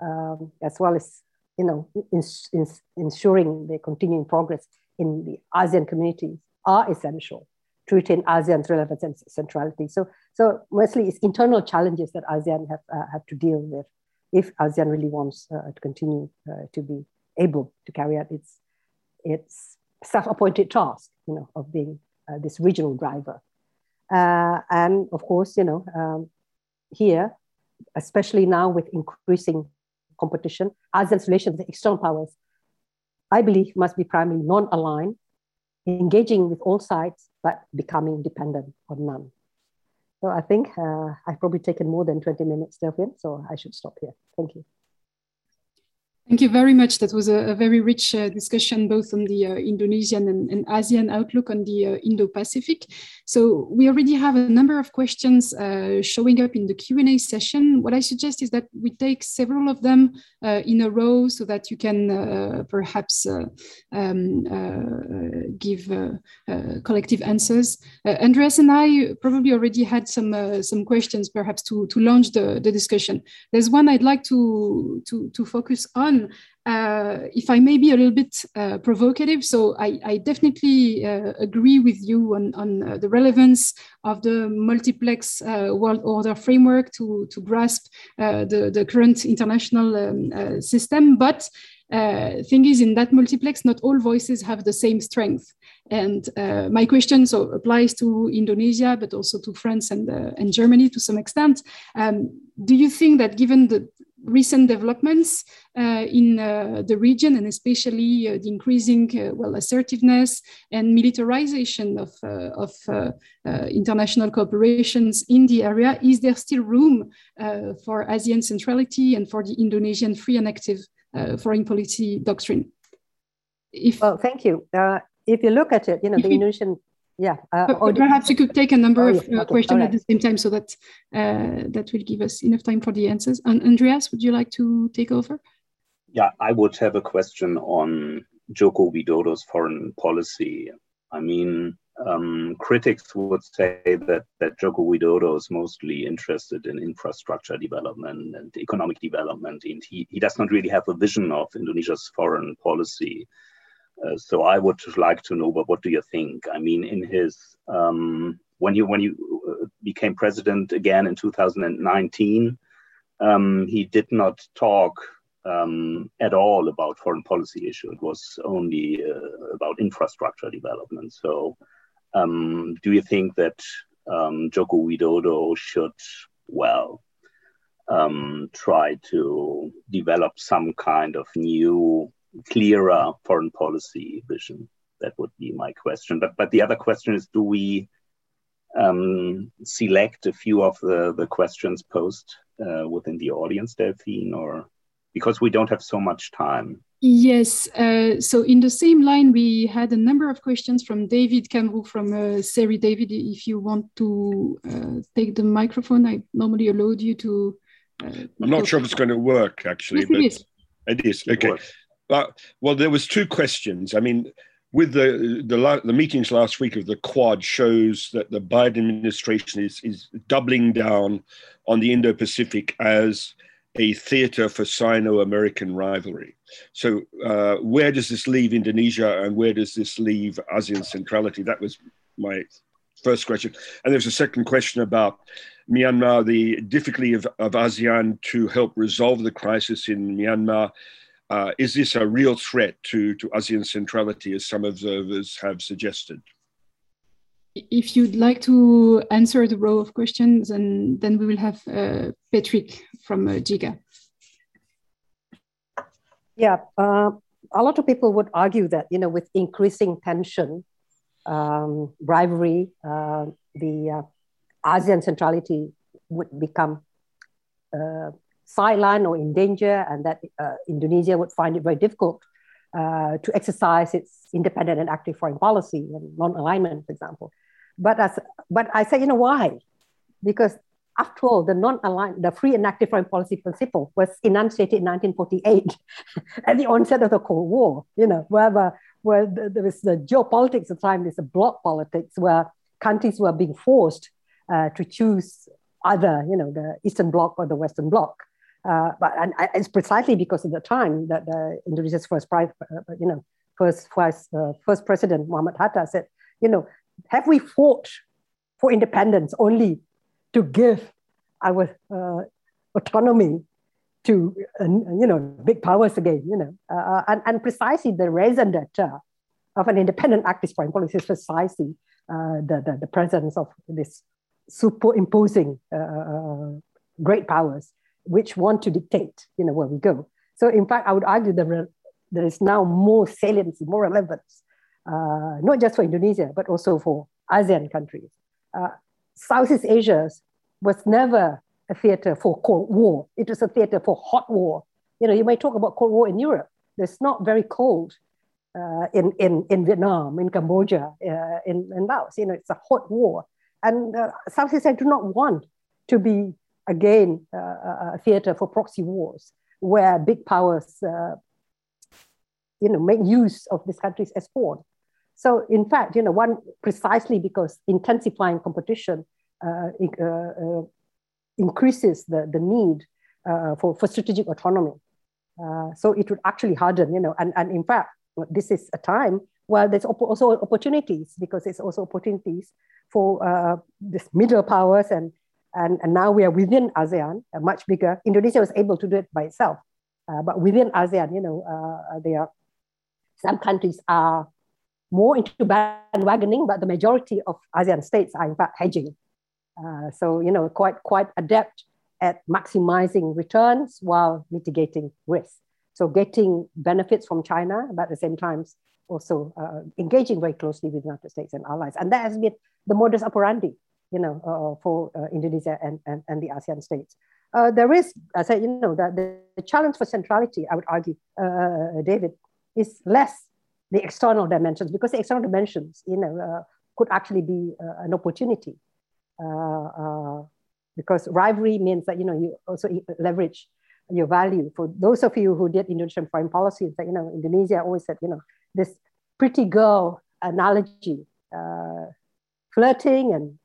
um, 0.01 0.51
as 0.63 0.77
well 0.79 0.95
as, 0.95 1.21
you 1.57 1.65
know, 1.65 1.87
ins- 2.11 2.49
ins- 2.53 2.81
ensuring 2.95 3.67
the 3.67 3.79
continuing 3.79 4.25
progress 4.25 4.65
in 4.97 5.25
the 5.25 5.37
ASEAN 5.55 5.87
communities 5.87 6.37
are 6.65 6.89
essential 6.91 7.47
to 7.87 7.95
retain 7.95 8.21
ASEAN's 8.23 8.69
relevance 8.69 9.03
and 9.03 9.15
centrality. 9.27 9.87
So, 9.87 10.07
so 10.33 10.59
mostly 10.71 11.07
it's 11.07 11.17
internal 11.19 11.61
challenges 11.61 12.11
that 12.11 12.23
ASEAN 12.29 12.69
have, 12.69 12.79
uh, 12.93 13.05
have 13.11 13.25
to 13.27 13.35
deal 13.35 13.59
with 13.59 13.85
if 14.33 14.53
ASEAN 14.57 14.91
really 14.91 15.07
wants 15.07 15.47
uh, 15.51 15.71
to 15.71 15.81
continue 15.81 16.29
uh, 16.49 16.65
to 16.73 16.81
be 16.81 17.05
able 17.39 17.73
to 17.85 17.91
carry 17.91 18.17
out 18.17 18.27
its, 18.29 18.57
its 19.23 19.77
self-appointed 20.03 20.69
task, 20.69 21.09
you 21.27 21.35
know, 21.35 21.49
of 21.55 21.71
being 21.71 21.99
uh, 22.29 22.37
this 22.43 22.59
regional 22.59 22.95
driver. 22.95 23.41
Uh, 24.13 24.59
and 24.69 25.07
of 25.11 25.21
course, 25.23 25.55
you 25.55 25.63
know, 25.63 25.85
um, 25.95 26.29
here, 26.91 27.31
especially 27.95 28.45
now 28.45 28.67
with 28.67 28.89
increasing 28.91 29.65
competition, 30.19 30.71
ASEAN's 30.93 31.27
relations 31.27 31.57
with 31.57 31.69
external 31.69 31.97
powers, 31.97 32.35
I 33.31 33.41
believe 33.41 33.75
must 33.75 33.95
be 33.95 34.03
primarily 34.03 34.43
non-aligned 34.43 35.15
engaging 35.87 36.49
with 36.49 36.59
all 36.61 36.79
sides, 36.79 37.29
but 37.41 37.61
becoming 37.75 38.21
dependent 38.21 38.73
on 38.89 39.05
none. 39.05 39.31
So 40.21 40.27
I 40.27 40.41
think 40.41 40.69
uh, 40.77 41.13
I've 41.27 41.39
probably 41.39 41.59
taken 41.59 41.87
more 41.87 42.03
than 42.03 42.21
20 42.21 42.43
minutes, 42.43 42.77
Delphine, 42.77 43.13
so 43.17 43.45
I 43.49 43.55
should 43.55 43.75
stop 43.75 43.97
here. 44.01 44.11
Thank 44.35 44.55
you. 44.55 44.65
Thank 46.29 46.41
you 46.41 46.49
very 46.49 46.73
much. 46.73 46.99
That 46.99 47.13
was 47.13 47.29
a, 47.29 47.51
a 47.51 47.55
very 47.55 47.79
rich 47.79 48.13
uh, 48.13 48.27
discussion, 48.27 48.89
both 48.89 49.13
on 49.13 49.23
the 49.23 49.45
uh, 49.45 49.55
Indonesian 49.55 50.27
and, 50.27 50.49
and, 50.49 50.67
ASEAN 50.67 51.09
outlook 51.09 51.49
on 51.49 51.63
the 51.63 51.85
uh, 51.85 51.95
Indo-Pacific. 52.03 52.85
So 53.23 53.69
we 53.71 53.87
already 53.87 54.13
have 54.15 54.35
a 54.35 54.49
number 54.49 54.77
of 54.77 54.91
questions 54.91 55.53
uh, 55.53 56.01
showing 56.01 56.41
up 56.41 56.53
in 56.53 56.67
the 56.67 56.73
Q&A 56.73 57.17
session. 57.17 57.81
What 57.81 57.93
I 57.93 58.01
suggest 58.01 58.41
is 58.41 58.49
that 58.49 58.65
we 58.77 58.89
take 58.89 59.23
several 59.23 59.69
of 59.69 59.81
them 59.81 60.15
uh, 60.43 60.63
in 60.65 60.81
a 60.81 60.89
row 60.89 61.29
so 61.29 61.45
that 61.45 61.71
you 61.71 61.77
can 61.77 62.11
uh, 62.11 62.63
perhaps 62.67 63.25
um, 63.93 64.43
give 65.57 65.87
collective 66.83 67.21
answers. 67.21 67.77
Andreas 68.05 68.59
and 68.59 68.69
I 68.69 69.13
probably 69.21 69.53
already 69.53 69.85
had 69.85 70.09
some 70.09 70.61
some 70.61 70.83
questions, 70.83 71.29
perhaps 71.29 71.61
to, 71.63 71.87
to 71.87 71.99
launch 72.01 72.31
the, 72.31 72.59
the 72.61 72.71
discussion. 72.71 73.21
There's 73.53 73.69
one 73.69 73.87
I'd 73.87 74.03
like 74.03 74.23
to, 74.23 75.01
to, 75.07 75.29
to 75.33 75.45
focus 75.45 75.87
on 75.95 76.16
uh, 76.67 77.29
if 77.33 77.49
I 77.49 77.59
may 77.59 77.77
be 77.77 77.91
a 77.91 77.95
little 77.95 78.11
bit 78.11 78.43
uh, 78.55 78.77
provocative, 78.79 79.45
so 79.45 79.75
I, 79.79 79.99
I 80.03 80.17
definitely 80.17 81.05
uh, 81.05 81.31
agree 81.39 81.79
with 81.79 81.97
you 82.01 82.35
on, 82.35 82.53
on 82.55 82.83
uh, 82.83 82.97
the 82.97 83.07
relevance 83.07 83.73
of 84.03 84.21
the 84.21 84.49
multiplex 84.49 85.41
uh, 85.41 85.69
world 85.71 86.01
order 86.03 86.35
framework 86.35 86.91
to, 86.97 87.25
to 87.31 87.41
grasp 87.41 87.87
uh, 88.19 88.43
the, 88.43 88.69
the 88.69 88.83
current 88.83 89.23
international 89.25 89.95
um, 89.95 90.61
system. 90.61 91.15
But 91.17 91.49
thing 91.89 92.65
is, 92.65 92.81
in 92.81 92.95
that 92.95 93.13
multiplex, 93.13 93.63
not 93.63 93.79
all 93.81 93.97
voices 93.97 94.41
have 94.41 94.65
the 94.65 94.73
same 94.73 94.99
strength. 94.99 95.53
And 95.89 96.27
my 96.69 96.85
question 96.85 97.25
so 97.25 97.43
applies 97.43 97.93
to 97.93 98.29
Indonesia, 98.33 98.97
but 98.99 99.13
also 99.13 99.39
to 99.39 99.53
France 99.53 99.89
and, 99.91 100.09
and 100.09 100.51
Germany 100.51 100.89
to 100.89 100.99
some 100.99 101.17
extent. 101.17 101.61
Um, 101.95 102.41
do 102.65 102.75
you 102.75 102.89
think 102.89 103.19
that 103.19 103.37
given 103.37 103.69
the 103.69 103.87
recent 104.27 104.67
developments 104.67 105.45
uh, 105.77 106.05
in 106.07 106.37
uh, 106.37 106.83
the 106.85 106.97
region 106.97 107.37
and 107.37 107.47
especially 107.47 108.27
uh, 108.27 108.37
the 108.41 108.49
increasing 108.49 109.09
uh, 109.19 109.33
well 109.33 109.55
assertiveness 109.55 110.41
and 110.71 110.93
militarization 110.93 111.97
of, 111.97 112.11
uh, 112.23 112.49
of 112.63 112.71
uh, 112.89 113.11
international 113.69 114.29
cooperations 114.29 115.23
in 115.29 115.47
the 115.47 115.63
area, 115.63 115.97
is 116.03 116.19
there 116.19 116.35
still 116.35 116.63
room 116.63 117.09
for 117.85 118.05
ASEAN 118.07 118.43
centrality 118.43 119.15
and 119.15 119.29
for 119.29 119.43
the 119.43 119.53
Indonesian 119.53 120.13
free 120.13 120.37
and 120.37 120.47
active 120.47 120.79
foreign 121.41 121.63
policy 121.63 122.19
doctrine? 122.19 122.71
If, 123.71 124.01
well, 124.01 124.17
thank 124.17 124.43
you. 124.43 124.67
if 125.25 125.43
you 125.43 125.49
look 125.49 125.71
at 125.71 125.87
it, 125.87 126.01
you 126.03 126.09
know, 126.09 126.17
the 126.17 126.29
Indonesian 126.31 126.77
yeah. 127.17 127.37
Uh, 127.51 127.73
perhaps 127.93 128.29
you 128.29 128.35
could 128.35 128.53
take 128.53 128.71
a 128.71 128.77
number 128.77 129.03
oh, 129.03 129.09
of 129.09 129.17
uh, 129.17 129.41
okay. 129.41 129.45
questions 129.45 129.79
right. 129.79 129.85
at 129.85 129.91
the 129.91 129.99
same 129.99 130.19
time 130.19 130.37
so 130.37 130.49
that 130.49 130.75
uh, 131.13 131.63
that 131.69 131.89
will 131.93 132.03
give 132.03 132.21
us 132.21 132.43
enough 132.43 132.63
time 132.63 132.81
for 132.81 132.91
the 132.91 133.07
answers. 133.07 133.41
And 133.45 133.61
Andreas, 133.63 134.11
would 134.11 134.21
you 134.21 134.31
like 134.31 134.51
to 134.51 134.89
take 134.89 135.11
over? 135.11 135.39
Yeah, 136.07 136.29
I 136.39 136.51
would 136.51 136.77
have 136.77 136.95
a 136.95 137.01
question 137.01 137.57
on 137.57 138.25
Joko 138.51 138.91
Widodo's 138.91 139.43
foreign 139.43 139.93
policy. 139.99 140.71
I 141.11 141.19
mean, 141.19 141.77
um, 142.05 142.55
critics 142.59 143.15
would 143.15 143.43
say 143.43 143.81
that, 143.85 144.23
that 144.39 144.59
Joko 144.59 144.83
Widodo 144.83 145.35
is 145.35 145.49
mostly 145.49 146.05
interested 146.05 146.65
in 146.65 146.77
infrastructure 146.77 147.57
development 147.57 148.35
and 148.35 148.55
economic 148.57 148.99
development, 148.99 149.63
and 149.65 149.81
he, 149.89 150.07
he 150.09 150.19
does 150.19 150.37
not 150.37 150.51
really 150.51 150.69
have 150.69 150.83
a 150.87 150.93
vision 150.93 151.31
of 151.31 151.47
Indonesia's 151.55 152.11
foreign 152.15 152.55
policy. 152.63 153.27
Uh, 154.05 154.17
so 154.17 154.43
I 154.43 154.57
would 154.59 154.79
like 154.97 155.21
to 155.23 155.35
know, 155.35 155.51
but 155.51 155.67
what 155.67 155.81
do 155.81 155.89
you 155.89 156.01
think? 156.11 156.43
I 156.53 156.59
mean, 156.59 156.83
in 156.83 157.03
his 157.03 157.37
um, 157.67 158.39
when 158.59 158.75
he 158.75 158.81
when 158.81 158.99
he 158.99 159.09
uh, 159.09 159.65
became 159.83 160.15
president 160.15 160.71
again 160.71 161.07
in 161.07 161.15
2019, 161.15 162.57
um, 163.19 163.67
he 163.67 163.85
did 163.85 164.07
not 164.11 164.39
talk 164.55 164.93
um, 165.45 166.09
at 166.19 166.33
all 166.33 166.67
about 166.67 166.99
foreign 166.99 167.23
policy 167.23 167.67
issue. 167.67 167.91
It 167.91 168.01
was 168.01 168.37
only 168.43 169.01
uh, 169.03 169.55
about 169.55 169.79
infrastructure 169.79 170.49
development. 170.49 171.13
So, 171.13 171.57
um, 172.13 172.75
do 172.83 172.91
you 172.91 173.01
think 173.01 173.35
that 173.35 173.59
um, 174.11 174.49
Joko 174.51 174.77
Widodo 174.77 175.55
should, 175.57 175.91
well, 176.47 177.01
um, 177.87 178.49
try 178.53 178.97
to 179.11 179.71
develop 179.89 180.33
some 180.37 180.73
kind 180.73 181.15
of 181.15 181.27
new 181.35 182.11
clearer 182.49 183.13
foreign 183.25 183.51
policy 183.51 184.23
vision? 184.27 184.69
That 185.01 185.13
would 185.17 185.31
be 185.39 185.51
my 185.51 185.73
question. 185.73 186.19
But 186.19 186.35
but 186.37 186.51
the 186.51 186.61
other 186.61 186.75
question 186.75 187.13
is, 187.13 187.27
do 187.27 187.43
we 187.43 187.89
um, 188.77 189.51
select 189.63 190.25
a 190.25 190.33
few 190.33 190.63
of 190.63 190.77
the, 190.81 191.13
the 191.13 191.27
questions 191.27 191.83
posed 191.83 192.35
uh, 192.65 192.87
within 192.87 193.17
the 193.17 193.31
audience, 193.31 193.75
Delphine, 193.75 194.33
or 194.33 194.67
because 195.13 195.41
we 195.41 195.49
don't 195.49 195.69
have 195.69 195.81
so 195.81 195.99
much 195.99 196.31
time? 196.31 196.83
Yes. 196.99 197.67
Uh, 197.69 198.19
so 198.19 198.41
in 198.41 198.59
the 198.59 198.69
same 198.69 199.01
line, 199.03 199.31
we 199.31 199.67
had 199.67 199.91
a 199.91 199.97
number 199.97 200.29
of 200.29 200.41
questions 200.41 200.83
from 200.83 201.07
David 201.07 201.47
Camroux 201.49 201.85
from 201.85 202.11
uh, 202.11 202.41
CERI. 202.41 202.79
David, 202.79 203.11
if 203.11 203.45
you 203.45 203.59
want 203.59 203.85
to 203.97 204.59
uh, 204.67 205.01
take 205.15 205.35
the 205.35 205.43
microphone, 205.43 206.05
I 206.07 206.23
normally 206.33 206.69
allowed 206.69 207.01
you 207.01 207.13
to. 207.15 207.57
Uh, 208.03 208.11
I'm 208.41 208.49
not 208.49 208.67
sure 208.67 208.79
if 208.79 208.85
it's 208.85 208.95
going 208.95 209.09
to 209.09 209.17
work, 209.17 209.65
actually. 209.65 210.01
Yes, 210.01 210.09
it 210.09 210.25
is. 210.25 210.45
It 210.87 211.05
is. 211.05 211.23
Okay. 211.27 211.49
It 211.49 211.61
uh, 212.09 212.27
well, 212.61 212.75
there 212.75 212.89
was 212.89 213.07
two 213.07 213.27
questions. 213.27 213.93
I 213.93 213.99
mean, 213.99 214.31
with 214.71 214.91
the, 214.91 215.43
the 215.45 215.81
the 215.83 215.93
meetings 215.93 216.31
last 216.31 216.59
week 216.59 216.75
of 216.75 216.85
the 216.85 216.97
Quad 216.97 217.43
shows 217.43 218.09
that 218.13 218.29
the 218.31 218.41
Biden 218.41 218.89
administration 218.89 219.63
is 219.63 219.81
is 219.83 220.07
doubling 220.27 220.73
down 220.73 221.23
on 221.67 221.79
the 221.79 221.91
Indo-Pacific 221.91 222.75
as 222.79 223.33
a 223.79 223.93
theater 223.93 224.49
for 224.49 224.65
Sino-American 224.65 225.75
rivalry. 225.75 226.35
So, 226.73 227.01
uh, 227.23 227.57
where 227.57 227.91
does 227.91 228.09
this 228.09 228.27
leave 228.27 228.53
Indonesia, 228.53 229.23
and 229.23 229.35
where 229.35 229.53
does 229.53 229.73
this 229.73 229.99
leave 229.99 230.39
ASEAN 230.53 230.85
centrality? 230.85 231.43
That 231.43 231.61
was 231.61 231.77
my 232.17 232.43
first 233.03 233.25
question. 233.25 233.53
And 233.83 233.93
there's 233.93 234.07
a 234.07 234.11
second 234.11 234.45
question 234.45 234.81
about 234.81 235.19
Myanmar, 235.69 236.25
the 236.25 236.61
difficulty 236.61 237.13
of, 237.13 237.27
of 237.39 237.51
ASEAN 237.51 238.19
to 238.21 238.47
help 238.47 238.73
resolve 238.75 239.23
the 239.23 239.31
crisis 239.31 239.89
in 239.89 240.17
Myanmar 240.17 240.71
uh, 241.29 241.51
is 241.57 241.73
this 241.73 241.95
a 241.95 242.07
real 242.07 242.35
threat 242.35 242.75
to, 242.83 243.13
to 243.15 243.29
ASEAN 243.29 243.65
centrality, 243.65 244.33
as 244.33 244.45
some 244.47 244.63
observers 244.65 245.37
have 245.41 245.61
suggested? 245.61 246.21
If 247.55 247.95
you'd 247.95 248.15
like 248.15 248.41
to 248.41 249.03
answer 249.11 249.47
the 249.47 249.57
row 249.57 249.79
of 249.79 249.93
questions, 249.93 250.51
and 250.51 251.01
then 251.01 251.17
we 251.17 251.25
will 251.25 251.37
have 251.37 251.61
uh, 251.67 252.11
Patrick 252.31 252.83
from 253.03 253.27
uh, 253.27 253.33
GIGA. 253.33 253.79
Yeah, 256.35 256.57
uh, 256.77 257.11
a 257.53 257.63
lot 257.63 257.79
of 257.79 257.87
people 257.87 258.13
would 258.13 258.29
argue 258.33 258.67
that 258.67 258.85
you 258.91 258.99
know 258.99 259.09
with 259.09 259.27
increasing 259.33 259.97
tension, 260.03 260.63
um, 261.25 261.93
rivalry, 261.99 262.69
uh, 262.87 263.25
the 263.55 263.89
uh, 263.89 264.69
ASEAN 264.69 265.03
centrality 265.03 265.71
would 266.09 266.39
become 266.39 266.81
uh, 267.73 268.11
sidelined 268.47 269.07
or 269.07 269.17
in 269.17 269.33
danger, 269.33 269.85
and 269.89 270.05
that 270.05 270.21
uh, 270.39 270.55
Indonesia 270.67 271.17
would 271.17 271.31
find 271.31 271.57
it 271.57 271.63
very 271.63 271.75
difficult 271.75 272.23
uh, 272.77 273.17
to 273.23 273.35
exercise 273.35 273.93
its 273.93 274.27
independent 274.33 274.79
and 274.79 274.89
active 274.89 275.17
foreign 275.17 275.37
policy 275.37 275.87
and 275.93 276.17
non-alignment, 276.17 276.85
for 276.85 276.91
example. 276.91 277.31
But 277.77 277.99
as 277.99 278.19
but 278.49 278.69
I 278.73 278.83
say, 278.83 278.99
you 278.99 279.05
know 279.05 279.15
why? 279.15 279.59
Because 280.23 280.57
after 280.99 281.27
all, 281.27 281.43
the 281.43 281.53
non-aligned, 281.53 282.23
the 282.23 282.31
free 282.31 282.55
and 282.55 282.65
active 282.65 282.89
foreign 282.89 283.05
policy 283.05 283.37
principle 283.37 283.91
was 283.95 284.09
enunciated 284.23 284.79
in 284.79 284.85
1948 284.85 285.77
at 286.45 286.57
the 286.57 286.65
onset 286.65 287.03
of 287.03 287.11
the 287.11 287.19
Cold 287.19 287.49
War. 287.49 287.85
You 287.95 288.07
know, 288.07 288.25
where 288.29 288.73
where 289.03 289.25
there 289.25 289.63
was 289.63 289.81
the 289.81 289.95
geopolitics 289.95 290.63
at 290.63 290.67
the 290.67 290.75
time, 290.75 291.03
there's 291.03 291.19
a 291.19 291.23
bloc 291.23 291.61
politics 291.63 292.13
where 292.17 292.51
countries 292.79 293.19
were 293.19 293.31
being 293.31 293.53
forced 293.53 294.09
uh, 294.51 294.69
to 294.69 294.83
choose 294.83 295.47
either, 295.85 296.25
you 296.29 296.35
know, 296.35 296.51
the 296.51 296.77
Eastern 296.83 297.11
Bloc 297.11 297.35
or 297.37 297.45
the 297.45 297.55
Western 297.55 297.89
Bloc. 297.89 298.23
Uh, 298.67 298.91
but 298.99 299.13
and 299.17 299.33
it's 299.53 299.69
precisely 299.69 300.15
because 300.15 300.43
of 300.43 300.51
the 300.51 300.59
time 300.59 301.07
that 301.07 301.25
the 301.25 301.57
Indonesia's 301.65 302.05
first, 302.05 302.27
uh, 302.33 302.47
you 302.99 303.07
know, 303.07 303.23
first 303.57 303.87
first, 303.93 304.27
uh, 304.33 304.51
first 304.65 304.85
president 304.85 305.29
Muhammad 305.29 305.55
Hatta 305.57 305.87
said, 305.87 306.05
you 306.41 306.49
know, 306.49 306.67
have 307.07 307.25
we 307.27 307.39
fought 307.39 307.89
for 308.59 308.71
independence 308.71 309.33
only 309.39 309.79
to 310.33 310.43
give 310.43 310.91
our 311.41 311.77
uh, 311.89 312.23
autonomy 312.75 313.41
to 314.03 314.35
you 314.59 315.07
know 315.07 315.19
big 315.45 315.61
powers 315.61 315.97
again? 315.97 316.23
You 316.27 316.37
know, 316.37 316.53
uh, 316.69 317.03
and 317.07 317.21
and 317.25 317.41
precisely 317.41 317.93
the 317.93 318.09
raison 318.09 318.51
d'être 318.51 318.99
of 319.55 319.67
an 319.69 319.77
independent 319.77 320.23
active 320.25 320.51
foreign 320.53 320.73
policy 320.73 320.97
is 320.97 321.05
precisely 321.05 321.73
the, 322.09 322.61
the, 322.65 322.77
the 322.81 322.87
presence 322.87 323.37
of 323.37 323.47
this 323.67 324.03
superimposing 324.49 325.59
great 327.01 327.27
powers 327.27 327.71
which 328.07 328.37
want 328.37 328.61
to 328.63 328.71
dictate, 328.71 329.27
you 329.37 329.45
know, 329.45 329.53
where 329.53 329.67
we 329.67 329.79
go. 329.79 330.07
So 330.35 330.47
in 330.49 330.65
fact, 330.67 330.87
I 330.87 330.93
would 330.93 331.03
argue 331.03 331.33
that 331.33 331.67
there 332.11 332.25
is 332.25 332.39
now 332.41 332.63
more 332.63 333.07
saliency, 333.07 333.65
more 333.65 333.83
relevance, 333.83 334.43
uh, 334.85 335.37
not 335.41 335.59
just 335.59 335.75
for 335.75 335.83
Indonesia, 335.83 336.31
but 336.35 336.47
also 336.47 336.79
for 336.79 337.07
ASEAN 337.31 337.71
countries. 337.71 338.11
Uh, 338.57 338.69
Southeast 339.15 339.65
Asia 339.67 340.09
was 340.61 340.77
never 340.85 341.41
a 341.69 341.75
theater 341.75 342.15
for 342.15 342.39
Cold 342.41 342.69
War. 342.73 343.07
It 343.17 343.27
was 343.29 343.41
a 343.41 343.47
theater 343.47 343.81
for 343.83 344.01
hot 344.03 344.29
war. 344.29 344.63
You 344.99 345.07
know, 345.07 345.13
you 345.13 345.25
may 345.25 345.35
talk 345.35 345.55
about 345.55 345.75
Cold 345.75 345.91
War 345.91 346.07
in 346.07 346.19
Europe. 346.19 346.47
It's 346.77 347.01
not 347.01 347.25
very 347.25 347.43
cold 347.43 347.93
uh, 348.55 348.87
in, 348.93 349.11
in, 349.19 349.45
in 349.49 349.65
Vietnam, 349.65 350.19
in 350.19 350.29
Cambodia, 350.29 350.93
uh, 351.01 351.39
in, 351.45 351.69
in 351.75 351.87
Laos. 351.87 352.13
You 352.17 352.27
know, 352.27 352.33
it's 352.35 352.49
a 352.49 352.59
hot 352.69 352.89
war. 352.89 353.25
And 353.63 353.95
uh, 353.95 354.11
Southeast 354.29 354.65
Asia 354.65 354.77
do 354.77 354.85
not 354.85 355.15
want 355.15 355.45
to 355.89 355.99
be 355.99 356.33
again 356.67 357.25
uh, 357.33 357.95
a 357.95 357.99
theater 358.03 358.33
for 358.33 358.47
proxy 358.47 358.83
wars 358.83 359.31
where 359.59 359.97
big 359.99 360.25
powers 360.25 360.75
uh, 360.83 361.15
you 362.59 362.69
know 362.69 362.79
make 362.79 362.99
use 363.03 363.47
of 363.47 363.61
these 363.65 363.79
countries 363.79 364.11
as 364.15 364.27
pawn 364.33 364.61
so 365.15 365.45
in 365.49 365.67
fact 365.69 365.95
you 365.95 366.01
know 366.01 366.11
one 366.11 366.37
precisely 366.61 367.19
because 367.19 367.59
intensifying 367.67 368.39
competition 368.39 369.05
uh, 369.45 369.69
uh, 370.01 370.05
uh 370.05 370.61
increases 371.39 372.03
the, 372.05 372.27
the 372.31 372.39
need 372.39 372.83
uh, 373.29 373.55
for, 373.57 373.75
for 373.75 373.85
strategic 373.85 374.25
autonomy. 374.25 374.71
So 375.75 375.93
it 375.93 376.09
would 376.09 376.19
actually 376.25 376.55
harden 376.55 376.93
you 376.93 376.99
know 376.99 377.13
and, 377.19 377.31
and 377.35 377.51
in 377.51 377.63
fact 377.63 377.89
this 378.31 378.49
is 378.49 378.69
a 378.73 378.79
time 378.79 379.21
where 379.45 379.67
there's 379.67 379.85
also 379.85 380.31
opportunities 380.41 381.13
because 381.19 381.43
there's 381.43 381.59
also 381.59 381.83
opportunities 381.83 382.51
for 382.91 383.61
these 383.79 384.09
middle 384.13 384.41
powers 384.41 384.87
and 384.89 385.11
and, 385.53 385.79
and 385.81 385.93
now 385.93 386.11
we 386.11 386.23
are 386.23 386.31
within 386.31 386.69
ASEAN, 386.71 387.23
uh, 387.35 387.39
much 387.39 387.65
bigger. 387.67 388.01
Indonesia 388.05 388.39
was 388.39 388.51
able 388.55 388.77
to 388.77 388.87
do 388.87 388.97
it 388.97 389.07
by 389.13 389.23
itself. 389.23 389.57
Uh, 390.07 390.21
but 390.21 390.39
within 390.39 390.69
ASEAN, 390.71 391.13
you 391.13 391.21
know, 391.21 391.43
uh, 391.43 391.99
there 392.03 392.21
are 392.21 392.29
some 393.17 393.37
countries 393.37 393.79
are 393.87 394.27
more 394.91 395.17
into 395.17 395.33
bandwagoning, 395.43 396.47
but 396.47 396.59
the 396.59 396.65
majority 396.65 397.21
of 397.27 397.37
ASEAN 397.55 397.83
states 397.83 398.13
are 398.15 398.25
in 398.25 398.35
fact 398.35 398.55
hedging. 398.57 398.95
Uh, 399.57 399.89
so, 399.91 400.19
you 400.19 400.31
know, 400.31 400.49
quite 400.49 400.83
quite 400.83 401.07
adept 401.17 401.65
at 401.99 402.21
maximizing 402.29 403.15
returns 403.15 403.79
while 403.81 404.25
mitigating 404.29 404.91
risk. 405.07 405.33
So 405.73 405.87
getting 405.87 406.47
benefits 406.55 407.07
from 407.07 407.23
China, 407.23 407.67
but 407.73 407.83
at 407.83 407.89
the 407.89 407.97
same 407.97 408.15
time 408.17 408.45
also 408.87 409.33
uh, 409.35 409.61
engaging 409.77 410.21
very 410.21 410.33
closely 410.33 410.69
with 410.69 410.83
the 410.83 410.87
United 410.87 411.09
States 411.09 411.33
and 411.33 411.43
allies. 411.49 411.73
And 411.79 411.91
that 411.91 412.03
has 412.03 412.17
been 412.17 412.33
the 412.67 412.75
modus 412.75 413.03
operandi, 413.03 413.55
you 413.91 413.99
know, 413.99 414.21
uh, 414.25 414.61
for 414.61 414.91
uh, 414.95 415.07
Indonesia 415.13 415.57
and, 415.61 415.79
and, 415.85 416.03
and 416.07 416.21
the 416.21 416.29
ASEAN 416.29 416.61
states. 416.61 416.95
Uh, 417.33 417.51
there 417.51 417.71
is, 417.73 417.93
I 418.15 418.23
said, 418.23 418.41
you 418.41 418.47
know, 418.47 418.75
that 418.75 418.95
the, 418.95 419.17
the, 419.35 419.41
challenge 419.41 419.75
for 419.75 419.85
centrality, 419.85 420.45
I 420.49 420.55
would 420.55 420.65
argue, 420.67 420.95
uh, 421.21 421.81
David, 421.85 422.11
is 422.55 422.81
less 422.85 423.13
the 423.71 423.83
external 423.83 424.27
dimensions 424.27 424.71
because 424.71 424.91
the 424.91 424.99
external 424.99 425.23
dimensions, 425.23 425.83
you 425.85 425.97
know, 425.97 426.17
uh, 426.17 426.43
could 426.77 426.87
actually 426.91 427.21
be 427.21 427.53
an 427.59 427.93
opportunity 427.93 428.55
because 430.77 431.07
rivalry 431.11 431.57
means 431.57 431.85
that 431.87 431.97
you 431.99 432.05
know 432.05 432.13
you 432.13 432.37
also 432.47 432.69
leverage 432.99 433.49
your 433.89 434.07
value. 434.07 434.51
For 434.55 434.71
those 434.79 435.03
of 435.03 435.17
you 435.17 435.35
who 435.35 435.49
did 435.49 435.65
Indonesian 435.67 436.07
foreign 436.09 436.29
policy, 436.29 436.69
that 436.77 436.85
you 436.85 436.93
know 436.93 437.11
Indonesia 437.13 437.59
always 437.61 437.83
said 437.83 437.97
you 438.01 438.07
know 438.07 438.21
this 438.55 438.69
pretty 439.17 439.43
girl 439.43 440.01
analogy, 440.21 441.05
uh, 441.35 441.87
flirting 442.53 443.13
and 443.13 443.39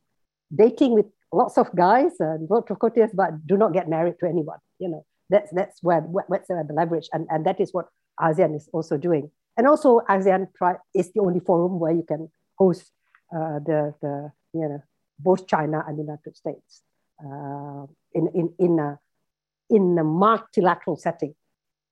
dating 0.54 0.92
with 0.92 1.06
lots 1.32 1.58
of 1.58 1.74
guys 1.74 2.12
and 2.20 2.48
vote 2.48 2.68
for 2.68 2.76
courteous, 2.76 3.10
but 3.14 3.46
do 3.46 3.56
not 3.56 3.72
get 3.72 3.88
married 3.88 4.16
to 4.20 4.26
anyone. 4.28 4.58
You 4.78 4.88
know 4.90 5.06
that's 5.30 5.50
that's 5.52 5.82
where 5.82 6.00
what's 6.00 6.48
the 6.48 6.64
leverage, 6.72 7.08
and 7.12 7.26
and 7.30 7.46
that 7.46 7.60
is 7.60 7.72
what 7.72 7.86
ASEAN 8.20 8.56
is 8.56 8.68
also 8.72 8.96
doing. 8.96 9.30
And 9.56 9.66
also 9.66 10.00
ASEAN 10.08 10.48
is 10.94 11.12
the 11.12 11.20
only 11.20 11.40
forum 11.40 11.78
where 11.78 11.92
you 11.92 12.04
can 12.06 12.30
host 12.56 12.90
uh, 13.34 13.58
the 13.60 13.94
the 14.00 14.32
you 14.52 14.68
know 14.68 14.82
both 15.18 15.46
China 15.46 15.84
and 15.86 15.98
the 15.98 16.02
United 16.02 16.36
States 16.36 16.82
uh, 17.24 17.86
in, 18.14 18.28
in, 18.34 18.52
in, 18.58 18.78
a, 18.78 18.98
in 19.70 19.96
a 19.98 20.04
multilateral 20.04 20.96
setting. 20.96 21.34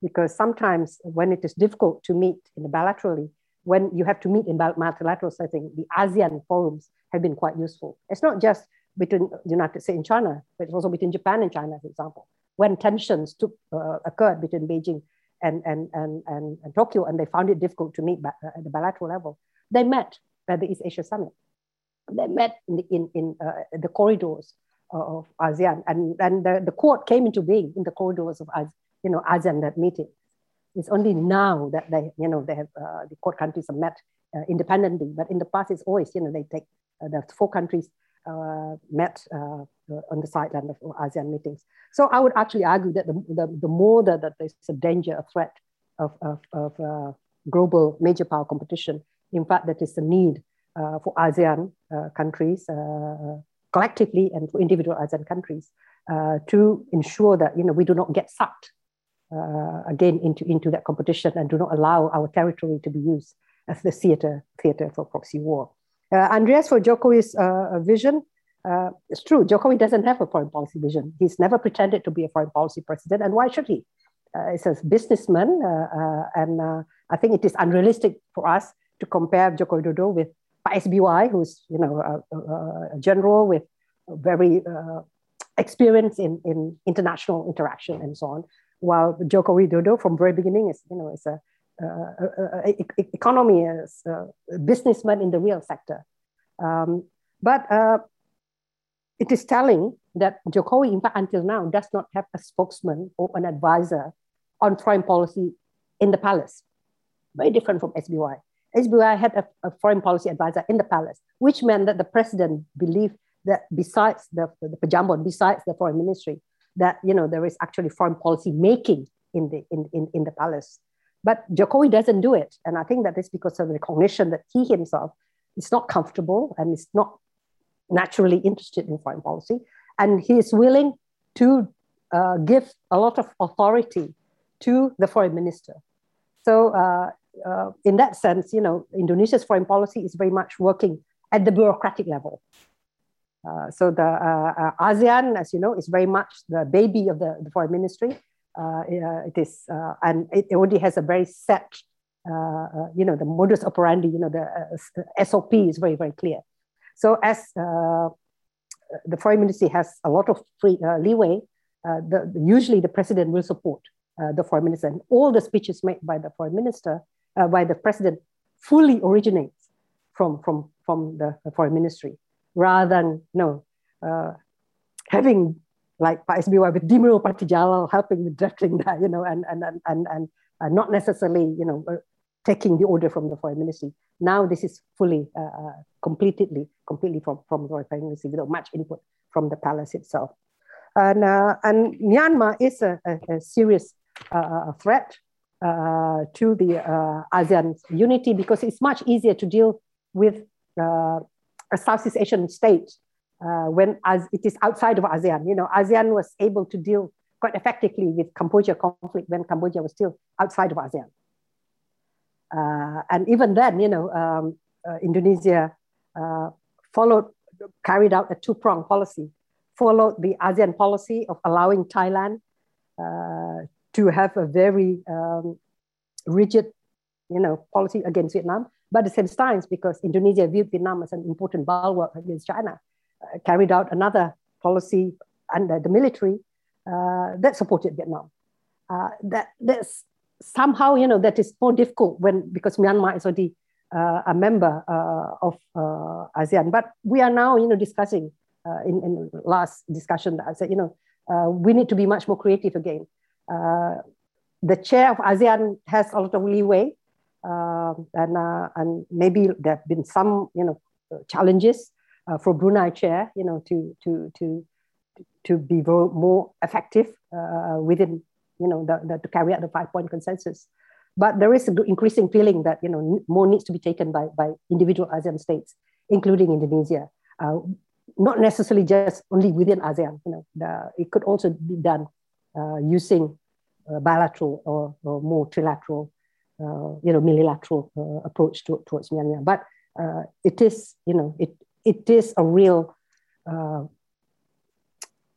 Because 0.02 0.34
sometimes 0.34 0.98
when 1.02 1.32
it 1.32 1.40
is 1.44 1.54
difficult 1.54 2.02
to 2.04 2.14
meet 2.14 2.38
in 2.56 2.64
a 2.64 2.68
bilaterally, 2.68 3.30
when 3.64 3.90
you 3.94 4.04
have 4.04 4.20
to 4.20 4.28
meet 4.28 4.46
in 4.46 4.56
multilateral 4.56 5.30
setting, 5.30 5.70
the 5.76 5.86
ASEAN 5.96 6.42
forums 6.46 6.90
have 7.12 7.22
been 7.22 7.36
quite 7.36 7.58
useful. 7.58 7.98
It's 8.08 8.22
not 8.22 8.40
just 8.40 8.64
between 8.96 9.30
the 9.30 9.50
United 9.50 9.82
States 9.82 9.96
and 9.96 10.06
China, 10.06 10.42
but 10.58 10.64
it's 10.64 10.74
also 10.74 10.88
between 10.88 11.12
Japan 11.12 11.42
and 11.42 11.52
China, 11.52 11.78
for 11.80 11.88
example. 11.88 12.26
When 12.56 12.76
tensions 12.76 13.34
took, 13.34 13.52
uh, 13.72 13.98
occurred 14.04 14.40
between 14.40 14.68
Beijing 14.68 15.02
and, 15.42 15.62
and, 15.64 15.88
and, 15.92 16.22
and, 16.26 16.58
and, 16.62 16.74
Tokyo, 16.74 17.04
and 17.04 17.18
they 17.18 17.26
found 17.26 17.50
it 17.50 17.60
difficult 17.60 17.94
to 17.94 18.02
meet 18.02 18.18
at 18.24 18.64
the 18.64 18.70
bilateral 18.70 19.10
level, 19.10 19.38
they 19.70 19.84
met 19.84 20.18
at 20.48 20.60
the 20.60 20.70
East 20.70 20.82
Asia 20.84 21.02
Summit. 21.02 21.32
They 22.12 22.26
met 22.26 22.56
in 22.68 22.76
the, 22.76 22.86
in, 22.90 23.10
in, 23.14 23.36
uh, 23.44 23.52
the 23.72 23.88
corridors 23.88 24.54
of 24.92 25.26
ASEAN. 25.40 25.82
And, 25.86 26.16
and 26.20 26.44
the, 26.44 26.62
the 26.64 26.72
Quad 26.72 27.06
came 27.06 27.26
into 27.26 27.42
being 27.42 27.72
in 27.76 27.84
the 27.84 27.92
corridors 27.92 28.40
of 28.40 28.48
you 29.02 29.10
know, 29.10 29.22
ASEAN 29.30 29.62
that 29.62 29.78
meeting. 29.78 30.08
It's 30.74 30.88
only 30.88 31.14
now 31.14 31.70
that 31.72 31.90
they, 31.90 32.10
you 32.18 32.28
know, 32.28 32.44
they 32.46 32.54
have, 32.54 32.68
uh, 32.76 33.06
the 33.08 33.16
Quad 33.20 33.36
countries 33.38 33.66
have 33.68 33.76
met 33.76 33.96
uh, 34.36 34.42
independently, 34.48 35.12
but 35.16 35.30
in 35.30 35.38
the 35.38 35.44
past 35.44 35.70
it's 35.70 35.82
always, 35.82 36.10
you 36.14 36.20
know, 36.20 36.32
they 36.32 36.44
take, 36.52 36.64
uh, 37.02 37.08
the 37.08 37.22
four 37.36 37.50
countries 37.50 37.90
uh, 38.26 38.76
met 38.90 39.24
uh, 39.34 39.64
on 40.10 40.20
the 40.20 40.26
sideline 40.26 40.68
of 40.70 40.76
ASEAN 40.96 41.30
meetings. 41.30 41.64
So 41.92 42.08
I 42.12 42.20
would 42.20 42.32
actually 42.36 42.64
argue 42.64 42.92
that 42.92 43.06
the, 43.06 43.14
the, 43.28 43.58
the 43.60 43.68
more 43.68 44.02
that, 44.04 44.22
that 44.22 44.34
there's 44.38 44.54
a 44.68 44.74
danger, 44.74 45.14
a 45.14 45.24
threat 45.32 45.52
of, 45.98 46.12
of, 46.22 46.38
of 46.52 47.16
global 47.50 47.96
major 48.00 48.24
power 48.24 48.44
competition, 48.44 49.02
in 49.32 49.44
fact, 49.44 49.66
that 49.66 49.80
is 49.80 49.94
the 49.94 50.02
need 50.02 50.42
for 50.76 51.12
ASEAN 51.18 51.72
countries, 52.16 52.66
collectively 53.72 54.30
and 54.34 54.50
for 54.50 54.60
individual 54.60 54.96
ASEAN 54.96 55.26
countries 55.26 55.70
uh, 56.10 56.38
to 56.48 56.84
ensure 56.92 57.36
that 57.36 57.56
you 57.56 57.64
know 57.64 57.72
we 57.72 57.84
do 57.84 57.94
not 57.94 58.12
get 58.12 58.30
sucked 58.30 58.72
uh, 59.32 59.82
again 59.88 60.20
into, 60.22 60.44
into 60.46 60.70
that 60.70 60.84
competition 60.84 61.32
and 61.36 61.48
do 61.48 61.58
not 61.58 61.72
allow 61.72 62.10
our 62.14 62.28
territory 62.28 62.80
to 62.82 62.90
be 62.90 62.98
used 62.98 63.34
as 63.68 63.82
the 63.82 63.92
theater 63.92 64.44
theater 64.60 64.90
for 64.94 65.04
proxy 65.04 65.38
war. 65.38 65.70
Uh, 66.12 66.16
Andreas, 66.16 66.68
for 66.68 66.80
Jokowi's 66.80 67.34
uh, 67.36 67.78
vision, 67.80 68.22
uh, 68.68 68.90
it's 69.08 69.22
true. 69.22 69.44
Jokowi 69.44 69.78
doesn't 69.78 70.04
have 70.04 70.20
a 70.20 70.26
foreign 70.26 70.50
policy 70.50 70.80
vision. 70.80 71.14
He's 71.18 71.38
never 71.38 71.58
pretended 71.58 72.02
to 72.04 72.10
be 72.10 72.24
a 72.24 72.28
foreign 72.28 72.50
policy 72.50 72.82
president, 72.84 73.22
and 73.22 73.32
why 73.32 73.48
should 73.48 73.68
he? 73.68 73.84
Uh, 74.36 74.50
he's 74.50 74.66
a 74.66 74.76
businessman, 74.88 75.60
and 76.34 76.60
I 77.10 77.16
think 77.16 77.34
it 77.34 77.44
is 77.44 77.54
unrealistic 77.58 78.16
for 78.34 78.48
us 78.48 78.72
to 79.00 79.06
compare 79.06 79.50
Joko 79.50 79.80
Widodo 79.80 80.12
with 80.12 80.28
Pak 80.66 80.82
SBY, 80.82 81.30
who's 81.30 81.64
you 81.68 81.78
know 81.78 82.00
a, 82.00 82.36
a, 82.36 82.98
general 82.98 83.46
with 83.46 83.62
very 84.08 84.62
uh, 84.66 85.00
experience 85.58 86.18
in, 86.18 86.40
in 86.44 86.76
international 86.86 87.46
interaction 87.46 88.00
and 88.02 88.16
so 88.16 88.26
on, 88.26 88.44
while 88.80 89.18
Joko 89.26 89.56
Widodo 89.56 90.00
from 90.00 90.18
very 90.18 90.32
beginning 90.32 90.70
is 90.70 90.82
you 90.90 90.96
know 90.96 91.12
is 91.12 91.26
a, 91.26 91.40
a 91.82 92.74
economy 93.14 93.62
is 93.62 94.02
a 94.06 94.58
businessman 94.58 95.20
in 95.20 95.30
the 95.30 95.38
real 95.38 95.60
sector. 95.60 96.04
Um, 96.62 97.04
but 97.42 97.70
uh, 97.70 97.98
it 99.18 99.30
is 99.32 99.44
telling 99.44 99.96
that 100.14 100.40
Jokowi, 100.48 100.92
in 100.92 101.00
fact, 101.00 101.16
until 101.16 101.42
now, 101.42 101.66
does 101.66 101.88
not 101.92 102.06
have 102.14 102.24
a 102.34 102.38
spokesman 102.38 103.10
or 103.16 103.30
an 103.34 103.44
advisor 103.44 104.12
on 104.60 104.76
foreign 104.76 105.02
policy 105.02 105.52
in 106.00 106.10
the 106.10 106.18
palace. 106.18 106.62
Very 107.34 107.50
different 107.50 107.80
from 107.80 107.92
SBY. 107.92 108.36
SBY 108.76 109.18
had 109.18 109.34
a, 109.34 109.46
a, 109.62 109.70
foreign 109.82 110.00
policy 110.00 110.30
advisor 110.30 110.64
in 110.68 110.76
the 110.76 110.84
palace, 110.84 111.20
which 111.38 111.62
meant 111.62 111.86
that 111.86 111.98
the 111.98 112.04
president 112.04 112.64
believed 112.76 113.16
that 113.44 113.62
besides 113.74 114.26
the, 114.32 114.48
the 114.60 114.76
Pejambon, 114.76 115.24
besides 115.24 115.62
the 115.66 115.74
foreign 115.74 115.98
ministry, 115.98 116.40
that 116.80 116.98
you 117.04 117.14
know 117.14 117.26
there 117.28 117.46
is 117.46 117.56
actually 117.62 117.90
foreign 117.90 118.16
policy 118.16 118.52
making 118.52 119.06
in 119.34 119.48
the 119.50 119.62
in, 119.70 119.88
in, 119.92 120.08
in 120.12 120.24
the 120.24 120.32
palace. 120.32 120.78
But 121.22 121.44
Jokowi 121.54 121.90
doesn't 121.90 122.22
do 122.22 122.34
it. 122.34 122.56
And 122.64 122.78
I 122.78 122.82
think 122.82 123.04
that 123.04 123.18
is 123.18 123.28
because 123.28 123.60
of 123.60 123.68
the 123.68 123.74
recognition 123.74 124.30
that 124.30 124.40
he 124.52 124.64
himself 124.64 125.12
is 125.56 125.70
not 125.70 125.88
comfortable 125.88 126.54
and 126.58 126.72
is 126.72 126.88
not 126.94 127.18
naturally 127.90 128.38
interested 128.38 128.88
in 128.88 128.98
foreign 128.98 129.20
policy. 129.20 129.58
And 129.98 130.20
he 130.20 130.38
is 130.38 130.52
willing 130.52 130.94
to 131.36 131.68
uh, 132.12 132.38
give 132.38 132.72
a 132.90 132.98
lot 132.98 133.18
of 133.18 133.28
authority 133.38 134.14
to 134.60 134.92
the 134.98 135.06
foreign 135.06 135.34
minister. 135.34 135.74
So 136.44 136.74
uh, 136.74 137.10
uh, 137.46 137.70
in 137.84 137.96
that 137.96 138.16
sense, 138.16 138.52
you 138.52 138.60
know, 138.60 138.86
Indonesia's 138.98 139.44
foreign 139.44 139.66
policy 139.66 140.00
is 140.00 140.14
very 140.14 140.30
much 140.30 140.58
working 140.58 141.04
at 141.32 141.44
the 141.44 141.52
bureaucratic 141.52 142.06
level. 142.06 142.40
Uh, 143.48 143.70
so 143.70 143.90
the 143.90 144.02
uh, 144.02 144.52
uh 144.58 144.72
ASEAN, 144.80 145.38
as 145.38 145.52
you 145.52 145.60
know, 145.60 145.74
is 145.74 145.88
very 145.88 146.06
much 146.06 146.32
the 146.48 146.64
baby 146.64 147.08
of 147.08 147.18
the, 147.18 147.36
the 147.42 147.50
foreign 147.50 147.72
ministry. 147.72 148.18
Uh, 148.58 148.82
it 149.26 149.38
is, 149.38 149.62
uh, 149.72 149.94
and 150.02 150.28
it 150.32 150.46
already 150.52 150.78
has 150.78 150.96
a 150.96 151.02
very 151.02 151.24
set, 151.24 151.70
you 152.96 153.04
know, 153.04 153.16
the 153.16 153.24
modus 153.24 153.64
operandi. 153.64 154.08
You 154.08 154.18
know, 154.18 154.28
the 154.28 154.44
SOP 155.24 155.54
is 155.54 155.78
very 155.78 155.96
very 155.96 156.12
clear. 156.12 156.40
So 156.96 157.16
as 157.22 157.50
the 157.54 159.16
foreign 159.18 159.40
ministry 159.40 159.68
has 159.68 159.94
a 160.04 160.10
lot 160.10 160.28
of 160.28 160.42
free 160.60 160.76
leeway, 160.98 161.40
the, 161.84 162.30
usually 162.44 162.80
the 162.80 162.88
president 162.88 163.30
will 163.30 163.44
support 163.44 163.80
the 164.36 164.44
foreign 164.44 164.64
minister, 164.64 164.88
and 164.88 165.00
all 165.08 165.32
the 165.32 165.40
speeches 165.40 165.82
made 165.82 166.00
by 166.02 166.18
the 166.18 166.30
foreign 166.36 166.54
minister 166.54 167.00
uh, 167.38 167.46
by 167.46 167.64
the 167.64 167.74
president 167.74 168.18
fully 168.58 169.00
originates 169.02 169.68
from, 170.12 170.40
from, 170.44 170.68
from 170.84 171.16
the, 171.18 171.36
the 171.44 171.50
foreign 171.50 171.74
ministry 171.74 172.18
rather 172.54 172.88
than 172.88 173.22
you 173.32 173.38
know, 173.38 173.64
uh, 174.06 174.32
having 175.08 175.56
like 175.98 176.26
Pak 176.26 176.40
SBY 176.40 176.72
with 176.72 176.88
Dino 176.88 177.18
Patti 177.18 177.44
Djalal 177.44 177.90
helping 177.90 178.24
with 178.24 178.36
drafting 178.36 178.78
that, 178.78 179.00
you 179.00 179.08
know, 179.08 179.22
and, 179.24 179.44
and, 179.50 179.62
and, 179.62 179.80
and, 179.86 180.06
and 180.10 180.28
uh, 180.60 180.68
not 180.68 180.90
necessarily, 180.90 181.54
you 181.58 181.64
know, 181.64 181.84
uh, 181.88 181.96
taking 182.44 182.78
the 182.78 182.84
order 182.84 183.10
from 183.10 183.28
the 183.28 183.36
foreign 183.36 183.58
ministry. 183.58 183.92
Now 184.18 184.46
this 184.46 184.64
is 184.64 184.80
fully, 184.96 185.28
uh, 185.36 185.42
uh 185.42 185.72
completely, 186.02 186.66
completely 186.86 187.20
from, 187.20 187.40
from 187.48 187.62
the 187.62 187.68
foreign 187.68 188.04
ministry 188.04 188.30
without 188.30 188.48
much 188.48 188.68
input 188.74 189.00
from 189.30 189.50
the 189.50 189.56
palace 189.56 189.94
itself. 189.94 190.30
And, 190.96 191.22
uh, 191.22 191.56
and 191.62 191.94
Myanmar 192.00 192.56
is 192.60 192.82
a, 192.82 192.98
a, 193.06 193.36
a 193.36 193.40
serious 193.40 193.94
threat 194.82 195.16
to 195.62 196.54
the 196.54 196.82
ASEAN 197.32 197.78
unity 197.90 198.32
because 198.32 198.62
it's 198.62 198.80
much 198.80 199.02
easier 199.06 199.34
to 199.34 199.46
deal 199.46 199.80
with 200.14 200.42
a 201.72 201.76
Southeast 201.76 202.16
Asian 202.16 202.48
state 202.48 202.90
uh, 203.40 203.66
when 203.66 203.98
as 204.04 204.28
it 204.32 204.40
is 204.44 204.56
outside 204.62 204.98
of 204.98 205.04
ASEAN. 205.04 205.48
You 205.48 205.54
know, 205.54 205.68
ASEAN 205.74 206.12
was 206.12 206.34
able 206.40 206.64
to 206.66 206.76
deal 206.76 207.12
quite 207.40 207.54
effectively 207.54 208.06
with 208.06 208.32
Cambodia 208.34 208.74
conflict 208.74 209.28
when 209.28 209.44
Cambodia 209.44 209.82
was 209.82 209.92
still 209.92 210.18
outside 210.38 210.72
of 210.72 210.78
ASEAN. 210.78 211.08
Uh, 212.54 213.02
and 213.10 213.28
even 213.28 213.54
then, 213.54 213.80
you 213.80 213.88
know, 213.88 214.10
um, 214.10 214.58
uh, 214.88 214.96
Indonesia 215.02 215.72
followed, 216.92 217.26
carried 217.84 218.12
out 218.12 218.30
a 218.30 218.34
two-pronged 218.34 218.86
policy, 218.88 219.30
followed 219.78 220.16
the 220.20 220.34
ASEAN 220.42 220.76
policy 220.76 221.26
of 221.28 221.38
allowing 221.44 221.84
Thailand 221.84 222.40
to 223.92 224.06
have 224.08 224.36
a 224.36 224.46
very 224.46 224.98
um, 225.08 225.58
rigid, 226.26 226.66
you 227.28 227.40
know, 227.40 227.66
policy 227.72 228.02
against 228.04 228.34
Vietnam. 228.34 228.66
But 228.90 229.00
at 229.00 229.04
the 229.04 229.10
same 229.10 229.28
time, 229.28 229.62
because 229.70 230.00
Indonesia 230.02 230.46
viewed 230.46 230.70
Vietnam 230.70 231.02
as 231.02 231.12
an 231.12 231.24
important 231.26 231.66
bulwark 231.66 232.14
against 232.16 232.46
China, 232.46 232.80
uh, 233.22 233.38
carried 233.46 233.70
out 233.70 233.92
another 233.92 234.34
policy 234.62 235.12
under 235.54 235.78
the 235.78 235.88
military 235.88 236.38
uh, 236.86 237.36
that 237.38 237.56
supported 237.56 237.96
Vietnam. 237.96 238.30
Uh, 238.88 239.10
that 239.22 239.48
that's 239.60 240.04
somehow, 240.42 240.96
you 240.96 241.06
know, 241.06 241.18
that 241.18 241.38
is 241.38 241.54
more 241.60 241.72
difficult 241.72 242.18
when 242.20 242.50
because 242.50 242.76
Myanmar 242.78 243.16
is 243.16 243.24
already 243.24 243.54
uh, 243.94 244.22
a 244.26 244.34
member 244.34 244.82
of 245.42 245.56
ASEAN. 246.36 246.70
But 246.70 246.90
we 247.04 247.20
are 247.20 247.30
now, 247.30 247.56
you 247.56 247.68
know, 247.68 247.76
discussing 247.76 248.32
in, 248.86 249.02
in 249.04 249.30
last 249.44 249.84
discussion 249.92 250.36
that 250.38 250.46
I 250.48 250.52
said, 250.54 250.70
you 250.70 250.76
know, 250.76 250.96
we 251.50 251.72
need 251.72 251.88
to 251.90 251.94
be 251.94 252.06
much 252.06 252.26
more 252.26 252.36
creative 252.36 252.74
again. 252.74 253.06
the 254.62 254.76
chair 254.82 255.10
of 255.10 255.18
ASEAN 255.18 255.78
has 255.86 256.12
a 256.12 256.20
lot 256.20 256.34
of 256.34 256.42
leeway 256.42 256.90
uh, 256.90 256.99
and 257.44 258.36
uh, 258.36 258.68
and 258.76 259.06
maybe 259.10 259.48
there 259.58 259.76
have 259.76 259.86
been 259.88 260.04
some 260.04 260.48
you 260.54 260.64
know 260.64 260.80
challenges 261.28 261.90
uh, 262.30 262.38
for 262.38 262.54
Brunei 262.54 262.90
chair 262.90 263.32
you 263.36 263.44
know 263.44 263.62
to 263.68 263.96
to 264.04 264.32
to 264.38 264.66
to 265.44 265.58
be 265.58 265.82
more 265.82 266.52
effective 266.62 267.06
within 267.80 268.22
you 268.58 268.68
know 268.68 268.84
the, 268.84 269.00
the, 269.06 269.18
to 269.18 269.28
carry 269.28 269.54
out 269.54 269.60
the 269.60 269.68
five 269.68 269.90
point 269.92 270.10
consensus. 270.10 270.68
But 271.16 271.40
there 271.40 271.52
is 271.52 271.66
an 271.66 271.76
increasing 271.86 272.28
feeling 272.28 272.62
that 272.62 272.78
you 272.82 272.88
know 272.88 273.20
more 273.28 273.46
needs 273.46 273.64
to 273.64 273.72
be 273.72 273.78
taken 273.78 274.12
by 274.12 274.26
by 274.36 274.52
individual 274.70 275.08
ASEAN 275.08 275.40
states, 275.40 275.74
including 276.08 276.52
Indonesia. 276.52 277.08
Uh, 277.38 277.60
not 278.18 278.38
necessarily 278.38 278.84
just 278.84 279.22
only 279.30 279.50
within 279.50 279.80
ASEAN. 279.80 280.20
You 280.26 280.32
know, 280.32 280.46
the, 280.54 280.90
it 280.98 281.10
could 281.10 281.24
also 281.24 281.50
be 281.50 281.76
done 281.76 282.06
uh, 282.56 282.76
using 282.76 283.38
uh, 283.88 284.00
bilateral 284.00 284.62
or, 284.64 284.94
or, 285.04 285.22
more 285.22 285.48
trilateral 285.48 286.08
uh, 286.08 286.10
you 286.60 287.12
know, 287.12 287.20
multilateral 287.20 287.90
uh, 287.96 288.26
approach 288.28 288.64
to, 288.64 288.82
towards 288.86 289.10
Myanmar. 289.10 289.44
But 289.44 289.64
uh, 289.98 290.22
it 290.44 290.60
is, 290.60 290.94
you 291.06 291.14
know, 291.14 291.34
it, 291.38 291.50
it 291.84 292.08
is 292.08 292.34
a 292.36 292.44
real 292.44 292.96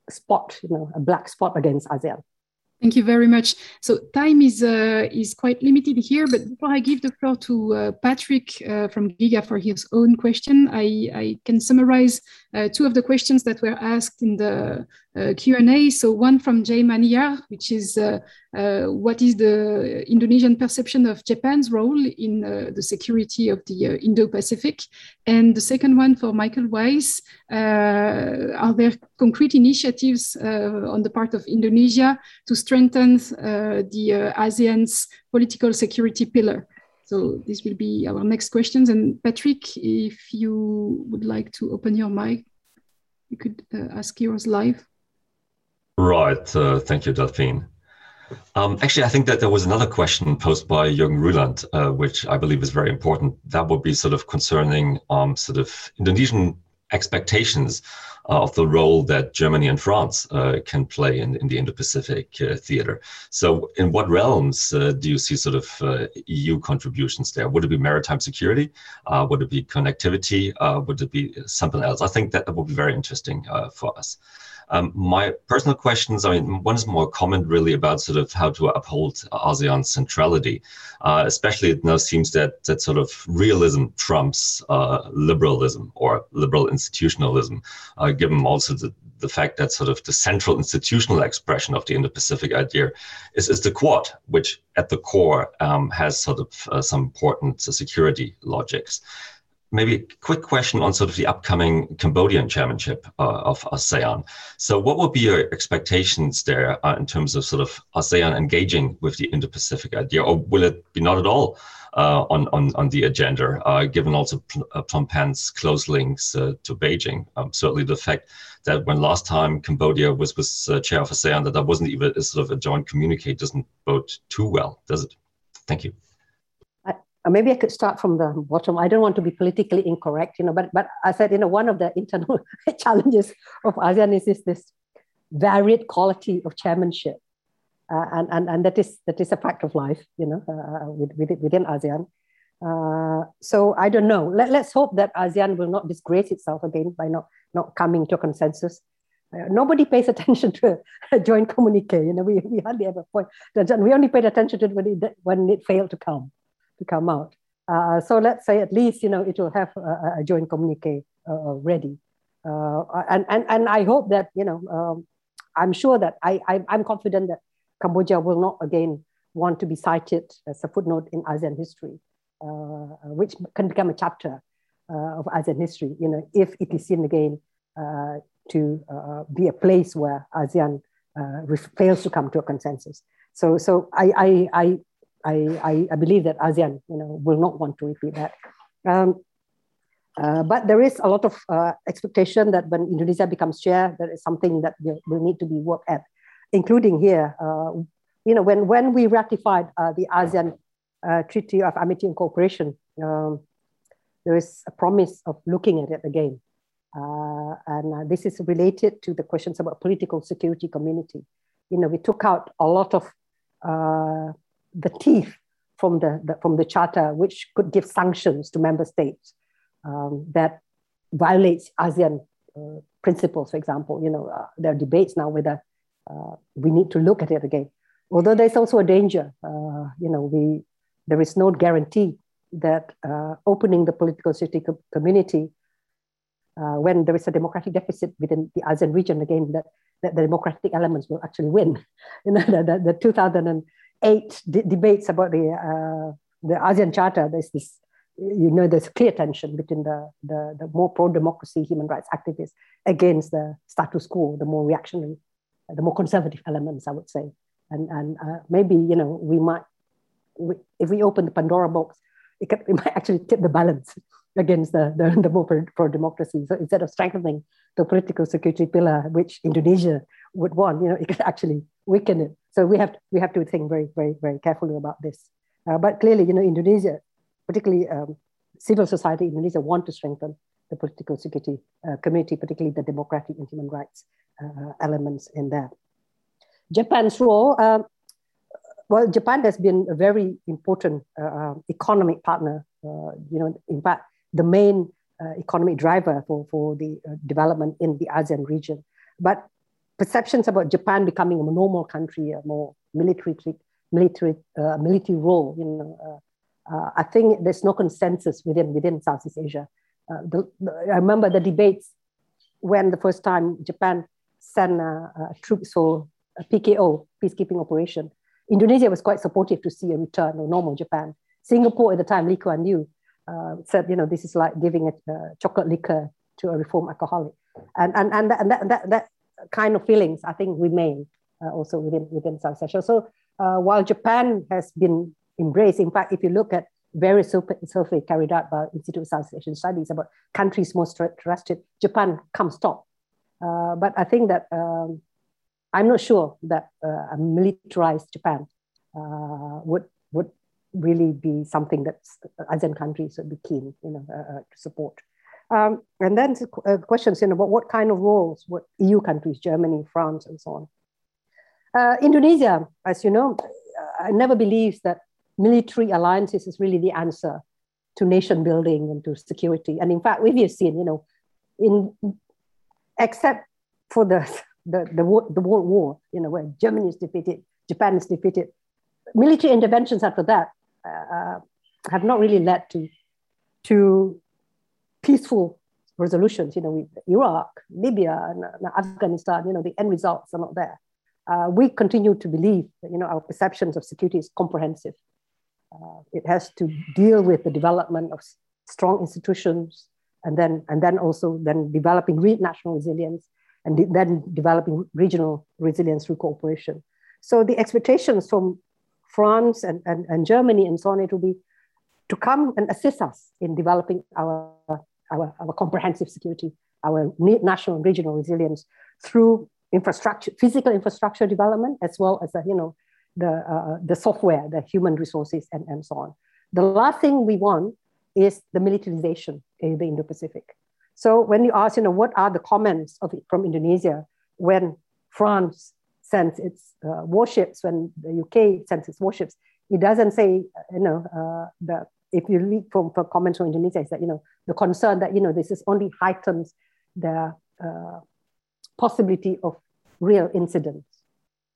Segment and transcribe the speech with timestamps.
[0.10, 2.22] spot, you know, a black spot against ASEAN.
[2.82, 3.56] Thank you very much.
[3.82, 7.74] So time is uh, is quite limited here, but before I give the floor to
[7.74, 12.20] uh, Patrick uh, from GIGA for his own question, I, I can summarize
[12.74, 14.84] two of the questions that were asked in the uh,
[15.16, 15.92] Uh, Q&A.
[15.92, 18.18] So one from Jay Maniar, which is uh,
[18.58, 23.90] uh, what is the Indonesian perception of Japan's role in uh, the security of the
[23.90, 24.82] uh, Indo-Pacific?
[25.28, 31.46] And the second one for Michael Weiss, are there concrete initiatives on the part of
[31.46, 36.68] Indonesia to strengthen the ASEAN's political security pillar?
[37.06, 38.90] So this will be our next questions.
[38.90, 42.46] And Patrick, if you would like to open your mic,
[43.30, 44.84] you could uh, ask yours live.
[45.98, 46.56] Right.
[46.56, 47.68] Uh, thank you, Delphine.
[48.56, 52.26] Um, actually, I think that there was another question posed by Jürgen Rüland, uh, which
[52.26, 53.36] I believe is very important.
[53.50, 56.58] That would be sort of concerning um, sort of Indonesian
[56.92, 57.84] expectations
[58.30, 62.36] uh, of the role that Germany and France uh, can play in, in the Indo-Pacific
[62.42, 63.02] uh, theater.
[63.30, 67.50] So, in what realms uh, do you see sort of uh, EU contributions there?
[67.50, 68.72] Would it be maritime security?
[69.30, 70.54] would it be connectivity?
[70.88, 72.02] would it be something else?
[72.02, 74.18] I think that, that would be very interesting for us.
[74.70, 78.50] Um, my personal questions, I mean, one is more comment really about sort of how
[78.52, 80.62] to uphold ASEAN centrality.
[81.02, 86.70] Uh, especially it now seems that that sort of realism trumps uh, liberalism or liberal
[86.70, 87.62] institutionalism,
[87.98, 91.96] uh, given also the, the fact that sort of the central institutional expression of the
[91.96, 92.92] Indo-Pacific idea
[93.36, 97.62] is, is the Quad, which at the core um, has sort of uh, some important
[97.62, 99.02] security logics
[99.74, 104.24] maybe a quick question on sort of the upcoming Cambodian chairmanship uh, of ASEAN.
[104.58, 108.98] So, what would be your expectations there uh, in terms of sort of ASEAN engaging
[109.02, 111.58] with the Indo-Pacific idea, or will it be not at all
[111.98, 114.42] uh, on, on on the agenda, uh, given also
[114.74, 117.26] uh, Phnom Penh's close links uh, to Beijing?
[117.36, 118.30] Um, certainly, the fact
[118.66, 122.22] that when last time Cambodia was was chair of ASEAN, that that wasn't even a
[122.22, 125.16] sort of a joint communique doesn't bode too well, does it?
[125.68, 125.94] Thank you
[127.30, 128.78] maybe I could start from the bottom.
[128.78, 131.48] I don't want to be politically incorrect, you know, but but I said, you know,
[131.48, 132.40] one of the internal
[132.80, 134.72] challenges of ASEAN is, is this
[135.32, 137.18] varied quality of chairmanship,
[137.92, 140.92] uh, and, and and that is that is a fact of life, you know, uh,
[140.92, 142.08] within, within ASEAN.
[142.66, 144.28] Uh, so I don't know.
[144.28, 148.16] Let, let's hope that ASEAN will not disgrace itself again by not not coming to
[148.16, 148.82] a consensus.
[149.34, 150.78] Uh, nobody pays attention to
[151.14, 152.06] a, joint communique.
[152.06, 153.28] You know, we, we hardly ever point.
[153.56, 156.32] We only paid attention to it when it, when it failed to come
[156.80, 157.36] to come out.
[157.68, 161.04] Uh, so let's say at least you know it will have a, a joint communique
[161.30, 161.98] uh, uh ready,
[162.46, 165.08] uh, and and and I hope that you know um,
[165.56, 167.40] I'm sure that I, I am confident that
[167.82, 172.00] Cambodia will not again want to be cited as a footnote in ASEAN history,
[172.42, 174.44] uh, which can become a chapter
[174.92, 175.96] uh, of ASEAN history.
[176.00, 177.40] You know if it is seen again
[178.50, 178.84] to
[179.34, 180.82] be a place where ASEAN
[181.78, 183.04] fails to come to a consensus.
[183.32, 184.80] So so I I, I
[185.26, 188.34] I, I, believe that ASEAN you know, will not want to repeat that.
[188.88, 189.24] Um,
[190.22, 194.10] uh, but there is a lot of uh, expectation that when Indonesia becomes chair, that
[194.10, 196.04] is something that will, will need to be worked at,
[196.52, 197.36] including here.
[197.40, 197.72] Uh,
[198.26, 200.58] you know, when, when we ratified uh, the ASEAN
[201.08, 203.40] uh, Treaty of Amity and Cooperation, um,
[204.26, 206.40] there is a promise of looking at it again.
[206.96, 211.26] Uh, and this is related to the questions about political security community.
[211.72, 213.12] You know, we took out a lot of
[214.74, 215.36] the teeth
[215.78, 219.34] from the, the, from the charter, which could give sanctions to member states
[219.86, 220.60] um, that
[221.12, 222.26] violates ASEAN
[222.58, 223.52] uh, principles.
[223.52, 225.64] For example, you know uh, there are debates now whether
[226.10, 227.70] uh, we need to look at it again.
[228.12, 230.64] Although there's also a danger, uh, you know, we
[231.08, 232.18] there is no guarantee
[232.54, 235.50] that uh, opening the political security community
[236.56, 239.66] uh, when there is a democratic deficit within the ASEAN region again, that
[240.04, 241.84] that the democratic elements will actually win.
[242.26, 242.94] You know, the, the, the
[244.04, 247.80] 2008 debates about the, uh, the ASEAN Charter, there's this,
[248.18, 252.52] you know, there's clear tension between the, the, the more pro-democracy human rights activists
[252.86, 255.18] against the status quo, the more reactionary,
[255.74, 257.32] the more conservative elements, I would say.
[257.72, 259.64] And, and uh, maybe, you know, we might,
[260.38, 261.98] we, if we open the Pandora box,
[262.40, 263.96] it, can, it might actually tip the balance
[264.38, 265.46] against the, the, the more
[265.76, 266.46] pro democracy.
[266.48, 267.44] So instead of strengthening
[267.78, 270.02] the political security pillar, which Indonesia
[270.34, 272.36] would want, you know, it could actually weaken it.
[272.54, 275.30] So we have to, we have to think very, very, very carefully about this.
[275.70, 277.00] Uh, but clearly, you know, Indonesia,
[277.48, 278.16] particularly um,
[278.60, 280.36] civil society in Indonesia, want to strengthen
[280.70, 284.06] the political security uh, community, particularly the democratic and human rights
[284.44, 285.70] uh, elements in there.
[286.72, 287.86] Japan's role, um,
[288.90, 292.66] well, Japan has been a very important uh, economic partner.
[292.86, 294.92] Uh, you know, in fact, the main
[295.22, 298.84] uh, economic driver for, for the development in the ASEAN region.
[299.20, 299.48] But
[299.98, 303.36] perceptions about Japan becoming a normal country, a more military,
[303.92, 306.22] military, uh, military role, you know,
[306.96, 309.68] I think there's no consensus within, within Southeast Asia.
[310.08, 311.92] The, the, I remember the debates
[312.62, 314.06] when the first time Japan
[314.40, 314.80] sent
[315.42, 316.08] troops for
[316.40, 318.12] a PKO, peacekeeping operation.
[318.52, 321.16] Indonesia was quite supportive to see a return of normal Japan.
[321.44, 322.88] Singapore at the time, Lee Kuan Yew,
[323.28, 326.90] uh, said, you know, this is like giving a uh, chocolate liquor to a reformed
[326.90, 327.34] alcoholic.
[327.78, 329.08] And, and, and, that, and that, that
[329.52, 331.08] kind of feelings, I think, remain
[331.44, 332.82] uh, also within, within South Asia.
[332.82, 333.08] So
[333.40, 337.36] uh, while Japan has been embraced, in fact, if you look at various
[337.66, 342.58] survey carried out by Institute of South Asian Studies about countries most trusted, Japan comes
[342.60, 342.86] top.
[343.44, 345.02] Uh, but I think that um,
[345.74, 348.48] I'm not sure that uh, a militarized Japan
[349.66, 350.30] would would
[350.74, 352.00] really be something that
[352.52, 354.96] ASEAN countries would be keen, you know, uh, uh, to support.
[355.54, 356.36] Um, and then
[356.66, 360.40] uh, questions, you know, about what kind of roles what EU countries, Germany, France, and
[360.42, 360.68] so on.
[361.78, 363.38] Uh, Indonesia, as you know,
[364.00, 365.00] I never believes that
[365.38, 367.42] military alliances is really the answer
[367.98, 369.78] to nation building and to security.
[369.80, 371.06] And in fact, we've seen, you know,
[371.60, 371.94] in
[373.00, 373.46] except
[373.90, 374.22] for the
[374.66, 375.04] the the,
[375.36, 378.48] the World War, you know, where Germany is defeated, Japan is defeated,
[379.14, 380.50] military interventions after that
[380.88, 381.40] uh,
[381.92, 382.88] have not really led to
[383.66, 384.22] to
[385.04, 385.60] peaceful
[385.98, 386.56] resolutions.
[386.56, 388.44] You know, with Iraq, Libya, and,
[388.78, 389.44] Afghanistan.
[389.48, 390.80] You know, the end results are not there.
[391.28, 394.94] Uh, we continue to believe that you know our perceptions of security is comprehensive.
[395.74, 398.20] Uh, it has to deal with the development of
[398.68, 399.88] strong institutions,
[400.24, 403.28] and then and then also then developing national resilience,
[403.66, 406.84] and de then developing regional resilience through cooperation.
[407.22, 408.60] So the expectations from
[409.08, 411.36] France and, and, and Germany and so on, it will be
[412.10, 414.52] to come and assist us in developing our,
[415.12, 416.52] our, our comprehensive security,
[416.86, 418.66] our national and regional resilience
[419.04, 422.76] through infrastructure, physical infrastructure development, as well as the, you know,
[423.16, 426.14] the, uh, the software, the human resources, and, and so on.
[426.52, 427.76] The last thing we want
[428.16, 430.44] is the militarization in the Indo-Pacific.
[430.96, 434.06] So when you ask, you know, what are the comments of, from Indonesia
[434.38, 434.78] when
[435.10, 439.36] France sends its uh, warships, when the UK sends its warships,
[439.70, 443.82] it doesn't say, you know, uh, that if you read from, from comments from Indonesia,
[443.82, 446.54] is that, you know, the concern that, you know, this is only heightens
[446.96, 447.34] the
[447.64, 448.00] uh,
[448.78, 449.58] possibility of
[450.00, 450.88] real incidents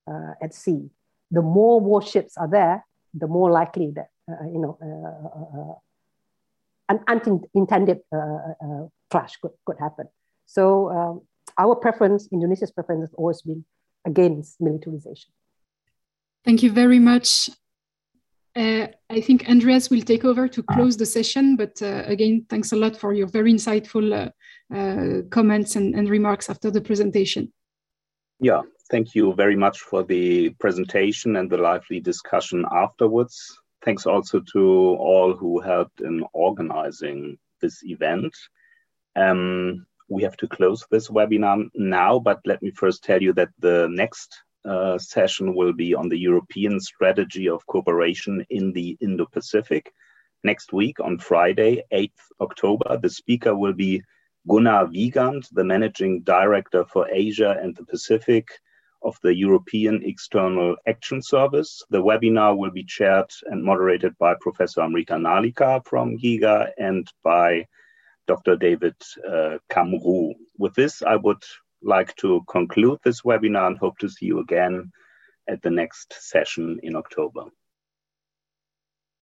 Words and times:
uh, 0.10 0.34
at 0.42 0.54
sea. 0.54 0.90
The 1.32 1.42
more 1.42 1.80
warships 1.80 2.38
are 2.38 2.48
there, 2.48 2.86
the 3.14 3.28
more 3.28 3.52
likely 3.52 3.92
that, 3.96 4.10
uh, 4.30 4.46
you 4.46 4.60
know, 4.60 4.78
uh, 4.82 5.74
an 6.90 7.00
unintended 7.08 8.00
clash 9.12 9.36
could, 9.42 9.52
could 9.66 9.78
happen. 9.80 10.08
So 10.46 10.90
um, 10.90 11.22
our 11.58 11.76
preference, 11.76 12.30
Indonesia's 12.32 12.72
preference 12.72 13.02
has 13.02 13.14
always 13.14 13.42
been 13.42 13.66
against 14.06 14.62
militarization. 14.62 15.32
Thank 16.46 16.64
you 16.64 16.72
very 16.72 17.00
much. 17.00 17.50
Uh, 18.58 18.88
I 19.12 19.22
think 19.22 19.48
Andreas 19.48 19.92
will 19.92 20.02
take 20.02 20.26
over 20.26 20.48
to 20.48 20.64
close 20.64 20.98
the 20.98 21.06
session, 21.06 21.58
but 21.58 21.80
uh, 21.80 22.02
again, 22.08 22.48
thanks 22.50 22.72
a 22.72 22.76
lot 22.76 22.98
for 22.98 23.14
your 23.14 23.28
very 23.28 23.54
insightful 23.54 24.12
uh, 24.12 24.76
uh 24.76 25.22
comments 25.30 25.76
and, 25.76 25.94
and, 25.94 26.10
remarks 26.10 26.50
after 26.50 26.72
the 26.72 26.82
presentation. 26.82 27.54
Yeah, 28.40 28.62
thank 28.90 29.14
you 29.14 29.34
very 29.36 29.56
much 29.56 29.82
for 29.82 30.04
the 30.04 30.50
presentation 30.60 31.36
and 31.36 31.50
the 31.52 31.58
lively 31.58 32.00
discussion 32.00 32.66
afterwards. 32.72 33.38
Thanks 33.86 34.08
also 34.08 34.42
to 34.54 34.62
all 35.00 35.36
who 35.36 35.60
helped 35.60 36.02
in 36.02 36.26
organizing 36.34 37.38
this 37.62 37.84
event. 37.84 38.36
Um, 39.16 39.86
we 40.10 40.24
have 40.24 40.38
to 40.38 40.48
close 40.48 40.84
this 40.90 41.10
webinar 41.10 41.70
now, 41.76 42.18
but 42.18 42.40
let 42.46 42.64
me 42.64 42.72
first 42.72 43.04
tell 43.04 43.22
you 43.22 43.34
that 43.34 43.50
the 43.60 43.88
next 43.92 44.42
uh, 44.68 44.98
session 44.98 45.56
will 45.56 45.74
be 45.74 45.96
on 45.96 46.10
the 46.10 46.18
European 46.18 46.80
strategy 46.80 47.50
of 47.50 47.66
cooperation 47.68 48.46
in 48.50 48.74
the 48.74 48.98
Indo-Pacific. 49.02 49.92
Next 50.44 50.74
week 50.74 51.00
on 51.00 51.18
Friday, 51.18 51.84
8th 51.92 52.22
October, 52.42 52.98
the 53.02 53.10
speaker 53.10 53.56
will 53.56 53.74
be 53.74 54.04
Gunnar 54.48 54.86
Wiegand, 54.86 55.48
the 55.52 55.64
managing 55.64 56.22
director 56.22 56.86
for 56.86 57.10
Asia 57.10 57.58
and 57.62 57.76
the 57.76 57.86
Pacific 57.86 58.48
of 59.04 59.18
the 59.22 59.34
European 59.34 60.02
External 60.04 60.76
Action 60.88 61.22
Service. 61.22 61.84
The 61.90 62.02
webinar 62.02 62.58
will 62.58 62.72
be 62.72 62.84
chaired 62.84 63.32
and 63.46 63.64
moderated 63.64 64.18
by 64.18 64.36
Professor 64.40 64.82
Amrita 64.82 65.14
Narlikar 65.14 65.86
from 65.86 66.18
GIGA 66.18 66.72
and 66.78 67.08
by 67.24 67.68
Dr. 68.28 68.56
David 68.56 68.96
uh, 69.28 69.58
Camroux. 69.70 70.34
With 70.58 70.76
this, 70.76 71.02
I 71.02 71.16
would 71.16 71.44
like 71.82 72.16
to 72.18 72.44
conclude 72.50 73.00
this 73.04 73.22
webinar 73.22 73.68
and 73.68 73.78
hope 73.78 73.98
to 74.00 74.10
see 74.10 74.26
you 74.26 74.40
again 74.40 74.92
at 75.48 75.62
the 75.62 75.70
next 75.70 76.14
session 76.20 76.80
in 76.84 76.96
October. 76.96 77.46